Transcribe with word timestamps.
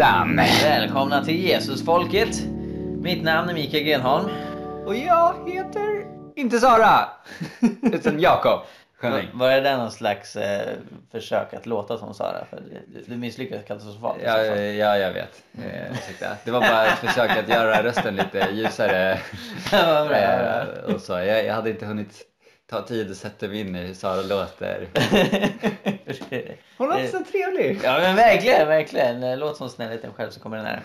Hejsan! 0.00 0.36
Välkomna 0.62 1.24
till 1.24 1.44
Jesusfolket. 1.44 2.42
Mitt 3.02 3.22
namn 3.22 3.48
är 3.48 3.54
Mikael 3.54 3.84
Grenholm. 3.84 4.28
Och 4.86 4.96
jag 4.96 5.34
heter 5.48 6.06
inte 6.36 6.58
Sara, 6.58 7.08
utan 7.82 8.20
Jakob. 8.20 8.60
Var, 9.02 9.24
var 9.32 9.50
det 9.50 9.60
där 9.60 9.76
någon 9.76 9.90
slags 9.90 10.36
eh, 10.36 10.68
försök 11.12 11.54
att 11.54 11.66
låta 11.66 11.98
som 11.98 12.14
Sara? 12.14 12.44
För 12.50 12.60
du, 12.86 13.04
du 13.06 13.16
misslyckades 13.16 13.66
katastrofalt. 13.66 14.18
Ja, 14.24 14.44
ja, 14.56 14.96
jag 14.96 15.12
vet. 15.12 15.42
Eh. 15.58 16.32
Det 16.44 16.50
var 16.50 16.60
bara 16.60 16.86
ett 16.86 16.98
försök 16.98 17.30
att 17.30 17.48
göra 17.48 17.82
rösten 17.82 18.16
lite 18.16 18.48
ljusare. 18.52 19.18
Vad 19.72 20.08
bra. 20.08 20.16
Eh, 20.16 20.94
och 20.94 21.00
så. 21.00 21.12
Jag, 21.12 21.44
jag 21.46 21.54
hade 21.54 21.70
inte 21.70 21.86
hunnit 21.86 22.29
ta 22.70 22.82
tid 22.82 23.10
att 23.10 23.16
sätta 23.16 23.48
mig 23.48 23.60
in 23.60 23.76
i 23.76 23.78
hur 23.78 23.94
Sara 23.94 24.22
låter. 24.22 24.88
Hon 26.78 26.88
låter 26.88 27.06
så 27.06 27.24
trevlig. 27.24 27.80
Ja 27.84 27.98
men 27.98 28.16
verkligen, 28.16 28.68
verkligen. 28.68 29.38
Låt 29.38 29.56
som 29.56 29.68
snällheten 29.68 30.12
själv 30.12 30.30
så 30.30 30.40
kommer 30.40 30.56
den 30.56 30.66
här. 30.66 30.82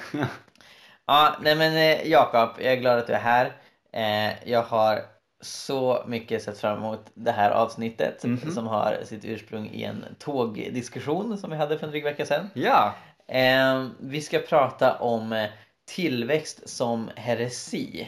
Ja, 1.07 1.35
nej 1.41 1.55
men 1.55 1.76
eh, 1.76 2.07
Jakob, 2.07 2.49
jag 2.59 2.73
är 2.73 2.77
glad 2.77 2.99
att 2.99 3.07
du 3.07 3.13
är 3.13 3.20
här. 3.20 3.52
Eh, 3.93 4.49
jag 4.52 4.62
har 4.63 5.02
så 5.41 6.03
mycket 6.07 6.43
sett 6.43 6.59
fram 6.59 6.77
emot 6.77 7.05
det 7.13 7.31
här 7.31 7.52
avsnittet 7.52 8.23
Mhm. 8.23 8.52
som 8.54 8.67
har 8.67 8.98
sitt 9.04 9.26
ursprung 9.26 9.70
i 9.73 9.84
en 9.84 10.05
tågdiskussion 10.20 11.38
som 11.38 11.49
vi 11.52 11.55
hade 11.57 11.77
för 11.79 11.85
en 11.85 11.91
dryg 11.91 12.04
vecka 12.04 12.26
sedan. 12.26 12.49
Ja. 12.54 12.93
Eh, 13.27 13.85
vi 13.99 14.21
ska 14.21 14.40
prata 14.40 14.95
om 14.95 15.48
tillväxt 15.95 16.70
som 16.70 17.09
heresi. 17.15 18.07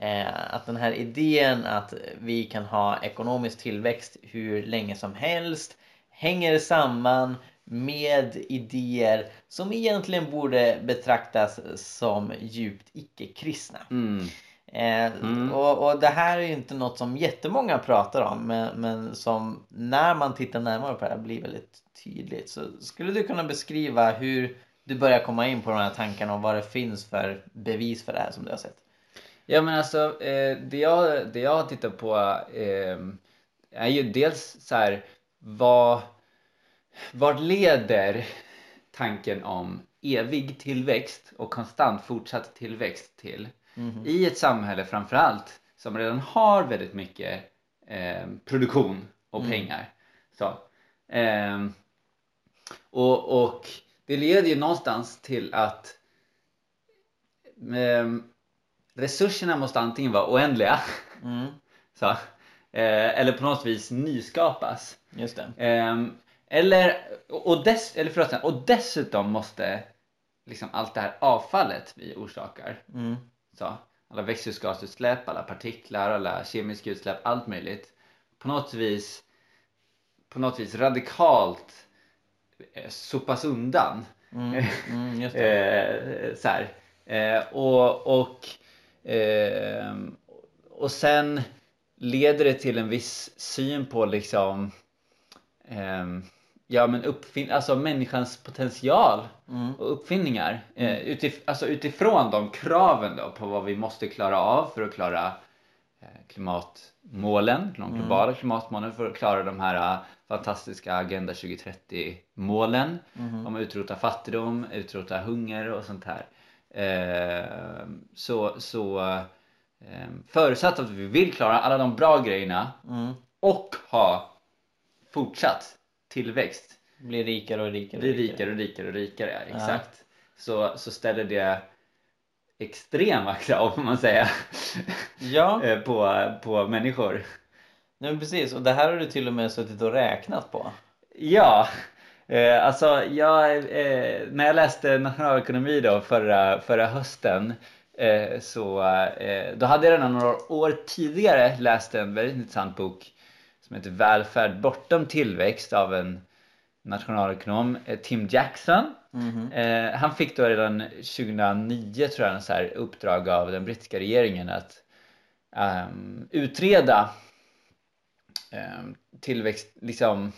Eh, 0.00 0.54
att 0.54 0.66
den 0.66 0.76
här 0.76 0.92
idén 0.92 1.64
att 1.64 1.94
vi 2.20 2.44
kan 2.44 2.64
ha 2.64 3.02
ekonomisk 3.02 3.58
tillväxt 3.58 4.16
hur 4.22 4.62
länge 4.62 4.96
som 4.96 5.14
helst 5.14 5.76
hänger 6.10 6.58
samman 6.58 7.36
med 7.64 8.36
idéer 8.48 9.26
som 9.48 9.72
egentligen 9.72 10.30
borde 10.30 10.78
betraktas 10.84 11.60
som 11.74 12.32
djupt 12.40 12.86
icke-kristna. 12.92 13.78
Mm. 13.90 14.28
Eh, 14.66 15.52
och, 15.52 15.90
och 15.90 16.00
det 16.00 16.06
här 16.06 16.38
är 16.38 16.48
inte 16.48 16.74
något 16.74 16.98
som 16.98 17.16
jättemånga 17.16 17.78
pratar 17.78 18.22
om 18.22 18.46
men, 18.46 18.80
men 18.80 19.14
som 19.14 19.66
när 19.68 20.14
man 20.14 20.34
tittar 20.34 20.60
närmare 20.60 20.94
på 20.94 21.04
det 21.04 21.10
här 21.10 21.18
blir 21.18 21.42
väldigt 21.42 21.78
tydligt. 22.04 22.50
Så 22.50 22.60
skulle 22.80 23.12
du 23.12 23.22
kunna 23.22 23.44
beskriva 23.44 24.10
hur 24.10 24.56
du 24.84 24.94
börjar 24.98 25.24
komma 25.24 25.48
in 25.48 25.62
på 25.62 25.70
de 25.70 25.78
här 25.78 25.90
tankarna 25.90 26.34
och 26.34 26.42
vad 26.42 26.54
det 26.54 26.62
finns 26.62 27.04
för 27.04 27.44
bevis 27.52 28.04
för 28.04 28.12
det 28.12 28.18
här 28.18 28.32
som 28.32 28.44
du 28.44 28.50
har 28.50 28.56
sett? 28.56 28.76
Ja 29.52 29.62
men 29.62 29.74
alltså 29.74 30.22
eh, 30.22 30.58
det, 30.58 30.78
jag, 30.78 31.32
det 31.32 31.40
jag 31.40 31.56
har 31.56 31.66
tittat 31.66 31.98
på 31.98 32.16
eh, 32.54 32.98
är 33.70 33.88
ju 33.88 34.02
dels 34.02 34.56
så 34.60 34.74
här 34.74 35.04
vad, 35.38 36.02
vad 37.12 37.40
leder 37.40 38.26
tanken 38.90 39.44
om 39.44 39.82
evig 40.02 40.58
tillväxt 40.58 41.32
och 41.36 41.50
konstant 41.50 42.04
fortsatt 42.04 42.54
tillväxt 42.54 43.16
till? 43.16 43.48
I 44.06 44.26
ett 44.26 44.38
samhälle 44.38 44.84
framförallt 44.84 45.60
som 45.76 45.98
redan 45.98 46.18
har 46.18 46.64
väldigt 46.64 46.94
mycket 46.94 47.52
eh, 47.86 48.26
produktion 48.44 49.08
och 49.30 49.48
pengar. 49.48 49.94
Så, 50.38 50.58
ehm, 51.08 51.72
och, 52.90 53.44
och 53.44 53.68
det 54.06 54.16
leder 54.16 54.48
ju 54.48 54.56
någonstans 54.56 55.20
till 55.20 55.54
att 55.54 55.98
ehm, 57.74 58.29
resurserna 59.00 59.56
måste 59.56 59.80
antingen 59.80 60.12
vara 60.12 60.32
oändliga 60.32 60.80
Mm, 61.22 61.46
så, 61.98 62.06
eh, 62.72 63.18
eller 63.20 63.32
på 63.32 63.44
något 63.44 63.66
vis 63.66 63.90
nyskapas. 63.90 64.96
just 65.10 65.36
det. 65.36 65.52
Ehm, 65.56 66.16
eller, 66.46 66.96
och, 67.28 67.64
dess, 67.64 67.96
eller 67.96 68.10
förlåt, 68.10 68.44
och 68.44 68.62
dessutom 68.66 69.30
måste 69.30 69.82
liksom 70.46 70.68
allt 70.72 70.94
det 70.94 71.00
här 71.00 71.16
avfallet 71.20 71.92
vi 71.96 72.14
orsakar, 72.16 72.82
Mm, 72.94 73.16
så, 73.58 73.72
alla 74.10 74.22
växthusgasutsläpp, 74.22 75.28
alla 75.28 75.42
partiklar, 75.42 76.10
alla 76.10 76.44
kemiska 76.44 76.90
utsläpp, 76.90 77.18
allt 77.22 77.46
möjligt, 77.46 77.92
på 78.38 78.48
något 78.48 78.74
vis, 78.74 79.22
på 80.28 80.38
något 80.38 80.60
vis 80.60 80.74
radikalt 80.74 81.86
eh, 82.74 82.88
sopas 82.88 83.44
undan. 83.44 84.06
mm, 84.32 84.64
mm. 84.90 85.22
Eh, 85.34 86.34
så 86.36 86.48
här. 86.48 86.72
Eh, 87.06 87.42
och, 87.52 88.20
och, 88.20 88.48
eh, 89.04 89.94
och 90.70 90.90
sen 90.90 91.40
leder 91.96 92.44
det 92.44 92.54
till 92.54 92.78
en 92.78 92.88
viss 92.88 93.30
syn 93.40 93.86
på 93.86 94.04
liksom 94.06 94.70
ehm, 95.68 96.22
ja 96.66 96.86
men 96.86 97.04
uppfin- 97.04 97.52
alltså 97.52 97.76
människans 97.76 98.36
potential 98.36 99.20
Mm. 99.48 99.74
och 99.74 99.92
uppfinningar 99.92 100.60
eh, 100.74 100.96
utif- 100.98 101.40
alltså 101.44 101.66
utifrån 101.66 102.30
de 102.30 102.50
kraven 102.50 103.16
då 103.16 103.30
på 103.30 103.46
vad 103.46 103.64
vi 103.64 103.76
måste 103.76 104.08
klara 104.08 104.38
av 104.40 104.70
för 104.74 104.82
att 104.82 104.94
klara 104.94 105.26
eh, 106.00 106.08
klimatmålen, 106.28 107.74
de 107.78 107.94
globala 107.98 108.32
klimatmålen 108.32 108.92
för 108.92 109.06
att 109.06 109.16
klara 109.16 109.42
de 109.42 109.60
här 109.60 109.94
eh, 109.94 109.98
fantastiska 110.28 110.94
Agenda 110.94 111.34
2030 111.34 112.16
målen 112.34 112.98
om 113.46 113.56
att 113.56 113.60
utrota 113.62 113.96
fattigdom, 113.96 114.66
utrota 114.72 115.18
hunger 115.20 115.70
och 115.72 115.84
sånt 115.84 116.04
här. 116.04 116.26
Eh, 116.74 117.44
så 118.14 118.60
så 118.60 119.00
eh, 119.80 120.06
förutsatt 120.28 120.78
att 120.78 120.90
vi 120.90 121.06
vill 121.06 121.32
klara 121.34 121.58
alla 121.58 121.78
de 121.78 121.96
bra 121.96 122.18
grejerna 122.18 122.72
Mm. 122.88 123.12
och 123.40 123.76
ha 123.90 124.36
fortsatt 125.12 125.76
tillväxt 126.08 126.76
Blir 126.98 127.24
rikare 127.24 127.62
och 127.62 127.72
rikare. 127.72 128.00
blir 128.00 128.12
rikare 128.14 128.50
och 128.50 128.56
rikare 128.56 128.86
och 128.88 128.94
rikare, 128.94 129.30
ja, 129.32 129.40
Ja. 129.50 129.56
exakt. 129.56 130.04
Så, 130.38 130.78
så 130.78 130.90
ställer 130.90 131.24
det 131.24 131.62
extrema 132.58 133.34
krav 133.34 133.70
får 133.70 133.82
man 133.82 133.98
säga 133.98 134.28
Ja, 135.18 135.62
eh, 135.64 135.80
på, 135.80 136.24
på 136.42 136.68
människor. 136.68 137.22
nej, 137.98 138.18
precis. 138.18 138.52
Och 138.54 138.62
det 138.62 138.72
här 138.72 138.88
har 138.92 138.96
du 138.96 139.06
till 139.06 139.26
och 139.28 139.34
med 139.34 139.52
suttit 139.52 139.82
och 139.82 139.92
räknat 139.92 140.52
på. 140.52 140.70
Ja, 141.18 141.68
eh, 142.30 142.66
alltså 142.66 143.04
jag, 143.04 143.56
eh, 143.56 144.20
när 144.30 144.46
jag 144.46 144.56
läste 144.56 144.98
nationalekonomi 144.98 145.80
då 145.80 146.00
förra, 146.00 146.60
förra 146.60 146.86
hösten 146.86 147.54
eh, 147.98 148.40
så 148.40 148.82
eh, 149.06 149.56
då 149.56 149.66
hade 149.66 149.86
jag 149.86 149.92
redan 149.92 150.12
några 150.12 150.52
år 150.52 150.76
tidigare 150.86 151.56
läst 151.58 151.94
en 151.94 152.14
väldigt 152.14 152.36
intressant 152.36 152.76
bok 152.76 153.12
som 153.60 153.76
heter 153.76 153.90
Välfärd 153.90 154.60
bortom 154.60 155.06
tillväxt 155.06 155.72
av 155.72 155.94
en 155.94 156.20
nationalekonom, 156.82 157.78
eh, 157.86 157.98
Tim 157.98 158.28
Jackson. 158.30 158.94
Eh, 159.52 159.90
han 159.94 160.14
fick 160.14 160.36
då 160.36 160.48
redan 160.48 160.82
2009 160.90 162.08
tror 162.08 162.26
jag 162.26 162.36
en 162.36 162.42
så 162.42 162.52
här 162.52 162.72
uppdrag 162.74 163.28
av 163.28 163.52
den 163.52 163.64
brittiska 163.64 163.98
regeringen 163.98 164.48
att 164.48 164.76
ehm, 165.56 166.28
utreda 166.30 167.10
ehm, 168.50 168.94
tillväxt, 169.20 169.76
liksom 169.80 170.32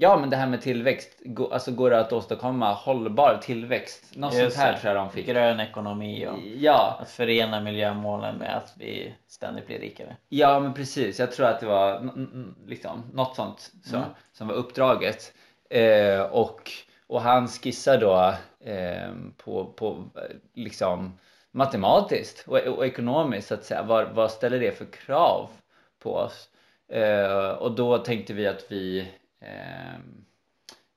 Ja 0.00 0.16
men 0.18 0.30
det 0.30 0.36
här 0.36 0.46
med 0.46 0.60
tillväxt, 0.62 1.08
gå- 1.24 1.52
alltså 1.52 1.72
går 1.72 1.90
det 1.90 2.00
att 2.00 2.12
åstadkomma 2.12 2.72
hållbar 2.72 3.38
tillväxt? 3.42 4.16
Något 4.16 4.34
Just 4.34 4.56
sånt 4.56 4.64
här 4.66 4.72
det. 4.72 4.78
tror 4.78 4.94
jag 4.94 5.04
de 5.06 5.10
fick. 5.10 5.26
Grön 5.26 5.60
ekonomi 5.60 6.26
och 6.26 6.38
Ja, 6.56 6.98
att 7.00 7.10
förena 7.10 7.60
miljömålen 7.60 8.36
med 8.36 8.56
att 8.56 8.74
vi 8.76 9.14
ständigt 9.28 9.66
blir 9.66 9.78
rikare. 9.78 10.16
ja 10.28 10.60
men 10.60 10.74
precis. 10.74 11.18
Jag 11.18 11.32
tror 11.32 11.46
att 11.46 11.60
det 11.60 11.66
var 11.66 12.10
liksom, 12.66 13.02
något 13.12 13.36
sånt 13.36 13.70
så, 13.84 13.96
Mm. 13.96 14.08
som 14.32 14.48
var 14.48 14.54
uppdraget. 14.54 15.32
Eh, 15.70 16.20
och, 16.20 16.70
och 17.06 17.20
han 17.20 17.48
skissar 17.48 17.98
då 17.98 18.34
eh, 18.70 19.08
på, 19.44 19.64
på 19.64 20.04
liksom 20.54 21.18
matematiskt 21.50 22.44
och, 22.48 22.56
och 22.58 22.86
ekonomiskt 22.86 23.48
så 23.48 23.54
att 23.54 23.64
säga. 23.64 23.82
Vad, 23.82 24.08
vad 24.08 24.30
ställer 24.30 24.58
det 24.60 24.78
för 24.78 24.84
krav 24.84 25.48
på 26.02 26.14
oss? 26.14 26.48
Eh, 26.92 27.48
och 27.50 27.72
då 27.72 27.98
tänkte 27.98 28.32
vi 28.34 28.46
att 28.46 28.64
vi 28.68 29.08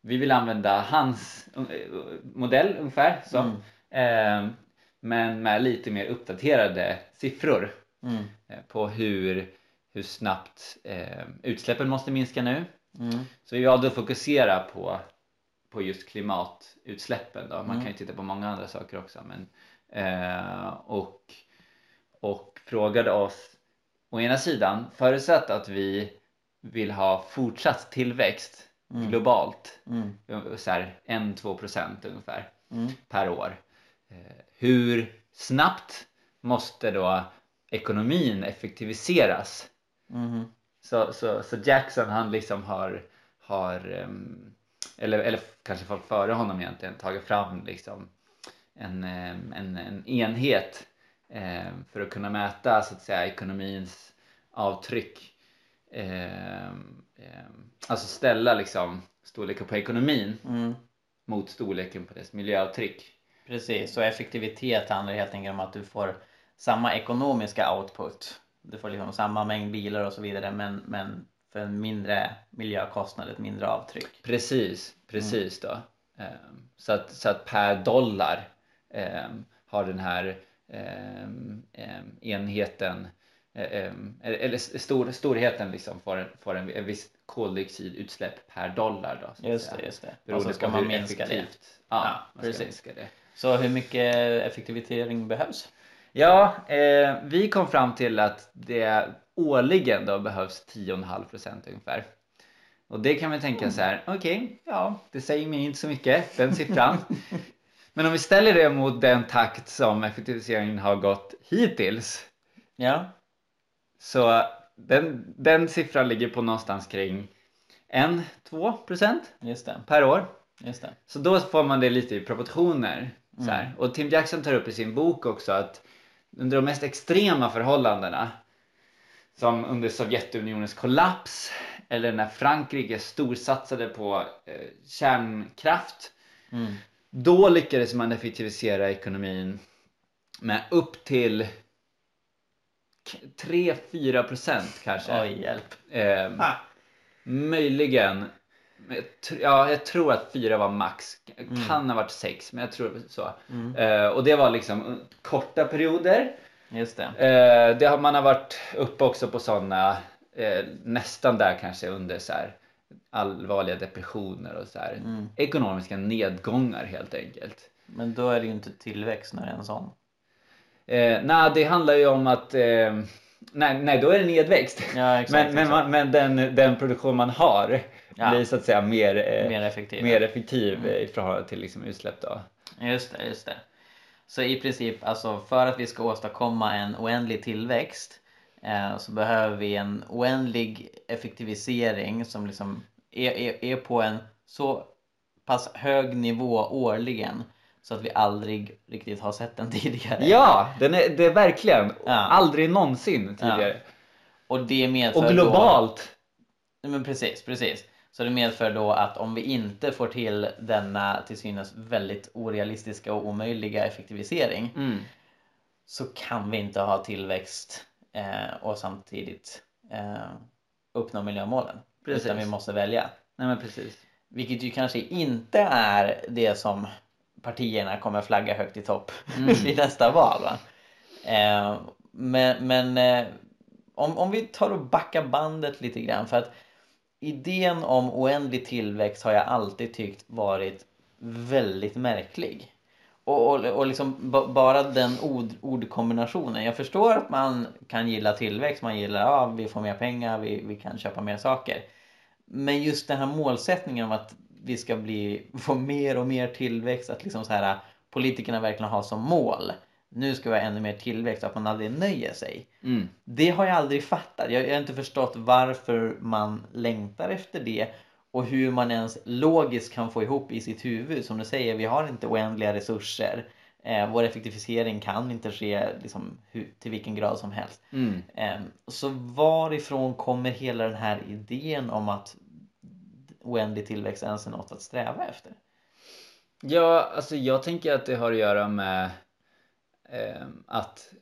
vi 0.01 0.17
vill 0.17 0.31
använda 0.31 0.81
hans 0.81 1.47
eh, 1.55 1.91
modell 2.23 2.75
ungefär 2.79 3.21
så. 3.27 3.37
Eh, 3.89 4.47
men 4.99 5.41
med 5.43 5.63
lite 5.63 5.91
mer 5.91 6.05
uppdaterade 6.05 6.99
siffror 7.13 7.75
Mm. 8.03 8.23
eh, 8.47 8.59
på 8.67 8.87
hur, 8.87 9.53
hur 9.93 10.01
snabbt 10.03 10.77
eh, 10.83 11.25
utsläppen 11.43 11.89
måste 11.89 12.11
minska 12.11 12.41
nu. 12.41 12.65
Mm. 12.99 13.19
Så 13.43 13.55
vi 13.55 13.65
valde 13.65 13.87
att 13.87 13.93
fokusera 13.93 14.59
på, 14.59 14.99
på 15.69 15.81
just 15.81 16.09
klimatutsläppen 16.09 17.49
då. 17.49 17.63
Man 17.63 17.77
kan 17.81 17.87
ju 17.87 17.93
titta 17.93 18.13
på 18.13 18.23
många 18.23 18.49
andra 18.49 18.67
saker 18.67 18.97
också. 18.97 19.19
Men, 19.27 19.47
eh, 19.89 20.67
och, 20.85 21.33
och 22.21 22.59
frågade 22.65 23.11
oss 23.11 23.49
å 24.09 24.19
ena 24.19 24.37
sidan, 24.37 24.85
förutsatt 24.95 25.49
att 25.49 25.69
vi 25.69 26.13
vill 26.61 26.91
ha 26.91 27.25
fortsatt 27.29 27.91
tillväxt 27.91 28.67
globalt, 29.09 29.79
Mm. 29.85 30.57
så 30.57 30.71
här 30.71 30.99
1-2 31.05 31.57
procent 31.57 32.05
ungefär 32.05 32.49
Mm. 32.71 32.87
per 33.09 33.29
år. 33.29 33.61
Eh, 34.09 34.17
hur 34.57 35.13
snabbt 35.33 36.07
måste 36.41 36.91
då 36.91 37.23
ekonomin 37.71 38.43
effektiviseras? 38.43 39.69
Mhm. 40.07 40.51
Så, 40.81 41.13
så, 41.13 41.43
så 41.43 41.57
Jackson 41.63 42.09
han 42.09 42.31
liksom 42.31 42.63
har, 42.63 43.03
har 43.39 43.91
ehm, 43.91 44.53
eller, 44.97 45.19
eller 45.19 45.39
kanske 45.63 45.85
folk 45.85 46.07
före 46.07 46.31
honom 46.33 46.61
egentligen, 46.61 46.95
tagit 46.95 47.23
fram 47.23 47.65
liksom 47.65 48.09
en, 48.75 49.03
eh, 49.03 49.29
en, 49.29 49.77
en 49.77 50.07
enhet 50.07 50.87
eh, 51.29 51.71
för 51.91 52.01
att 52.01 52.09
kunna 52.09 52.29
mäta 52.29 52.81
så 52.81 52.95
att 52.95 53.01
säga 53.01 53.25
ekonomins 53.27 54.13
avtryck. 54.51 55.30
Eh, 55.91 56.71
alltså 57.87 58.07
ställa 58.07 58.53
liksom 58.53 59.01
storleken 59.23 59.67
på 59.67 59.75
ekonomin 59.77 60.37
Mm. 60.45 60.75
mot 61.25 61.49
storleken 61.49 62.05
på 62.05 62.13
dess 62.13 62.33
miljöavtryck. 62.33 63.11
Precis, 63.47 63.97
och 63.97 64.03
effektivitet 64.03 64.89
handlar 64.89 65.13
helt 65.13 65.33
enkelt 65.33 65.53
om 65.53 65.59
att 65.59 65.73
du 65.73 65.83
får 65.83 66.23
samma 66.57 66.95
ekonomiska 66.95 67.77
output. 67.77 68.41
Du 68.61 68.77
får 68.77 68.89
liksom 68.89 69.13
samma 69.13 69.43
mängd 69.45 69.71
bilar 69.71 70.05
och 70.05 70.13
så 70.13 70.21
vidare 70.21 70.51
men, 70.51 70.75
men 70.75 71.27
för 71.53 71.59
en 71.59 71.79
mindre 71.81 72.35
miljökostnad, 72.49 73.29
ett 73.29 73.37
mindre 73.37 73.67
avtryck. 73.67 74.23
Precis, 74.23 74.95
precis 75.07 75.59
då. 75.59 75.77
Ehm, 76.17 76.69
Så 76.77 76.93
att, 76.93 77.11
så 77.11 77.29
att 77.29 77.45
per 77.45 77.83
dollar 77.83 78.49
ehm, 78.89 79.45
har 79.65 79.85
den 79.85 79.99
här 79.99 80.39
enheten 82.21 83.07
eller 83.53 84.37
eller 84.37 84.57
stor, 84.57 85.11
storheten 85.11 85.71
liksom 85.71 85.99
får, 85.99 86.17
en- 86.17 86.29
får 86.41 86.55
en, 86.55 86.69
en 86.71 86.85
viss 86.85 87.07
koldioxidutsläpp 87.25 88.47
per 88.53 88.69
dollar 88.69 89.19
då. 89.21 89.33
så 89.43 89.49
Just 89.49 89.77
det, 89.77 89.85
just 89.85 90.01
det. 90.01 90.07
Och 90.07 90.15
Beroende 90.25 90.47
så 90.49 90.53
ska 90.53 90.65
på 90.65 90.71
man 90.71 90.87
minska 90.87 91.25
det. 91.25 91.35
Ja, 91.35 91.45
Ja, 91.89 92.19
ska 92.33 92.41
precis. 92.41 92.59
minska 92.61 92.93
det. 92.95 93.07
Så 93.35 93.55
hur 93.57 93.69
mycket 93.69 94.15
effektivisering 94.41 95.27
behövs? 95.27 95.69
Ja, 96.11 96.55
eh, 96.67 97.15
vi 97.23 97.49
kom 97.49 97.67
fram 97.67 97.95
till 97.95 98.19
att 98.19 98.49
det 98.53 99.09
årligen 99.35 100.05
då 100.05 100.19
behövs 100.19 100.65
10,5 100.73 101.25
procent 101.29 101.67
ungefär. 101.67 102.03
Och 102.87 102.99
det 102.99 103.15
kan 103.15 103.29
man 103.29 103.39
tänka 103.39 103.71
så 103.71 103.81
här, 103.81 104.03
okej, 104.07 104.61
ja, 104.65 104.99
det 105.11 105.21
säger 105.21 105.47
mig 105.47 105.59
inte 105.65 105.79
så 105.79 105.87
mycket, 105.87 106.37
den 106.37 106.55
siffran. 106.55 106.97
Men 107.93 108.05
om 108.05 108.11
vi 108.11 108.17
ställer 108.17 108.53
det 108.53 108.69
mot 108.69 109.01
den 109.01 109.23
takt 109.27 109.67
som 109.69 110.03
effektiviseringen 110.03 110.79
har 110.79 110.95
gått 110.95 111.33
hittills, 111.49 112.25
Ja, 112.75 113.05
så 114.01 114.43
den, 114.75 115.33
den 115.37 115.67
siffran 115.69 116.07
ligger 116.07 116.29
på 116.29 116.41
någonstans 116.41 116.87
kring 116.87 117.27
1-2 117.93 118.77
procent 118.85 119.33
per 119.87 120.03
år. 120.03 120.25
Just 120.59 120.81
det. 120.81 120.93
Så 121.07 121.19
då 121.19 121.39
får 121.39 121.63
man 121.63 121.79
det 121.79 121.89
lite 121.89 122.15
i 122.15 122.19
proportioner. 122.19 123.11
Så 123.37 123.51
här. 123.51 123.73
Och 123.77 123.93
Tim 123.93 124.09
Jackson 124.09 124.41
tar 124.43 124.53
upp 124.53 124.67
i 124.67 124.71
sin 124.71 124.95
bok 124.95 125.25
också 125.25 125.51
att 125.51 125.81
under 126.37 126.57
de 126.57 126.65
mest 126.65 126.83
extrema 126.83 127.49
förhållandena 127.49 128.31
som 129.39 129.65
under 129.65 129.89
Sovjetunionens 129.89 130.73
kollaps 130.73 131.51
eller 131.89 132.11
när 132.13 132.27
Frankrike 132.27 132.99
storsatsade 132.99 133.87
på 133.87 134.25
eh, 134.45 134.67
kärnkraft 134.87 136.11
Mm. 136.53 136.73
då 137.09 137.49
lyckades 137.49 137.93
man 137.93 138.11
effektivisera 138.11 138.89
ekonomin 138.91 139.59
med 140.41 140.63
upp 140.71 141.03
till 141.03 141.47
3-4 143.41 144.23
procent 144.23 144.81
kanske. 144.83 145.21
Oj, 145.21 145.41
hjälp. 145.41 145.75
Ehm, 145.91 146.39
Ah. 146.39 146.53
Möjligen. 147.23 148.25
Ja, 149.41 149.69
jag 149.69 149.85
tror 149.85 150.13
att 150.13 150.31
fyra 150.33 150.57
var 150.57 150.69
max. 150.69 151.17
Kan 151.67 151.89
ha 151.89 151.95
varit 151.95 152.11
sex, 152.11 152.53
men 152.53 152.61
jag 152.61 152.71
tror 152.71 153.01
så. 153.07 153.33
Mm. 153.49 153.75
Eh, 153.75 154.07
och 154.07 154.23
det 154.23 154.35
var 154.35 154.49
liksom 154.49 155.01
korta 155.21 155.65
perioder. 155.65 156.35
Just 156.69 156.97
det. 156.97 157.03
Eh, 157.03 157.77
det 157.77 157.85
har, 157.85 157.97
man 157.97 158.15
har 158.15 158.21
varit 158.21 158.59
uppe 158.77 159.03
också 159.03 159.27
på 159.27 159.39
sådana, 159.39 159.97
eh, 160.35 160.65
nästan 160.83 161.37
där 161.37 161.57
kanske 161.61 161.87
under 161.87 162.19
så 162.19 162.33
här 162.33 162.55
allvarliga 163.09 163.75
depressioner 163.75 164.53
och 164.55 164.67
så 164.67 164.79
här. 164.79 164.93
Mm. 164.93 165.29
Ekonomiska 165.35 165.97
nedgångar 165.97 166.85
helt 166.85 167.13
enkelt. 167.13 167.69
Men 167.85 168.13
då 168.13 168.29
är 168.29 168.39
det 168.39 168.45
ju 168.45 168.51
inte 168.51 168.71
tillväxt 168.71 169.33
när 169.33 169.45
det 169.45 169.51
är 169.51 169.55
en 169.55 169.63
sån. 169.65 169.89
Eh, 170.87 171.19
nej, 171.23 171.51
det 171.55 171.63
handlar 171.63 171.93
ju 171.93 172.07
om 172.07 172.27
att 172.27 172.53
eh, 172.53 172.93
nej, 173.51 173.79
nej, 173.79 173.99
då 174.01 174.09
är 174.09 174.19
det 174.19 174.25
nedväxt. 174.25 174.83
Ja, 174.95 175.21
exakt. 175.21 175.31
men 175.31 175.55
men, 175.55 175.63
exakt. 175.63 175.69
man, 175.69 175.91
men 175.91 176.11
den, 176.11 176.55
den 176.55 176.75
produktion 176.75 177.15
man 177.15 177.29
har 177.29 177.79
Ja. 178.15 178.29
blir 178.31 178.45
så 178.45 178.55
att 178.55 178.63
säga 178.65 178.81
mer, 178.81 179.15
eh, 179.15 179.49
Mer 179.49 179.61
effektiv. 179.61 180.03
mer 180.03 180.21
effektiv 180.21 180.87
eh, 180.87 180.95
i 180.95 181.07
förhållande 181.07 181.47
till 181.47 181.59
liksom 181.59 181.83
utsläpp 181.83 182.21
då. 182.21 182.39
Just 182.81 183.11
det, 183.17 183.25
just 183.27 183.45
det. 183.45 183.55
Så 184.27 184.41
i 184.41 184.61
princip, 184.61 184.97
alltså 185.07 185.39
för 185.49 185.65
att 185.67 185.79
vi 185.79 185.87
ska 185.87 186.03
åstadkomma 186.03 186.75
en 186.75 186.95
oändlig 186.95 187.43
tillväxt 187.43 188.19
eh, 188.63 188.97
så 188.97 189.11
behöver 189.11 189.57
vi 189.57 189.75
en 189.75 190.03
oändlig 190.09 190.89
effektivisering 191.07 192.25
som 192.25 192.47
liksom 192.47 192.83
är, 193.11 193.31
är, 193.31 193.65
är 193.65 193.75
på 193.75 194.01
en 194.01 194.17
så 194.45 194.83
pass 195.45 195.71
hög 195.73 196.15
nivå 196.17 196.67
årligen 196.69 197.43
så 197.81 197.93
att 197.93 198.01
vi 198.01 198.11
aldrig 198.15 198.79
riktigt 198.87 199.19
har 199.21 199.31
sett 199.31 199.57
den 199.57 199.71
tidigare. 199.79 200.25
Ja, 200.25 200.73
den 200.79 200.93
är, 200.93 201.09
det 201.17 201.25
är 201.25 201.33
verkligen 201.33 201.93
Ja. 202.05 202.11
aldrig 202.13 202.69
någonsin 202.69 203.35
tidigare. 203.35 203.77
Och 204.47 204.65
det 204.67 204.87
medför 204.87 205.19
Och 205.19 205.25
Då, 205.25 205.31
globalt. 205.33 206.15
Nej, 206.83 206.91
men 206.91 207.03
precis, 207.03 207.43
precis. 207.45 207.83
Så 208.11 208.23
det 208.23 208.29
medför 208.29 208.71
då 208.73 208.91
att 208.91 209.17
om 209.17 209.33
vi 209.35 209.41
inte 209.41 209.91
får 209.91 210.07
till 210.07 210.47
denna 210.59 211.21
till 211.27 211.37
synes 211.37 211.73
väldigt 211.75 212.29
orealistiska 212.33 213.13
och 213.13 213.25
omöjliga 213.27 213.85
effektivisering 213.85 214.73
Mm. 214.75 214.99
så 215.85 216.05
kan 216.05 216.51
vi 216.51 216.57
inte 216.57 216.81
ha 216.81 217.03
tillväxt 217.03 217.85
eh, 218.13 218.55
och 218.61 218.77
samtidigt 218.77 219.63
eh, 219.91 220.31
uppnå 220.93 221.23
miljömålen. 221.23 221.77
Precis. 222.05 222.25
Utan 222.25 222.37
vi 222.37 222.45
måste 222.45 222.73
välja. 222.73 223.09
Nej 223.37 223.47
men 223.47 223.57
precis. 223.57 223.97
Vilket 224.29 224.63
ju 224.63 224.71
kanske 224.71 224.99
inte 224.99 225.59
är 225.71 226.25
det 226.29 226.57
som 226.57 226.87
partierna 227.41 227.97
kommer 227.97 228.21
flagga 228.21 228.53
högt 228.53 228.77
i 228.77 228.81
topp 228.81 229.11
Mm. 229.37 229.53
vid 229.53 229.77
nästa 229.77 230.11
val. 230.11 230.41
Va? 230.41 230.57
Eh, 231.31 231.75
men 232.11 232.67
men 232.67 232.97
eh, 232.97 233.27
om, 233.95 234.17
om 234.17 234.31
vi 234.31 234.41
tar 234.41 234.69
och 234.69 234.85
backar 234.85 235.23
bandet 235.23 235.81
lite 235.81 236.01
grann 236.01 236.27
för 236.27 236.37
att 236.37 236.51
idén 237.19 237.83
om 237.83 238.09
oändlig 238.13 238.65
tillväxt 238.65 239.23
har 239.23 239.31
jag 239.31 239.45
alltid 239.47 239.93
tyckt 239.93 240.23
varit 240.27 240.85
väldigt 241.23 241.95
märklig. 241.95 242.71
Och, 243.23 243.47
och, 243.53 243.65
och 243.65 243.87
liksom 243.87 244.31
ba- 244.31 244.47
bara 244.47 244.83
den 244.83 245.19
ord, 245.21 245.49
ordkombinationen. 245.61 246.63
Jag 246.63 246.75
förstår 246.77 247.11
att 247.13 247.29
man 247.29 247.67
kan 247.87 248.09
gilla 248.09 248.33
tillväxt, 248.33 248.81
man 248.81 248.99
gillar 248.99 249.21
ja, 249.21 249.45
vi 249.45 249.67
får 249.67 249.81
mer 249.81 249.93
pengar, 249.93 250.39
vi, 250.39 250.63
vi 250.65 250.75
kan 250.75 250.97
köpa 250.97 251.21
mer 251.21 251.37
saker. 251.37 251.77
Men 252.45 252.83
just 252.83 253.07
den 253.07 253.17
här 253.17 253.25
målsättningen 253.25 254.05
om 254.05 254.11
att 254.11 254.35
vi 254.63 254.77
ska 254.77 254.97
bli, 254.97 255.41
få 255.59 255.75
mer 255.75 256.17
och 256.17 256.27
mer 256.27 256.47
tillväxt, 256.47 257.09
att 257.09 257.23
liksom 257.23 257.45
så 257.45 257.53
här, 257.53 257.77
politikerna 258.11 258.59
verkligen 258.59 258.91
har 258.91 259.01
som 259.01 259.21
mål. 259.21 259.71
Nu 260.09 260.35
ska 260.35 260.49
vi 260.49 260.55
ha 260.55 260.63
ännu 260.63 260.79
mer 260.79 260.93
tillväxt, 260.93 261.43
att 261.43 261.55
man 261.55 261.67
aldrig 261.67 261.91
nöjer 261.91 262.33
sig. 262.33 262.67
Mm. 262.83 263.09
Det 263.23 263.49
har 263.49 263.65
jag 263.65 263.75
aldrig 263.75 264.03
fattat. 264.03 264.51
Jag, 264.51 264.67
jag 264.67 264.73
har 264.73 264.81
inte 264.81 264.93
förstått 264.93 265.33
varför 265.35 266.17
man 266.19 266.67
längtar 266.73 267.29
efter 267.29 267.59
det 267.59 267.87
och 268.31 268.45
hur 268.45 268.71
man 268.71 268.91
ens 268.91 269.17
logiskt 269.25 269.93
kan 269.93 270.11
få 270.11 270.23
ihop 270.23 270.51
i 270.51 270.61
sitt 270.61 270.85
huvud. 270.85 271.25
Som 271.25 271.37
du 271.37 271.45
säger, 271.45 271.77
vi 271.77 271.85
har 271.85 272.07
inte 272.07 272.27
oändliga 272.27 272.73
resurser. 272.73 273.45
Eh, 273.83 274.11
vår 274.11 274.23
effektivisering 274.23 274.99
kan 274.99 275.31
inte 275.31 275.51
ske 275.51 275.87
liksom, 276.01 276.37
hu- 276.53 276.67
till 276.79 276.91
vilken 276.91 277.15
grad 277.15 277.37
som 277.37 277.51
helst. 277.51 277.81
Mm. 277.93 278.21
Eh, 278.35 278.61
så 278.87 279.09
varifrån 279.09 280.13
kommer 280.13 280.49
hela 280.49 280.83
den 280.83 280.97
här 280.97 281.21
idén 281.29 281.89
om 281.89 282.09
att 282.09 282.35
oändlig 283.41 283.87
tillväxt 283.87 284.23
ens 284.23 284.47
är 284.47 284.51
något 284.51 284.71
att 284.71 284.81
sträva 284.81 285.25
efter? 285.25 285.53
Ja, 286.61 287.11
alltså 287.15 287.35
jag 287.35 287.63
tänker 287.63 287.93
att 287.93 288.05
det 288.05 288.15
har 288.15 288.31
att 288.31 288.37
göra 288.37 288.67
med 288.67 289.09
eh, 290.09 290.47
att, 290.67 291.13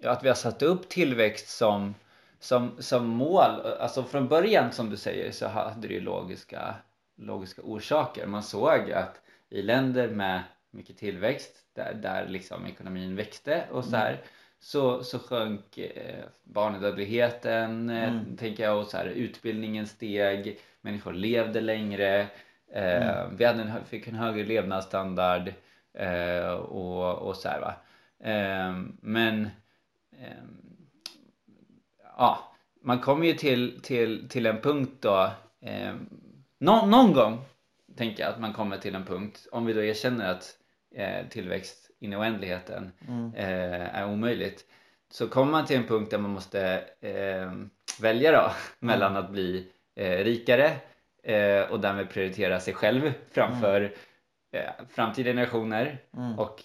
ja, 0.00 0.10
att 0.10 0.24
vi 0.24 0.28
har 0.28 0.34
satt 0.34 0.62
upp 0.62 0.88
tillväxt 0.88 1.48
som, 1.48 1.94
som, 2.40 2.76
som 2.78 3.06
mål. 3.06 3.60
Alltså 3.80 4.04
från 4.04 4.28
början 4.28 4.72
som 4.72 4.90
du 4.90 4.96
säger 4.96 5.32
så 5.32 5.46
hade 5.48 5.88
det 5.88 5.94
ju 5.94 6.00
logiska, 6.00 6.74
logiska 7.16 7.62
orsaker. 7.62 8.26
Man 8.26 8.42
såg 8.42 8.92
att 8.92 9.20
i 9.48 9.62
länder 9.62 10.08
med 10.08 10.42
mycket 10.70 10.98
tillväxt 10.98 11.52
där, 11.72 11.94
där 11.94 12.28
liksom 12.28 12.66
ekonomin 12.66 13.16
växte 13.16 13.64
och 13.70 13.84
så 13.84 13.96
här 13.96 14.22
så, 14.66 15.04
så 15.04 15.18
sjönk 15.18 15.78
eh, 15.78 16.24
barnadödligheten 16.44 17.90
eh, 17.90 18.08
Mm. 18.08 18.36
tänker 18.36 18.64
jag 18.64 18.78
och 18.78 18.86
så 18.86 18.96
här, 18.96 19.06
utbildningen 19.06 19.86
steg, 19.86 20.58
människor 20.80 21.12
levde 21.12 21.60
längre 21.60 22.28
Eh, 22.72 23.28
Vi 23.30 23.44
hade 23.44 23.62
en, 23.62 23.84
fick 23.84 24.08
en 24.08 24.14
högre 24.14 24.44
levnadsstandard 24.44 25.52
eh, 25.94 26.48
och, 26.50 27.28
och 27.28 27.36
så 27.36 27.48
här 27.48 27.60
va. 27.60 27.74
Eh, 28.30 28.82
men 29.00 29.50
ehm, 30.12 30.76
ja, 32.18 32.52
man 32.80 33.00
kommer 33.00 33.26
ju 33.26 33.32
till, 33.32 33.80
till, 33.82 34.28
till 34.28 34.46
en 34.46 34.60
punkt 34.60 34.92
då. 35.00 35.30
Eh, 35.60 35.94
nå, 36.58 36.86
någon 36.86 37.12
gång 37.12 37.38
tänker 37.96 38.22
jag 38.22 38.32
att 38.32 38.40
man 38.40 38.52
kommer 38.52 38.78
till 38.78 38.94
en 38.94 39.04
punkt 39.04 39.46
om 39.52 39.66
vi 39.66 39.72
då 39.72 39.82
erkänner 39.82 40.30
att 40.30 40.58
tillväxt 41.30 41.85
in 42.00 42.12
i 42.12 42.16
oändligheten 42.16 42.92
Mm. 43.08 43.34
eh, 43.34 43.96
är 43.96 44.06
omöjligt. 44.06 44.64
Så 45.10 45.28
kommer 45.28 45.52
man 45.52 45.66
till 45.66 45.76
en 45.76 45.86
punkt 45.86 46.10
där 46.10 46.18
man 46.18 46.30
måste 46.30 46.84
eh, 47.00 47.52
välja 48.00 48.32
då 48.32 48.52
mellan 48.86 49.16
att 49.16 49.30
bli 49.30 49.68
eh, 49.96 50.24
rikare 50.24 50.70
eh, 51.22 51.70
och 51.70 51.80
därmed 51.80 52.10
prioritera 52.10 52.60
sig 52.60 52.74
själv 52.74 53.12
framför 53.30 53.94
eh, 54.52 54.70
framtida 54.88 55.30
generationer 55.30 55.98
Mm. 56.16 56.38
och 56.38 56.62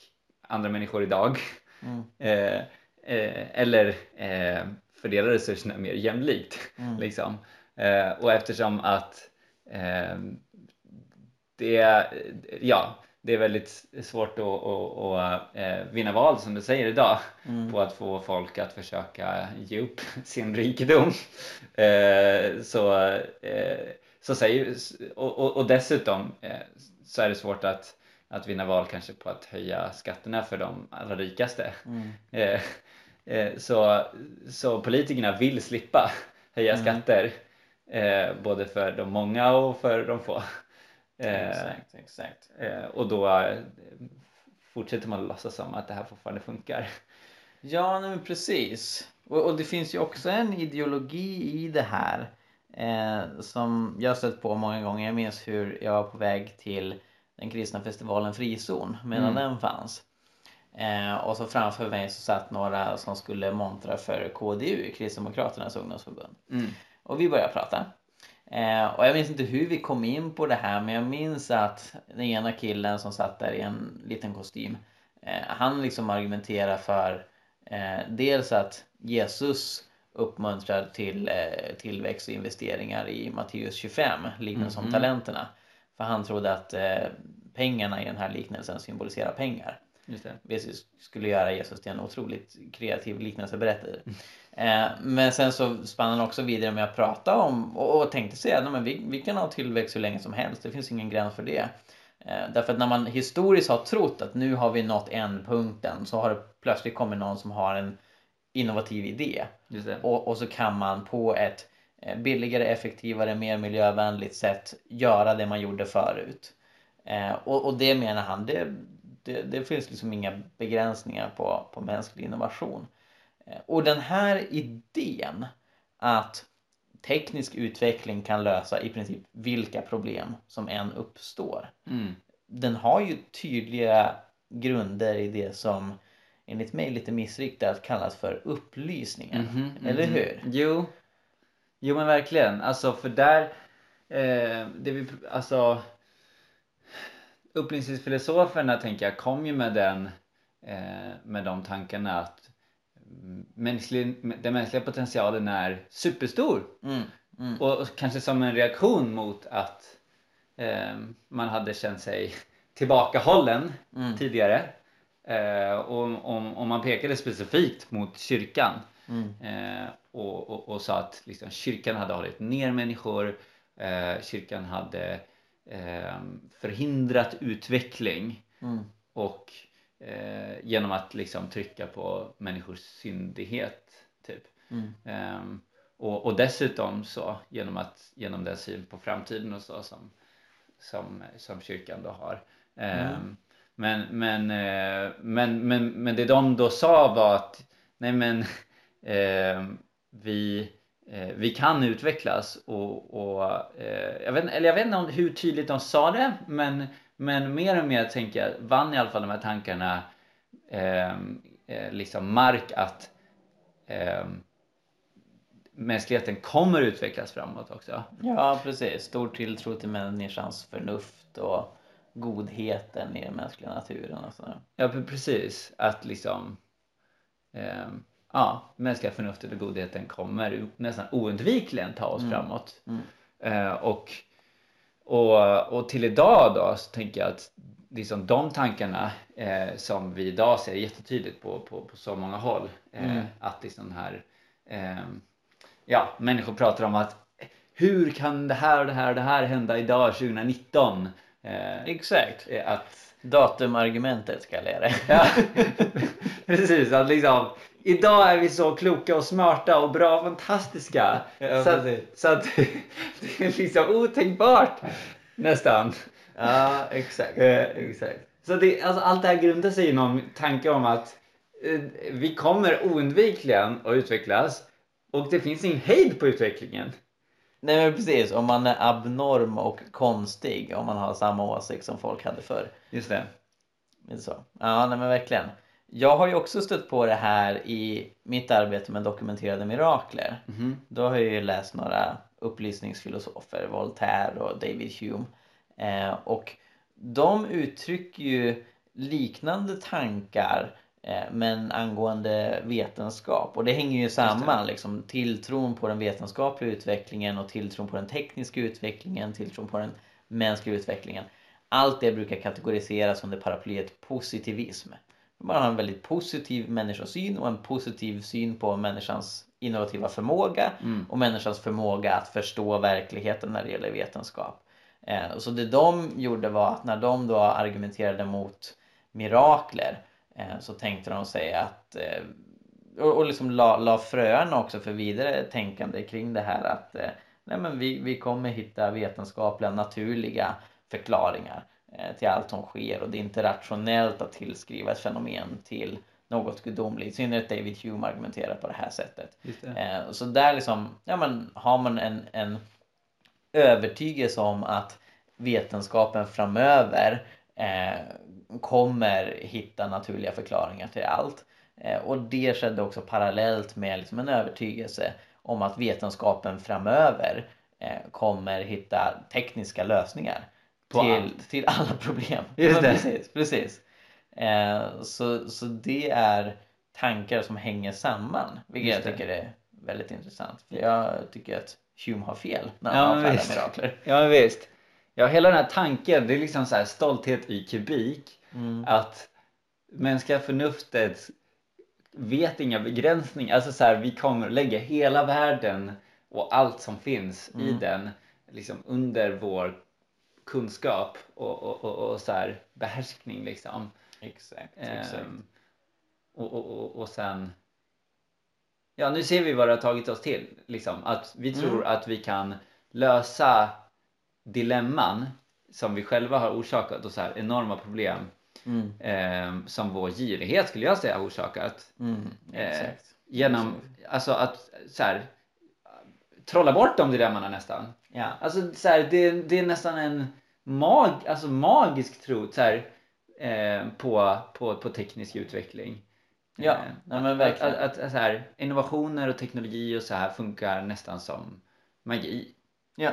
andra 0.47 0.69
människor 0.69 1.03
idag. 1.03 1.38
Mm. 1.83 2.03
Eller 3.53 3.95
fördela 5.01 5.29
resurserna 5.29 5.77
mer 5.77 5.93
jämlikt. 5.93 6.59
Mm. 6.77 6.97
Liksom. 7.00 7.38
Och 8.19 8.31
eftersom 8.33 8.79
att 8.79 9.29
det, 11.55 12.05
ja, 12.61 13.00
det 13.21 13.33
är 13.33 13.37
väldigt 13.37 13.85
svårt 14.01 14.39
att, 14.39 14.45
att, 14.45 14.97
att 14.97 15.55
eh, 15.55 15.85
vinna 15.91 16.11
val 16.11 16.39
som 16.39 16.53
du 16.53 16.61
säger 16.61 16.87
idag 16.87 17.19
Mm. 17.45 17.71
på 17.71 17.81
att 17.81 17.93
få 17.93 18.21
folk 18.21 18.57
att 18.57 18.73
försöka 18.73 19.47
ge 19.65 19.79
upp 19.79 20.01
sin 20.23 20.55
rikedom. 20.55 21.11
Eh, 21.73 22.61
så, 22.63 22.97
eh, 23.41 23.77
så 24.21 24.35
säger, 24.35 24.75
och, 25.15 25.57
och, 25.57 25.67
dessutom 25.67 26.31
så 27.05 27.21
är 27.21 27.29
det 27.29 27.35
svårt 27.35 27.63
att, 27.63 27.95
att 28.27 28.47
vinna 28.47 28.65
val 28.65 28.85
kanske 28.91 29.13
på 29.13 29.29
att 29.29 29.45
höja 29.45 29.91
skatterna 29.93 30.43
för 30.43 30.57
de 30.57 30.87
allra 30.91 31.15
rikaste. 31.15 31.73
Mm. 31.85 32.59
Så, 33.57 34.05
så 34.49 34.81
politikerna 34.81 35.37
vill 35.37 35.61
slippa 35.61 36.11
höja 36.55 36.73
Mm. 36.73 36.83
skatter 36.85 37.31
både 38.43 38.65
för 38.65 38.91
de 38.91 39.09
många 39.09 39.51
och 39.51 39.81
för 39.81 40.03
de 40.03 40.19
få. 40.19 40.43
Eh, 41.21 41.49
Exakt, 41.49 41.95
exakt. 41.95 42.49
eh, 42.59 42.83
och 42.85 43.07
då 43.07 43.39
eh, 43.39 43.59
fortsätter 44.73 45.07
man 45.07 45.19
att 45.21 45.27
låtsas 45.27 45.55
som 45.55 45.73
att 45.73 45.87
det 45.87 45.93
här 45.93 46.03
fortfarande 46.03 46.41
funkar. 46.41 46.87
Ja, 47.61 47.99
nej, 47.99 48.09
men 48.09 48.19
precis. 48.19 49.11
Och, 49.29 49.45
och 49.45 49.57
det 49.57 49.63
finns 49.63 49.95
ju 49.95 49.99
också 49.99 50.29
en 50.29 50.53
ideologi 50.53 51.51
i 51.63 51.67
det 51.67 51.81
här 51.91 52.29
eh, 52.73 53.39
som 53.41 53.95
jag 53.99 54.09
har 54.09 54.15
stött 54.15 54.41
på 54.41 54.55
många 54.55 54.81
gånger. 54.81 55.05
Jag 55.05 55.15
minns 55.15 55.47
hur 55.47 55.83
jag 55.83 55.91
var 56.03 56.03
på 56.11 56.17
väg 56.17 56.57
till 56.57 56.99
den 57.35 57.49
kristna 57.49 57.81
festivalen 57.81 58.33
Frizon 58.33 58.97
medan 59.05 59.29
Mm. 59.29 59.35
den 59.43 59.59
fanns. 59.59 60.03
Eh, 60.77 61.15
och 61.15 61.37
så 61.37 61.45
framför 61.45 61.89
mig 61.89 62.09
så 62.09 62.21
satt 62.21 62.51
några 62.51 62.97
som 62.97 63.15
skulle 63.15 63.51
montra 63.53 63.97
för 63.97 64.31
KDU, 64.35 64.91
Kristdemokraternas 64.95 65.75
ungdomsförbund. 65.75 66.35
Mm. 66.51 66.67
Och 67.03 67.19
vi 67.21 67.29
började 67.29 67.53
prata. 67.53 67.85
Eh, 68.51 68.86
och 68.86 69.08
jag 69.08 69.13
minns 69.15 69.29
inte 69.29 69.43
hur 69.43 69.67
vi 69.67 69.81
kom 69.81 70.03
in 70.03 70.34
på 70.34 70.46
det 70.48 70.55
här 70.55 70.81
men 70.81 70.96
jag 70.96 71.03
minns 71.05 71.51
att 71.51 71.96
den 72.08 72.22
ena 72.22 72.51
killen 72.51 73.00
som 73.00 73.12
satt 73.12 73.39
där 73.39 73.51
i 73.51 73.62
en 73.62 74.01
liten 74.05 74.34
kostym 74.34 74.77
eh, 75.22 75.41
han 75.48 75.81
liksom 75.81 76.10
argumenterar 76.10 76.77
för 76.77 77.25
eh, 77.65 78.00
dels 78.10 78.51
att 78.51 78.84
Jesus 78.98 79.84
uppmuntrar 80.13 80.89
till 80.93 81.27
eh, 81.27 81.75
tillväxt 81.77 82.27
och 82.27 82.34
investeringar 82.34 83.08
i 83.10 83.29
Matteus 83.29 83.75
25, 83.75 84.20
liknelsen 84.39 84.79
om 84.79 84.86
Mhm. 84.86 84.93
talenterna. 84.93 85.48
För 85.98 86.03
han 86.03 86.24
trodde 86.24 86.53
att 86.53 86.74
eh, 86.74 87.08
pengarna 87.53 88.01
i 88.01 88.05
den 88.05 88.17
här 88.17 88.29
liknelsen 88.34 88.79
symboliserar 88.79 89.31
pengar. 89.31 89.79
Just 90.05 90.24
det. 90.24 90.34
Vilket 90.41 90.75
skulle 91.00 91.29
göra 91.29 91.53
Jesus 91.53 91.81
till 91.81 91.91
en 91.91 92.00
otroligt 92.00 92.55
kreativ 92.74 93.20
liknelseberättare. 93.20 94.00
Eh, 94.58 94.86
men 95.01 95.31
sen 95.31 95.51
så 95.51 95.86
spann 95.86 96.10
han 96.10 96.27
också 96.27 96.41
vidare 96.41 96.72
med 96.72 96.84
att 96.84 96.96
prata 96.96 97.38
om 97.38 97.77
och, 97.77 98.12
tänkte 98.12 98.38
säga 98.38 98.60
att 98.60 98.84
vi, 98.84 99.05
vi 99.08 99.22
kan 99.22 99.38
ha 99.38 99.48
tillväxt 99.48 99.96
hur 99.96 100.01
länge 100.01 100.20
som 100.20 100.34
helst, 100.34 100.63
det 100.63 100.72
finns 100.72 100.91
ingen 100.91 101.10
gräns 101.10 101.36
för 101.36 101.43
det. 101.43 101.70
Eh, 102.20 102.53
därför 102.53 102.74
att 102.74 102.79
när 102.79 102.88
man 102.88 103.05
historiskt 103.05 103.70
har 103.70 103.77
trott 103.77 104.22
att 104.22 104.34
nu 104.34 104.55
har 104.55 104.72
vi 104.72 104.84
nått 104.84 105.10
en 105.10 105.46
punkten 105.46 106.05
så 106.05 106.22
har 106.22 106.29
det 106.29 106.41
plötsligt 106.62 106.96
kommit 106.96 107.20
någon 107.20 107.38
som 107.38 107.51
har 107.51 107.75
en 107.75 107.98
innovativ 108.53 109.05
idé. 109.05 109.46
Och, 110.01 110.27
och 110.27 110.38
så 110.38 110.48
kan 110.48 110.77
man 110.77 111.05
på 111.05 111.36
ett 111.36 111.67
eh, 112.01 112.17
billigare, 112.17 112.65
effektivare, 112.65 113.36
mer 113.36 113.58
miljövänligt 113.58 114.36
sätt 114.36 114.74
göra 114.89 115.36
det 115.36 115.46
man 115.46 115.62
gjorde 115.62 115.86
förut. 115.86 116.53
Och, 117.43 117.65
och 117.65 117.77
det 117.77 117.96
menar 117.96 118.22
han, 118.22 118.46
det, 118.46 118.75
det, 119.24 119.41
det 119.41 119.63
finns 119.63 119.89
liksom 119.89 120.13
inga 120.13 120.41
begränsningar 120.58 121.31
på, 121.38 121.70
på 121.74 121.81
mänsklig 121.81 122.25
innovation. 122.25 122.88
Och 123.65 123.84
den 123.84 124.00
här 124.00 124.53
idén 124.53 125.46
att 125.98 126.46
teknisk 127.01 127.55
utveckling 127.55 128.22
kan 128.22 128.43
lösa 128.43 128.81
i 128.81 128.89
princip 128.89 129.22
vilka 129.31 129.81
problem 129.81 130.36
som 130.48 130.67
än 130.67 130.93
uppstår. 130.93 131.70
Mm. 131.88 132.15
Den 132.48 132.75
har 132.75 133.01
ju 133.01 133.17
tydliga 133.41 134.15
grunder 134.50 135.15
i 135.15 135.27
det 135.27 135.55
som 135.55 135.93
enligt 136.46 136.74
mig 136.74 136.89
lite 136.89 137.12
missriktat 137.12 137.81
kallas 137.81 138.15
för 138.15 138.41
upplysningen. 138.46 139.41
Mhm, 139.41 139.88
Eller 139.88 140.08
mhm. 140.08 140.13
hur? 140.13 140.41
Jo. 140.46 140.86
Jo 141.79 141.96
men 141.96 142.08
verkligen. 142.08 142.62
Alltså 142.62 142.93
för 142.93 143.10
där, 143.10 143.41
eh, 144.10 144.67
det 144.79 144.91
vi, 144.91 145.08
alltså 145.31 145.81
upplysningsfilosoferna 147.53 148.77
tänker 148.77 149.05
jag 149.05 149.17
kom 149.17 149.46
ju 149.46 149.53
med 149.53 149.74
den, 149.74 150.10
eh, 150.67 151.12
med 151.24 151.43
de 151.46 151.63
tankarna 151.63 152.20
att 152.20 152.39
mm, 152.39 152.50
mänsklig, 153.55 154.15
den 154.43 154.53
mänskliga 154.53 154.81
potentialen 154.83 155.47
är 155.47 155.85
superstor. 155.89 156.63
Mm, 156.83 157.01
mm, 157.39 157.61
Och 157.61 157.87
kanske 157.95 158.21
som 158.21 158.43
en 158.43 158.55
reaktion 158.55 159.13
mot 159.13 159.45
att 159.45 159.83
eh, 160.57 160.97
man 161.27 161.49
hade 161.49 161.73
känt 161.73 161.99
sig 161.99 162.33
tillbakahållen 162.73 163.73
Mm. 163.95 164.17
tidigare. 164.17 164.69
Eh, 165.27 165.73
och 165.73 166.03
om, 166.23 166.55
om 166.55 166.67
man 166.67 166.81
pekade 166.81 167.15
specifikt 167.15 167.91
mot 167.91 168.17
kyrkan 168.17 168.79
mm, 169.07 169.33
eh, 169.41 169.89
och, 170.11 170.49
och, 170.49 170.69
och 170.69 170.81
sa 170.81 170.99
att 170.99 171.21
liksom, 171.25 171.49
kyrkan 171.49 171.95
hade 171.95 172.13
hållit 172.13 172.39
ner 172.39 172.71
människor, 172.71 173.37
eh, 173.79 174.21
kyrkan 174.21 174.63
hade 174.65 175.19
eh, 175.69 176.15
förhindrat 176.61 177.35
utveckling 177.39 178.43
mm, 178.61 178.79
och 179.13 179.53
eh, 180.01 180.55
genom 180.63 180.91
att 180.91 181.13
liksom 181.13 181.50
trycka 181.50 181.88
på 181.88 182.34
människors 182.38 182.79
syndighet 182.79 183.91
typ. 184.27 184.43
mm, 184.72 184.93
Ehm, 185.05 185.62
och, 185.98 186.25
och 186.25 186.36
dessutom 186.38 187.03
så 187.03 187.36
genom 187.50 187.77
att 187.77 188.12
genom 188.15 188.43
den 188.43 188.58
syn 188.58 188.86
på 188.86 188.98
framtiden 188.98 189.53
och 189.53 189.62
så 189.62 189.84
som, 189.84 190.12
som, 190.79 191.24
som 191.38 191.62
kyrkan 191.62 192.00
då 192.03 192.10
har. 192.10 192.43
Ehm, 192.75 193.08
Mm. 193.15 193.38
men, 193.75 194.01
men, 194.12 194.51
eh, 194.51 195.12
men, 195.22 195.67
men, 195.67 195.88
men 195.89 196.15
det 196.15 196.25
de 196.25 196.55
då 196.55 196.70
sa 196.70 197.13
var 197.13 197.36
att 197.36 197.67
nej 197.98 198.12
men 198.12 198.43
ehm, 199.05 199.77
vi, 200.10 200.72
eh, 201.08 201.29
vi 201.36 201.50
kan 201.50 201.84
utvecklas 201.84 202.55
och, 202.65 203.13
och 203.24 203.43
eh, 203.81 204.22
jag, 204.24 204.31
vet, 204.34 204.46
eller 204.46 204.67
jag 204.67 204.75
vet 204.75 204.86
inte 204.86 204.98
om 204.98 205.10
hur 205.10 205.29
tydligt 205.34 205.67
de 205.67 205.79
sa 205.79 206.12
det 206.12 206.34
men, 206.48 206.88
men 207.21 207.53
mer 207.55 207.79
och 207.81 207.87
mer 207.87 208.05
tänker 208.05 208.39
jag 208.47 208.67
vann 208.67 208.93
i 208.93 208.97
alla 208.97 209.09
fall 209.09 209.21
de 209.21 209.31
här 209.31 209.37
tankarna 209.37 210.03
ehm, 210.71 211.41
eh, 211.67 211.91
liksom 211.91 212.33
mark 212.33 212.71
att 212.75 213.09
ehm, 213.87 214.43
mänskligheten 215.71 216.35
kommer 216.35 216.81
utvecklas 216.81 217.31
framåt 217.31 217.71
också. 217.71 218.03
Ja, 218.21 218.59
precis. 218.63 219.03
Stor 219.03 219.27
tilltro 219.27 219.75
till 219.75 219.89
människans 219.89 220.65
förnuft 220.65 221.37
och 221.37 221.77
godheten 222.13 223.17
i 223.17 223.23
den 223.25 223.33
mänskliga 223.33 223.73
naturen 223.73 224.17
och 224.23 224.33
sådär. 224.33 224.59
Ja, 224.75 224.87
pre- 224.87 225.05
precis. 225.05 225.73
Att 225.77 226.05
liksom 226.05 226.57
ehm, 227.53 228.03
ja, 228.33 228.73
mänskliga 228.75 229.11
förnuftet 229.11 229.51
och 229.51 229.59
godheten 229.59 230.05
kommer 230.07 230.67
nästan 230.77 231.05
oundvikligen 231.11 231.93
ta 231.93 232.05
oss 232.05 232.21
Mm. 232.21 232.31
framåt. 232.31 232.81
Mm. 232.87 233.01
Eh, 233.39 233.73
och, 233.73 234.11
och, 235.05 235.67
och 235.74 235.89
till 235.89 236.03
idag 236.03 236.55
då 236.55 236.75
så 236.77 236.91
tänker 236.91 237.22
jag 237.22 237.29
att 237.29 237.51
liksom 237.89 238.25
de 238.25 238.50
tankarna 238.50 239.12
eh, 239.38 239.75
som 239.75 240.13
vi 240.13 240.27
idag 240.27 240.60
ser 240.60 240.74
jättetydligt 240.74 241.41
på, 241.41 241.60
på, 241.60 241.81
på 241.81 241.98
så 241.98 242.15
många 242.15 242.38
håll. 242.38 242.70
Eh, 242.93 243.03
Mm. 243.12 243.25
Att 243.39 243.63
liksom 243.63 243.84
den 243.89 243.98
här, 243.98 244.24
ehm, 244.70 245.22
ja, 245.86 246.15
människor 246.20 246.53
pratar 246.53 246.84
om 246.86 246.96
att 246.96 247.15
hur 247.74 248.12
kan 248.12 248.48
det 248.48 248.53
här 248.53 248.79
och 248.79 248.86
det 248.86 248.93
här 248.93 249.10
och 249.10 249.15
det 249.15 249.22
här 249.22 249.43
hända 249.43 249.77
idag 249.77 250.13
2019? 250.13 251.10
Eh, 251.43 251.84
Exakt. 251.84 252.48
eh, 252.50 252.72
att 252.72 253.10
Datumargumentet 253.21 254.49
kallar 254.49 254.71
jag 254.71 254.81
det. 254.81 254.95
Ja, 255.07 255.27
precis. 256.45 256.91
Att 256.91 257.09
liksom, 257.09 257.47
idag 257.83 258.31
är 258.31 258.37
vi 258.37 258.49
så 258.49 258.75
kloka 258.75 259.15
och 259.15 259.23
smarta 259.23 259.79
och 259.79 259.91
bra 259.91 260.19
och 260.19 260.23
fantastiska. 260.23 261.21
Ja, 261.37 261.63
så, 261.63 261.69
att, 261.69 261.85
så 262.15 262.27
att 262.27 262.47
det 262.55 263.45
är 263.45 263.57
liksom 263.57 263.95
otänkbart 263.95 264.81
nästan. 265.35 265.93
Ja, 266.35 266.85
exakt. 266.91 267.37
Eh, 267.37 267.61
exakt. 267.61 268.19
Så 268.43 268.55
det, 268.55 268.81
alltså, 268.81 269.01
allt 269.01 269.21
det 269.21 269.27
här 269.27 269.41
grundar 269.41 269.69
sig 269.69 269.89
i 269.89 269.93
någon 269.93 270.21
tanke 270.35 270.69
om 270.69 270.85
att 270.85 271.15
eh, 271.63 271.79
vi 272.11 272.35
kommer 272.35 272.85
oundvikligen 272.85 273.79
att 273.85 273.93
utvecklas 273.93 274.63
och 275.11 275.27
det 275.31 275.39
finns 275.39 275.63
ingen 275.63 275.79
hejd 275.79 276.19
på 276.19 276.27
utvecklingen. 276.27 276.91
Nej 277.63 277.85
men 277.85 277.93
precis, 277.93 278.31
om 278.31 278.45
man 278.45 278.67
är 278.67 278.75
abnorm 278.79 279.57
och 279.57 279.79
konstig 279.91 280.73
om 280.77 280.85
man 280.85 280.97
har 280.97 281.13
samma 281.13 281.43
åsikt 281.43 281.85
som 281.85 281.97
folk 281.97 282.25
hade 282.25 282.41
förr. 282.41 282.71
Just 282.89 283.09
det. 283.09 283.23
Är 284.09 284.17
så? 284.17 284.43
Ja, 284.59 284.85
nej 284.85 284.97
men 284.97 285.09
verkligen. 285.09 285.45
Jag 285.85 286.17
har 286.17 286.27
ju 286.27 286.35
också 286.35 286.61
stött 286.61 286.89
på 286.89 287.05
det 287.05 287.13
här 287.13 287.67
i 287.67 288.13
mitt 288.23 288.51
arbete 288.51 288.91
med 288.91 289.03
dokumenterade 289.03 289.65
mirakler. 289.65 290.43
Mhm. 290.45 290.81
Då 290.87 291.07
har 291.07 291.15
jag 291.15 291.33
ju 291.33 291.41
läst 291.41 291.75
några 291.75 292.17
upplysningsfilosofer, 292.37 293.67
Voltaire 293.71 294.39
och 294.39 294.59
David 294.59 294.91
Hume. 294.99 295.25
Eh, 295.77 296.17
och 296.23 296.55
de 296.95 297.45
uttrycker 297.45 298.23
ju 298.23 298.63
liknande 298.93 299.75
tankar 299.75 300.75
men 301.31 301.72
angående 301.72 302.62
vetenskap 302.65 303.58
och 303.58 303.63
det 303.65 303.74
hänger 303.74 304.01
ju 304.01 304.10
samman 304.10 304.65
liksom 304.67 305.03
tilltron 305.08 305.75
på 305.75 305.88
den 305.88 306.00
vetenskapliga 306.00 306.72
utvecklingen 306.72 307.38
och 307.38 307.50
tilltron 307.50 307.88
på 307.88 307.96
den 307.96 308.08
tekniska 308.08 308.62
utvecklingen, 308.62 309.34
tilltron 309.34 309.67
på 309.67 309.77
den 309.77 309.91
mänskliga 310.27 310.75
utvecklingen. 310.75 311.24
Allt 311.70 312.00
det 312.01 312.12
brukar 312.12 312.36
kategoriseras 312.36 313.24
under 313.24 313.38
paraplyet 313.38 314.01
positivism. 314.01 314.89
Man 315.38 315.62
har 315.62 315.70
en 315.70 315.75
väldigt 315.75 316.03
positiv 316.03 316.70
människosyn 316.70 317.38
och 317.38 317.48
en 317.48 317.58
positiv 317.58 318.22
syn 318.22 318.55
på 318.55 318.77
människans 318.77 319.46
innovativa 319.60 320.10
förmåga 320.10 320.72
Mm. 320.81 321.05
och 321.10 321.17
människans 321.17 321.60
förmåga 321.60 322.13
att 322.13 322.27
förstå 322.27 322.77
verkligheten 322.77 323.50
när 323.53 323.63
det 323.63 323.70
gäller 323.70 323.91
vetenskap. 323.91 324.63
Eh, 325.08 325.38
Så 325.38 325.51
det 325.51 325.65
de 325.65 326.12
gjorde 326.15 326.50
var 326.50 326.67
att 326.67 326.84
när 326.84 326.98
de 326.98 327.27
då 327.27 327.38
argumenterade 327.39 328.25
mot 328.25 328.74
mirakler 329.12 329.91
eh, 329.91 330.10
så 330.59 330.73
tänkte 330.73 331.09
de 331.09 331.25
sig 331.25 331.53
att 331.53 331.95
eh, 331.95 332.23
och 332.97 333.17
och 333.17 333.25
liksom 333.25 333.51
la, 333.51 333.77
la 333.77 333.97
fröna 333.97 334.59
också 334.59 334.79
för 334.79 334.91
vidare 334.91 335.43
tänkande 335.43 336.03
kring 336.03 336.33
det 336.33 336.41
här 336.41 336.63
att 336.63 336.95
eh, 336.95 337.09
nej 337.43 337.57
men 337.57 337.79
vi, 337.79 338.00
vi 338.00 338.17
kommer 338.17 338.50
hitta 338.50 338.91
vetenskapliga 338.91 339.71
naturliga 339.71 340.55
förklaringar 340.91 341.63
eh, 341.91 342.15
till 342.17 342.27
allt 342.27 342.50
som 342.50 342.63
sker 342.63 343.01
och 343.01 343.09
det 343.09 343.17
är 343.17 343.23
inte 343.23 343.43
rationellt 343.43 344.21
att 344.21 344.33
tillskriva 344.33 344.91
ett 344.91 345.00
fenomen 345.00 345.57
till 345.63 345.97
något 346.27 346.63
gudomligt. 346.63 347.07
I 347.07 347.11
synnerhet 347.11 347.50
David 347.50 347.77
Hume 347.77 348.07
argumenterar 348.07 348.55
på 348.55 348.67
det 348.67 348.73
här 348.73 348.89
sättet. 348.89 349.38
Det. 349.61 349.67
Eh, 349.67 350.11
så 350.11 350.25
där 350.25 350.53
liksom, 350.53 350.89
ja 351.03 351.17
men 351.17 351.51
har 351.53 351.77
man 351.77 352.00
en, 352.00 352.21
en 352.31 352.57
övertygelse 353.53 354.41
om 354.41 354.63
att 354.63 355.00
vetenskapen 355.38 356.27
framöver 356.27 357.11
eh, 357.11 357.40
kommer 358.62 359.34
hitta 359.41 359.88
naturliga 359.88 360.31
förklaringar 360.31 360.88
till 360.88 361.03
allt. 361.03 361.46
Eh, 361.81 362.01
och 362.01 362.17
det 362.22 362.53
skedde 362.53 362.81
också 362.81 363.01
parallellt 363.01 363.75
med 363.75 364.00
liksom 364.00 364.20
en 364.20 364.29
övertygelse 364.29 365.13
om 365.41 365.62
att 365.62 365.77
vetenskapen 365.77 366.60
framöver 366.60 367.48
eh, 367.79 368.10
kommer 368.12 368.62
hitta 368.62 369.24
tekniska 369.34 369.84
lösningar 369.84 370.50
På 370.89 371.01
till, 371.01 371.12
allt. 371.12 371.50
till 371.50 371.63
alla 371.67 371.93
problem. 372.00 372.43
Just 372.55 372.81
det. 372.81 372.91
Precis, 372.91 373.34
precis. 373.34 373.79
Eh, 374.38 375.01
så, 375.01 375.50
så 375.50 375.65
det 375.65 376.10
är 376.12 376.55
tankar 376.93 377.41
som 377.41 377.55
hänger 377.58 377.91
samman, 377.91 378.60
vilket 378.67 378.93
jag 378.93 379.03
tycker 379.03 379.27
är 379.27 379.51
väldigt 379.86 380.12
intressant. 380.12 380.62
För 380.70 380.75
jag 380.75 381.13
tycker 381.31 381.58
att 381.58 381.77
Hume 382.05 382.25
har 382.25 382.36
fel 382.36 382.72
när 382.79 382.96
Ja, 382.96 383.05
han 383.05 383.22
men 383.22 383.31
avfärdar 383.31 383.55
mirakler. 383.55 383.96
Ja 384.03 384.27
visst. 384.27 384.67
Ja 385.21 385.27
hela 385.27 385.49
den 385.49 385.57
här 385.57 385.69
tanken 385.71 386.27
det 386.27 386.33
är 386.33 386.39
liksom 386.39 386.65
så 386.65 386.75
här 386.75 386.85
stolthet 386.85 387.49
i 387.49 387.63
kubik. 387.63 388.39
Mm. 388.53 388.85
Att 388.87 389.29
mänskliga 389.91 390.39
förnuftet 390.39 391.29
vet 392.11 392.59
inga 392.59 392.79
begränsningar. 392.79 393.55
Alltså 393.55 393.71
så 393.71 393.83
här, 393.83 393.95
vi 393.95 394.11
kommer 394.15 394.49
lägga 394.49 394.79
hela 394.79 395.25
världen 395.25 395.91
och 396.29 396.55
allt 396.55 396.81
som 396.81 396.97
finns 396.99 397.49
i 397.49 397.61
Mm. 397.61 397.79
den 397.79 398.09
liksom 398.51 398.77
under 398.85 399.31
vår 399.31 399.83
kunskap 400.45 401.17
och, 401.33 401.63
och, 401.63 401.83
och, 401.85 402.11
och 402.11 402.21
så 402.21 402.31
här 402.31 402.63
behärskning 402.73 403.43
liksom. 403.45 403.91
Exakt, 404.21 404.73
Ehm, 404.77 405.43
och, 406.33 406.53
och, 406.53 406.65
och, 406.65 406.95
och 406.95 407.09
sen 407.09 407.51
Ja 408.96 409.09
nu 409.09 409.24
ser 409.24 409.43
vi 409.43 409.53
vad 409.53 409.67
det 409.67 409.74
har 409.74 409.81
tagit 409.81 410.07
oss 410.09 410.22
till 410.22 410.48
liksom 410.65 411.03
att 411.03 411.35
vi 411.37 411.53
tror 411.53 411.72
Mm. 411.77 411.87
att 411.98 412.07
vi 412.07 412.17
kan 412.17 412.55
lösa 412.91 413.69
dilemman 414.43 415.25
som 415.71 415.95
vi 415.95 416.03
själva 416.03 416.39
har 416.39 416.49
orsakat 416.51 417.05
och 417.05 417.11
så 417.11 417.21
här 417.21 417.33
enorma 417.37 417.77
problem 417.77 418.17
Mm. 418.65 418.93
ehm, 418.99 419.67
som 419.67 419.89
vår 419.89 420.09
girighet 420.11 420.69
skulle 420.69 420.85
jag 420.85 420.97
säga 420.97 421.17
har 421.17 421.25
orsakat 421.25 421.93
Mm. 421.99 422.27
Eh, 422.53 422.89
genom 423.27 423.75
alltså 424.09 424.31
att 424.31 424.69
så 424.89 425.03
här 425.03 425.25
trolla 426.45 426.73
bort 426.73 426.97
de 426.97 427.11
dilemmana 427.11 427.49
nästan 427.49 427.93
Ja. 428.13 428.25
Alltså 428.41 428.73
så 428.73 428.87
här, 428.87 429.07
det, 429.11 429.31
det 429.31 429.59
är 429.59 429.65
nästan 429.65 429.97
en 429.97 430.27
mag, 430.63 431.27
alltså 431.27 431.47
magisk 431.47 432.21
tro 432.21 432.51
så 432.51 432.61
här, 432.61 432.89
eh, 433.39 433.87
på, 433.97 434.37
på, 434.53 434.75
på 434.75 434.89
teknisk 434.89 435.35
utveckling. 435.35 436.01
Ja, 436.57 436.71
Eh, 436.71 436.79
nej, 437.05 437.21
men 437.21 437.25
att, 437.25 437.37
verkligen. 437.37 437.73
att, 437.75 437.97
att, 437.97 438.11
så 438.11 438.17
här, 438.17 438.51
innovationer 438.57 439.27
och 439.27 439.37
teknologi 439.37 439.97
och 439.97 440.01
så 440.03 440.15
här 440.15 440.29
funkar 440.29 440.81
nästan 440.81 441.19
som 441.19 441.61
magi. 442.03 442.55
Ja, 442.95 443.11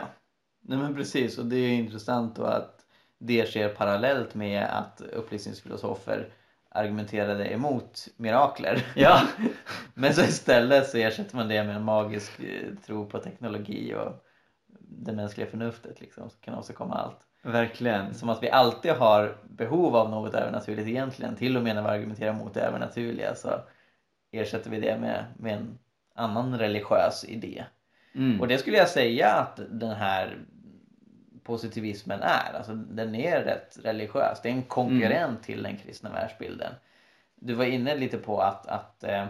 nej 0.68 0.78
men 0.78 0.94
precis 0.94 1.38
och 1.38 1.46
det 1.46 1.56
är 1.56 1.74
intressant 1.74 2.36
då 2.36 2.44
att 2.44 2.84
det 3.18 3.46
sker 3.46 3.68
parallellt 3.68 4.34
med 4.34 4.64
att 4.64 5.00
upplysningsfilosofer 5.00 6.28
argumenterade 6.68 7.52
emot 7.52 8.08
mirakler. 8.16 8.86
Ja, 8.94 9.22
Men 9.94 10.14
så 10.14 10.20
istället 10.20 10.88
så 10.88 10.98
ersätter 10.98 11.36
man 11.36 11.48
det 11.48 11.64
med 11.64 11.76
en 11.76 11.84
magisk 11.84 12.40
eh, 12.40 12.74
tro 12.86 13.06
på 13.06 13.18
teknologi 13.18 13.94
och 13.94 14.24
det 14.80 15.12
mänskliga 15.12 15.46
förnuftet 15.46 16.00
liksom 16.00 16.30
som 16.30 16.40
kan 16.40 16.54
åstadkomma 16.54 16.94
allt. 16.94 17.18
verkligen. 17.42 18.14
Som 18.14 18.28
att 18.28 18.42
vi 18.42 18.50
alltid 18.50 18.92
har 18.92 19.36
behov 19.48 19.96
av 19.96 20.10
något 20.10 20.34
övernaturligt 20.34 20.88
egentligen. 20.88 21.36
Till 21.36 21.56
och 21.56 21.62
med 21.62 21.74
när 21.74 21.82
vi 21.82 21.88
argumenterar 21.88 22.32
mot 22.32 22.54
det 22.54 22.60
övernaturliga 22.60 23.34
så 23.34 23.48
ersätter 24.32 24.70
vi 24.70 24.80
det 24.80 24.98
med, 24.98 25.24
med 25.38 25.54
en 25.54 25.78
annan 26.14 26.58
religiös 26.58 27.24
idé. 27.28 27.64
Mm. 28.14 28.40
Och 28.40 28.48
det 28.48 28.58
skulle 28.58 28.76
jag 28.76 28.88
säga 28.88 29.32
att 29.32 29.60
den 29.70 29.96
här 29.96 30.38
positivismen 31.48 32.22
är. 32.22 32.52
Alltså 32.56 32.74
den 32.74 33.14
är 33.14 33.44
rätt 33.44 33.78
religiös. 33.84 34.40
Det 34.42 34.48
är 34.48 34.52
en 34.52 34.62
konkurrent 34.62 35.42
till 35.42 35.62
den 35.62 35.76
kristna 35.76 36.10
världsbilden. 36.10 36.72
Du 37.34 37.54
var 37.54 37.64
inne 37.64 37.94
lite 37.94 38.18
på 38.18 38.40
att, 38.40 38.66
att 38.66 39.04
eh, 39.04 39.26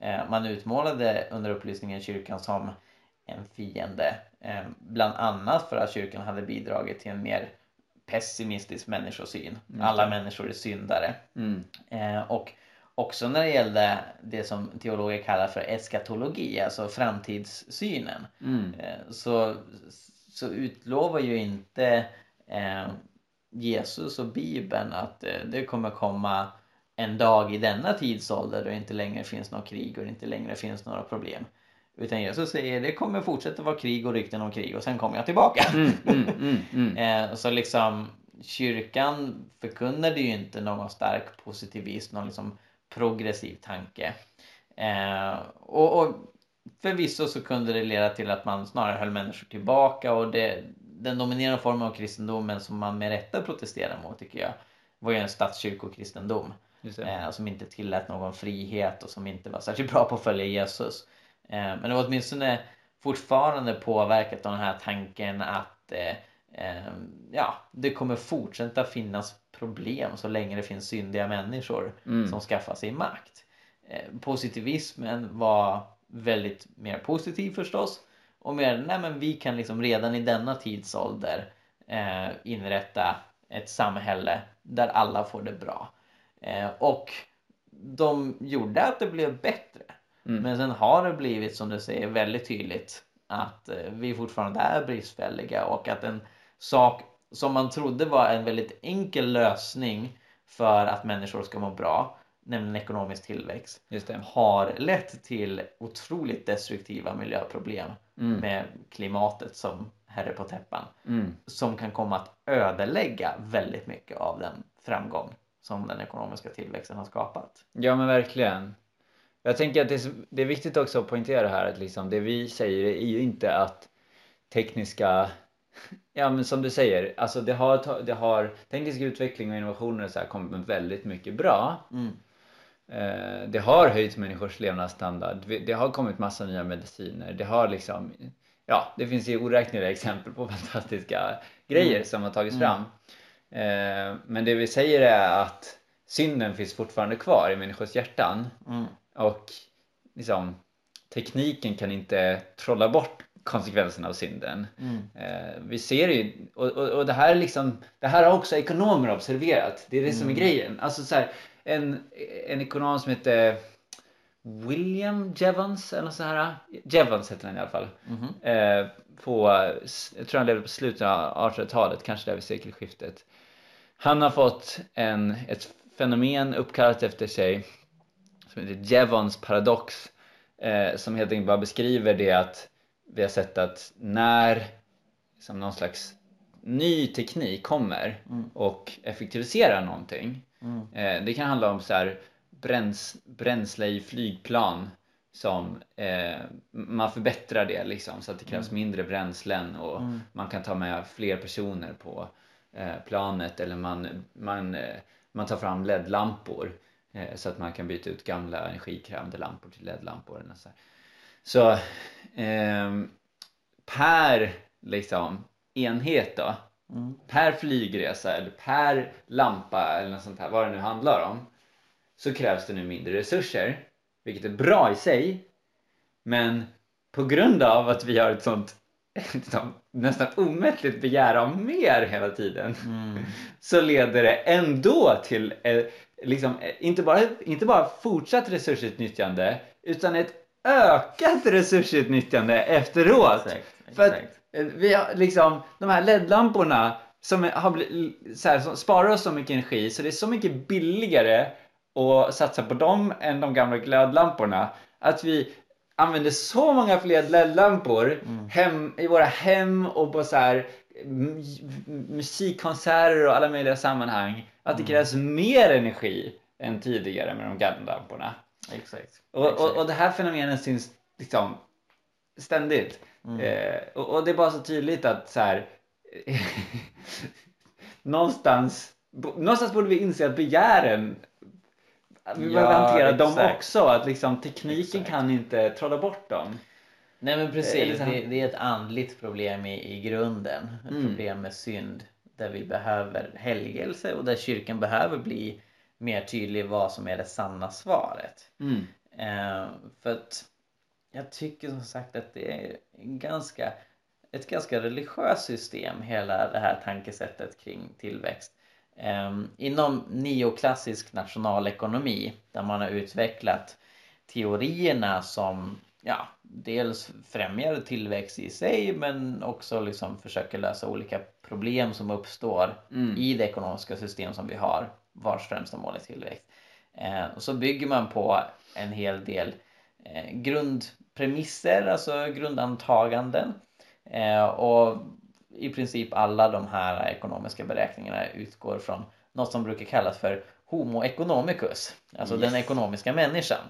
eh, 0.00 0.30
man 0.30 0.46
utmålade 0.46 1.26
under 1.30 1.50
upplysningen 1.50 2.00
kyrkan 2.00 2.40
som 2.40 2.70
en 3.26 3.44
fiende. 3.44 4.16
Eh, 4.40 4.62
bland 4.78 5.14
annat 5.14 5.68
för 5.68 5.76
att 5.76 5.92
kyrkan 5.92 6.22
hade 6.22 6.42
bidragit 6.42 7.00
till 7.00 7.10
en 7.10 7.22
mer 7.22 7.48
pessimistisk 8.06 8.86
människosyn. 8.86 9.58
Alla 9.80 10.08
människor 10.08 10.48
är 10.48 10.52
syndare. 10.52 11.14
Mm. 11.36 11.64
Eh, 11.88 12.30
och 12.30 12.52
också 12.94 13.28
när 13.28 13.40
det 13.40 13.50
gällde 13.50 13.98
det 14.22 14.44
som 14.44 14.70
teologer 14.78 15.22
kallar 15.22 15.48
för 15.48 15.60
eskatologi, 15.60 16.60
alltså 16.60 16.88
framtidssynen. 16.88 18.26
Mm. 18.40 18.74
Eh, 18.78 19.10
så, 19.10 19.56
så 20.38 20.48
utlovar 20.48 21.20
ju 21.20 21.36
inte 21.36 22.06
eh, 22.46 22.86
Jesus 23.50 24.18
och 24.18 24.26
Bibeln 24.26 24.92
att 24.92 25.24
eh, 25.24 25.30
det 25.46 25.64
kommer 25.64 25.90
komma 25.90 26.46
en 26.96 27.18
dag 27.18 27.54
i 27.54 27.58
denna 27.58 27.92
tidsålder 27.92 28.64
då 28.64 28.70
det 28.70 28.76
inte 28.76 28.94
längre 28.94 29.24
finns 29.24 29.50
något 29.50 29.66
krig 29.66 29.98
och 29.98 30.04
det 30.04 30.10
inte 30.10 30.26
längre 30.26 30.54
finns 30.54 30.84
några 30.84 31.02
problem. 31.02 31.44
Utan 31.96 32.22
Jesus 32.22 32.50
säger 32.50 32.80
det 32.80 32.92
kommer 32.92 33.20
fortsätta 33.20 33.62
vara 33.62 33.78
krig 33.78 34.06
och 34.06 34.12
rykten 34.12 34.40
om 34.40 34.50
krig 34.50 34.76
och 34.76 34.82
sen 34.82 34.98
kommer 34.98 35.16
jag 35.16 35.26
tillbaka. 35.26 35.64
Mm, 35.74 35.92
mm, 36.06 36.28
mm, 36.28 36.56
mm. 36.72 36.96
Eh, 37.30 37.34
så 37.34 37.50
liksom 37.50 38.06
kyrkan 38.42 39.44
förkunnade 39.60 40.20
ju 40.20 40.28
inte 40.28 40.60
någon 40.60 40.90
stark 40.90 41.44
positivism, 41.44 42.14
någon 42.14 42.26
liksom 42.26 42.58
progressiv 42.88 43.56
tanke. 43.62 44.14
Eh, 44.76 45.38
och, 45.54 46.00
och 46.00 46.35
förvisso 46.82 47.26
så 47.26 47.42
kunde 47.42 47.72
det 47.72 47.84
leda 47.84 48.08
till 48.10 48.30
att 48.30 48.44
man 48.44 48.66
snarare 48.66 48.98
höll 48.98 49.10
människor 49.10 49.46
tillbaka 49.46 50.12
och 50.12 50.30
det, 50.30 50.64
den 50.78 51.18
dominerande 51.18 51.62
formen 51.62 51.88
av 51.88 51.94
kristendomen 51.94 52.60
som 52.60 52.78
man 52.78 52.98
med 52.98 53.10
rätta 53.10 53.42
protesterar 53.42 53.98
mot 54.02 54.18
tycker 54.18 54.38
jag 54.38 54.52
var 54.98 55.12
ju 55.12 55.18
en 55.18 55.28
statskyrkokristendom 55.28 56.54
eh, 56.98 57.30
som 57.30 57.48
inte 57.48 57.64
tillät 57.66 58.08
någon 58.08 58.32
frihet 58.32 59.02
och 59.02 59.10
som 59.10 59.26
inte 59.26 59.50
var 59.50 59.60
särskilt 59.60 59.92
bra 59.92 60.04
på 60.04 60.14
att 60.14 60.22
följa 60.22 60.44
Jesus. 60.44 61.06
Eh, 61.48 61.58
men 61.58 61.82
det 61.82 61.94
var 61.94 62.06
åtminstone 62.06 62.58
fortfarande 63.02 63.74
påverkat 63.74 64.46
av 64.46 64.52
den 64.52 64.60
här 64.60 64.78
tanken 64.82 65.42
att 65.42 65.92
eh, 65.92 66.16
eh, 66.52 66.92
ja, 67.32 67.54
det 67.72 67.92
kommer 67.92 68.16
fortsätta 68.16 68.84
finnas 68.84 69.34
problem 69.58 70.10
så 70.16 70.28
länge 70.28 70.56
det 70.56 70.62
finns 70.62 70.88
syndiga 70.88 71.28
människor 71.28 71.92
Mm. 72.06 72.28
som 72.28 72.40
skaffar 72.40 72.74
sig 72.74 72.92
makt. 72.92 73.44
Eh, 73.88 74.18
positivismen 74.20 75.38
var 75.38 75.82
väldigt 76.06 76.66
mer 76.76 76.98
positiv 76.98 77.54
förstås 77.54 78.00
och 78.38 78.54
mer, 78.54 78.84
nej 78.86 78.98
men 78.98 79.18
vi 79.18 79.32
kan 79.32 79.56
liksom 79.56 79.82
redan 79.82 80.14
i 80.14 80.20
denna 80.20 80.54
tidsålder 80.54 81.52
eh, 81.86 82.28
inrätta 82.44 83.16
ett 83.48 83.68
samhälle 83.68 84.40
där 84.62 84.88
alla 84.88 85.24
får 85.24 85.42
det 85.42 85.52
bra. 85.52 85.92
Eh, 86.40 86.70
och 86.78 87.12
de 87.70 88.36
gjorde 88.40 88.82
att 88.82 88.98
det 88.98 89.06
blev 89.06 89.40
bättre. 89.40 89.82
Mm. 90.26 90.42
Men 90.42 90.56
sen 90.56 90.70
har 90.70 91.08
det 91.08 91.12
blivit 91.12 91.56
som 91.56 91.68
du 91.68 91.80
säger 91.80 92.06
väldigt 92.06 92.48
tydligt 92.48 93.02
att 93.26 93.68
eh, 93.68 93.90
vi 93.90 94.14
fortfarande 94.14 94.60
är 94.60 94.86
bristfälliga 94.86 95.64
och 95.64 95.88
att 95.88 96.04
en 96.04 96.20
sak 96.58 97.02
som 97.32 97.52
man 97.52 97.70
trodde 97.70 98.04
var 98.04 98.28
en 98.28 98.44
väldigt 98.44 98.78
enkel 98.82 99.32
lösning 99.32 100.18
för 100.46 100.86
att 100.86 101.04
människor 101.04 101.42
ska 101.42 101.58
må 101.58 101.70
bra, 101.70 102.18
nämligen 102.46 102.76
ekonomisk 102.76 103.26
tillväxt, 103.26 103.80
har 104.22 104.72
lett 104.76 105.22
till 105.24 105.62
otroligt 105.78 106.46
destruktiva 106.46 107.14
miljöproblem 107.14 107.90
Mm. 108.18 108.40
med 108.40 108.64
klimatet 108.90 109.56
som 109.56 109.90
herre 110.06 110.32
på 110.32 110.44
täppan 110.44 110.84
Mm. 111.06 111.36
som 111.46 111.76
kan 111.76 111.90
komma 111.90 112.16
att 112.16 112.34
ödelägga 112.46 113.34
väldigt 113.38 113.86
mycket 113.86 114.16
av 114.16 114.38
den 114.38 114.62
framgång 114.82 115.34
som 115.60 115.88
den 115.88 116.00
ekonomiska 116.00 116.48
tillväxten 116.48 116.96
har 116.96 117.04
skapat. 117.04 117.64
Ja 117.72 117.96
men 117.96 118.06
verkligen. 118.06 118.74
Jag 119.42 119.56
tänker 119.56 119.82
att 119.82 119.88
det 119.88 119.94
är, 119.94 119.98
så- 119.98 120.24
det 120.30 120.42
är 120.42 120.46
viktigt 120.46 120.76
också 120.76 120.98
att 120.98 121.06
poängtera 121.08 121.48
här 121.48 121.66
att 121.72 121.78
liksom 121.78 122.10
det 122.10 122.20
vi 122.20 122.48
säger 122.48 122.84
är 122.84 123.06
ju 123.06 123.20
inte 123.20 123.56
att 123.56 123.88
tekniska 124.52 125.30
Ja 126.12 126.30
men 126.30 126.44
som 126.44 126.62
du 126.62 126.70
säger, 126.70 127.14
alltså 127.16 127.40
det 127.40 127.52
har, 127.52 128.02
det 128.02 128.12
har 128.14 128.54
teknisk 128.70 129.00
utveckling 129.00 129.50
och 129.50 129.56
innovationer 129.56 130.04
och 130.04 130.10
så 130.10 130.18
här 130.18 130.26
kommit 130.26 130.68
väldigt 130.68 131.04
mycket 131.04 131.34
bra. 131.34 131.84
Mm. 131.92 132.12
Eh, 132.92 133.48
det 133.48 133.58
har 133.58 133.88
höjt 133.88 134.16
människors 134.16 134.60
levnadsstandard. 134.60 135.38
Det 135.66 135.72
har 135.72 135.90
kommit 135.90 136.18
massa 136.18 136.46
nya 136.46 136.64
mediciner. 136.64 137.32
Det 137.32 137.44
har 137.44 137.68
liksom, 137.68 138.12
ja, 138.66 138.94
det 138.96 139.06
finns 139.06 139.28
ju 139.28 139.38
oräkneliga 139.38 139.90
exempel 139.90 140.32
på 140.32 140.48
fantastiska 140.58 141.38
grejer 141.68 142.02
som 142.04 142.22
har 142.22 142.30
tagits 142.30 142.58
fram. 142.58 142.80
Eh, 143.50 144.16
men 144.26 144.44
det 144.44 144.54
vi 144.54 144.66
säger 144.66 145.00
är 145.00 145.42
att 145.42 145.78
synden 146.08 146.54
finns 146.54 146.74
fortfarande 146.74 147.16
kvar 147.16 147.50
i 147.52 147.56
människors 147.56 147.94
hjärtan 147.94 148.46
Mm. 148.66 148.84
och 149.14 149.44
liksom 150.14 150.54
tekniken 151.14 151.74
kan 151.76 151.92
inte 151.92 152.40
trolla 152.56 152.88
bort 152.88 153.22
konsekvenserna 153.44 154.08
av 154.08 154.12
synden. 154.12 154.66
Mm. 154.80 154.96
Eh, 155.14 155.54
vi 155.68 155.78
ser 155.78 156.08
ju, 156.08 156.32
och, 156.54 156.66
och, 156.66 156.88
och 156.88 157.06
det 157.06 157.12
här 157.12 157.30
är 157.30 157.34
liksom, 157.34 157.78
det 157.98 158.06
här 158.06 158.24
har 158.24 158.32
också 158.38 158.56
ekonomer 158.56 159.10
observerat. 159.10 159.86
Det 159.90 159.98
är 159.98 160.02
det 160.02 160.12
som 160.12 160.30
är 160.30 160.34
grejen. 160.34 160.80
Alltså 160.80 161.02
så 161.04 161.14
här, 161.14 161.30
en, 161.66 162.04
en 162.46 162.60
ekonom 162.60 162.98
som 162.98 163.10
heter 163.10 163.56
William 164.42 165.34
Jevons 165.36 165.92
eller 165.92 166.10
så 166.10 166.22
här. 166.22 166.54
Jevons 166.84 167.32
heter 167.32 167.46
han 167.46 167.56
i 167.56 167.60
alla 167.60 167.70
fall. 167.70 167.88
Mhm. 168.08 168.42
Eh, 168.42 168.86
på, 169.24 169.48
jag 170.16 170.28
tror 170.28 170.38
han 170.38 170.46
levde 170.46 170.62
på 170.62 170.68
slutet 170.68 171.02
av 171.02 171.50
1800-talet, 171.50 172.02
kanske 172.02 172.30
där 172.30 172.34
vid 172.34 172.44
sekelskiftet. 172.44 173.24
Han 173.96 174.22
har 174.22 174.30
fått 174.30 174.80
en, 174.94 175.34
ett 175.48 175.68
fenomen 175.98 176.54
uppkallat 176.54 177.02
efter 177.02 177.26
sig 177.26 177.66
som 178.48 178.62
heter 178.62 178.92
Jevons 178.92 179.40
paradox. 179.40 180.08
Eh, 180.58 180.96
som 180.96 181.16
helt 181.16 181.32
enkelt 181.32 181.46
bara 181.46 181.58
beskriver 181.58 182.14
det 182.14 182.32
att 182.32 182.68
vi 183.14 183.22
har 183.22 183.28
sett 183.28 183.58
att 183.58 183.92
när 183.96 184.64
som 185.40 185.60
någon 185.60 185.72
slags 185.72 186.14
ny 186.62 187.06
teknik 187.06 187.62
kommer 187.62 188.22
och 188.54 188.92
effektiviserar 189.02 189.84
någonting. 189.84 190.42
Mm. 190.60 190.80
Eh, 190.92 191.24
det 191.24 191.34
kan 191.34 191.48
handla 191.48 191.70
om 191.70 191.80
så 191.80 191.94
här 191.94 192.18
bräns, 192.50 193.16
bränsle 193.24 193.86
i 193.86 194.00
flygplan 194.00 194.90
som 195.32 195.82
eh, 195.96 196.40
man 196.70 197.12
förbättrar 197.12 197.66
det 197.66 197.84
liksom 197.84 198.22
så 198.22 198.32
att 198.32 198.38
det 198.38 198.44
krävs 198.44 198.70
mindre 198.70 199.04
bränslen 199.04 199.76
och 199.76 200.02
man 200.32 200.48
kan 200.48 200.62
ta 200.62 200.74
med 200.74 201.06
fler 201.06 201.36
personer 201.36 201.92
på 201.92 202.28
eh, 202.72 202.94
planet 203.06 203.60
eller 203.60 203.76
man, 203.76 204.24
man, 204.32 204.74
eh, 204.74 204.96
man 205.32 205.46
tar 205.46 205.56
fram 205.56 205.84
LED-lampor 205.84 206.72
eh, 207.12 207.34
så 207.34 207.48
att 207.48 207.58
man 207.58 207.72
kan 207.72 207.88
byta 207.88 208.10
ut 208.10 208.24
gamla 208.24 208.68
energikrävande 208.68 209.38
lampor 209.38 209.70
till 209.70 209.84
LED-lampor. 209.84 210.40
eller 210.40 210.54
Så, 210.54 210.68
så 211.42 211.78
ehm, 212.36 213.10
per 213.84 214.52
liksom 214.80 215.44
enhet 215.74 216.36
då 216.36 216.54
Mm. 216.92 217.14
per 217.26 217.52
flygresa 217.52 218.36
eller 218.36 218.50
per 218.50 219.12
lampa 219.26 219.98
eller 220.00 220.10
något 220.10 220.22
sånt 220.22 220.38
här, 220.40 220.50
vad 220.50 220.66
det 220.66 220.72
nu 220.72 220.78
handlar 220.78 221.30
om 221.30 221.46
så 222.16 222.34
krävs 222.34 222.66
det 222.66 222.72
nu 222.72 222.84
mindre 222.84 223.12
resurser 223.12 223.84
vilket 224.24 224.44
är 224.44 224.48
bra 224.48 224.92
i 224.92 224.94
sig 224.94 225.44
men 226.24 226.64
på 227.12 227.24
grund 227.24 227.62
av 227.62 227.88
att 227.88 228.04
vi 228.04 228.18
har 228.18 228.30
ett 228.30 228.42
sånt 228.42 228.76
liksom, 229.32 229.74
nästan 229.92 230.26
omättligt 230.36 231.00
begär 231.00 231.34
av 231.34 231.58
mer 231.58 232.06
hela 232.10 232.30
tiden 232.30 232.74
Mm. 232.84 233.24
så 233.60 233.80
leder 233.80 234.22
det 234.22 234.34
ändå 234.34 235.22
till 235.24 235.54
eh, 235.62 235.84
liksom, 236.22 236.58
eh, 236.60 236.74
inte, 236.78 237.02
bara, 237.02 237.20
inte 237.40 237.66
bara 237.66 237.88
fortsatt 238.02 238.48
resursutnyttjande 238.52 239.60
utan 239.82 240.16
ett 240.16 240.32
ökat 240.64 241.46
resursutnyttjande 241.46 242.62
efteråt. 242.62 243.46
Exakt, 243.46 243.96
För 243.96 244.02
att 244.02 244.12
exakt. 244.12 244.40
Vi 244.62 244.94
har 244.94 245.14
liksom 245.14 245.60
de 245.78 245.90
här 245.90 246.02
LED-lamporna 246.02 246.96
som 247.20 247.50
har 247.54 247.70
blivit, 247.70 248.38
så 248.38 248.48
här, 248.48 248.60
som 248.60 248.76
sparar 248.76 249.08
oss 249.08 249.22
så 249.22 249.32
mycket 249.32 249.50
energi 249.50 249.90
så 249.90 250.02
det 250.02 250.08
är 250.08 250.12
så 250.12 250.26
mycket 250.26 250.68
billigare 250.68 251.46
att 251.94 252.34
satsa 252.34 252.62
på 252.62 252.74
dem 252.74 253.14
än 253.20 253.40
de 253.40 253.54
gamla 253.54 253.78
glödlamporna. 253.78 254.68
Att 254.98 255.24
vi 255.24 255.54
använder 255.96 256.30
så 256.30 256.72
många 256.72 256.98
fler 256.98 257.22
LED-lampor 257.22 258.20
hem, 258.48 258.94
i 258.96 259.06
våra 259.06 259.24
hem 259.24 259.86
och 259.86 260.12
på 260.12 260.24
så 260.24 260.36
här 260.36 260.66
musikkonserter 262.08 263.26
och 263.26 263.36
alla 263.36 263.48
möjliga 263.48 263.76
sammanhang. 263.76 264.50
Att 264.62 264.76
det 264.76 264.84
krävs 264.84 265.14
mer 265.14 265.70
energi 265.70 266.34
än 266.58 266.80
tidigare 266.80 267.34
med 267.34 267.46
de 267.46 267.58
gamla 267.58 267.96
lamporna. 267.96 268.34
Exakt. 268.72 269.10
Och, 269.32 269.46
och, 269.46 269.76
och 269.76 269.86
det 269.86 269.92
här 269.92 270.10
fenomenet 270.10 270.62
syns 270.62 270.90
liksom 271.18 271.54
ständigt. 272.38 273.00
Eh, 273.40 273.80
och, 273.94 274.08
och 274.14 274.24
det 274.24 274.30
är 274.30 274.34
bara 274.34 274.50
så 274.50 274.58
tydligt 274.60 275.04
att 275.04 275.30
så 275.30 275.40
här, 275.40 275.66
någonstans, 278.02 278.92
bo- 279.10 279.34
någonstans 279.38 279.72
borde 279.72 279.88
vi 279.88 279.98
inse 279.98 280.26
att 280.26 280.36
begären 280.36 281.16
vi 282.36 282.44
Ja, 282.46 282.60
behöver 282.60 282.72
hantera 282.72 283.12
dem 283.12 283.28
exakt. 283.32 283.56
också. 283.56 283.84
Att 283.84 284.06
liksom 284.06 284.40
tekniken 284.40 285.00
Exakt. 285.00 285.06
kan 285.10 285.30
inte 285.30 285.70
trolla 285.70 285.98
bort 285.98 286.30
dem. 286.30 286.58
Nej 287.18 287.36
men 287.36 287.52
precis, 287.52 287.98
så 287.98 288.04
här- 288.04 288.12
det, 288.12 288.26
det 288.26 288.40
är 288.40 288.48
ett 288.48 288.54
andligt 288.54 289.20
problem 289.20 289.66
i, 289.66 289.96
i 289.96 290.00
grunden. 290.00 290.68
Ett 290.84 290.90
Mm. 290.90 291.06
problem 291.06 291.40
med 291.40 291.54
synd. 291.54 292.04
Där 292.36 292.50
vi 292.50 292.64
behöver 292.64 293.30
helgelse 293.34 294.14
och 294.14 294.24
där 294.24 294.36
kyrkan 294.36 294.80
behöver 294.80 295.18
bli 295.18 295.60
mer 295.98 296.20
tydlig 296.20 296.66
vad 296.66 296.92
som 296.92 297.08
är 297.08 297.16
det 297.16 297.24
sanna 297.24 297.70
svaret. 297.70 298.50
Mm. 298.60 298.86
Eh, 299.18 299.68
för 300.02 300.10
att 300.12 300.44
jag 301.16 301.32
tycker 301.32 301.68
som 301.68 301.80
sagt 301.80 302.16
att 302.16 302.34
det 302.34 302.52
är 302.52 302.76
ganska, 302.98 303.72
ett 304.32 304.50
ganska 304.50 304.82
religiöst 304.82 305.44
system 305.44 306.02
hela 306.02 306.52
det 306.52 306.58
här 306.58 306.80
tankesättet 306.84 307.58
kring 307.60 307.94
tillväxt. 307.98 308.52
Eh, 308.96 309.40
inom 309.56 310.04
neoklassisk 310.10 311.12
nationalekonomi 311.12 312.32
där 312.52 312.62
man 312.62 312.80
har 312.80 312.88
utvecklat 312.88 313.76
teorierna 314.26 315.22
som 315.22 315.80
ja, 316.00 316.28
dels 316.42 317.10
främjar 317.28 317.76
tillväxt 317.76 318.38
i 318.38 318.50
sig 318.50 318.92
men 318.92 319.42
också 319.42 319.80
liksom 319.80 320.18
försöker 320.18 320.58
lösa 320.58 320.88
olika 320.88 321.20
problem 321.48 321.94
som 321.94 322.10
uppstår 322.10 322.82
Mm. 322.90 323.16
i 323.16 323.34
det 323.34 323.44
ekonomiska 323.44 323.96
system 323.96 324.32
som 324.34 324.46
vi 324.46 324.54
har 324.54 324.90
vars 325.12 325.48
främsta 325.48 325.76
mål 325.76 325.96
är 325.96 326.00
tillväxt. 326.00 326.44
Eh, 326.94 327.24
och 327.36 327.42
så 327.42 327.54
bygger 327.54 327.86
man 327.86 328.08
på 328.08 328.40
en 328.76 328.92
hel 328.92 329.24
del 329.24 329.54
eh, 330.04 330.36
grundpremisser, 331.16 331.86
alltså 331.86 332.26
grundantaganden. 332.34 333.54
Eh, 334.10 334.44
och 334.44 334.98
i 335.58 335.68
princip 335.68 336.08
alla 336.14 336.48
de 336.48 336.66
här 336.66 337.08
ekonomiska 337.10 337.64
beräkningarna 337.64 338.26
utgår 338.34 338.78
från 338.78 339.02
något 339.32 339.52
som 339.52 339.62
brukar 339.64 339.84
kallas 339.84 340.18
för 340.18 340.44
Homo 340.66 341.04
economicus, 341.04 341.94
alltså 342.18 342.34
Yes. 342.34 342.44
den 342.52 342.60
ekonomiska 342.60 343.12
människan. 343.12 343.60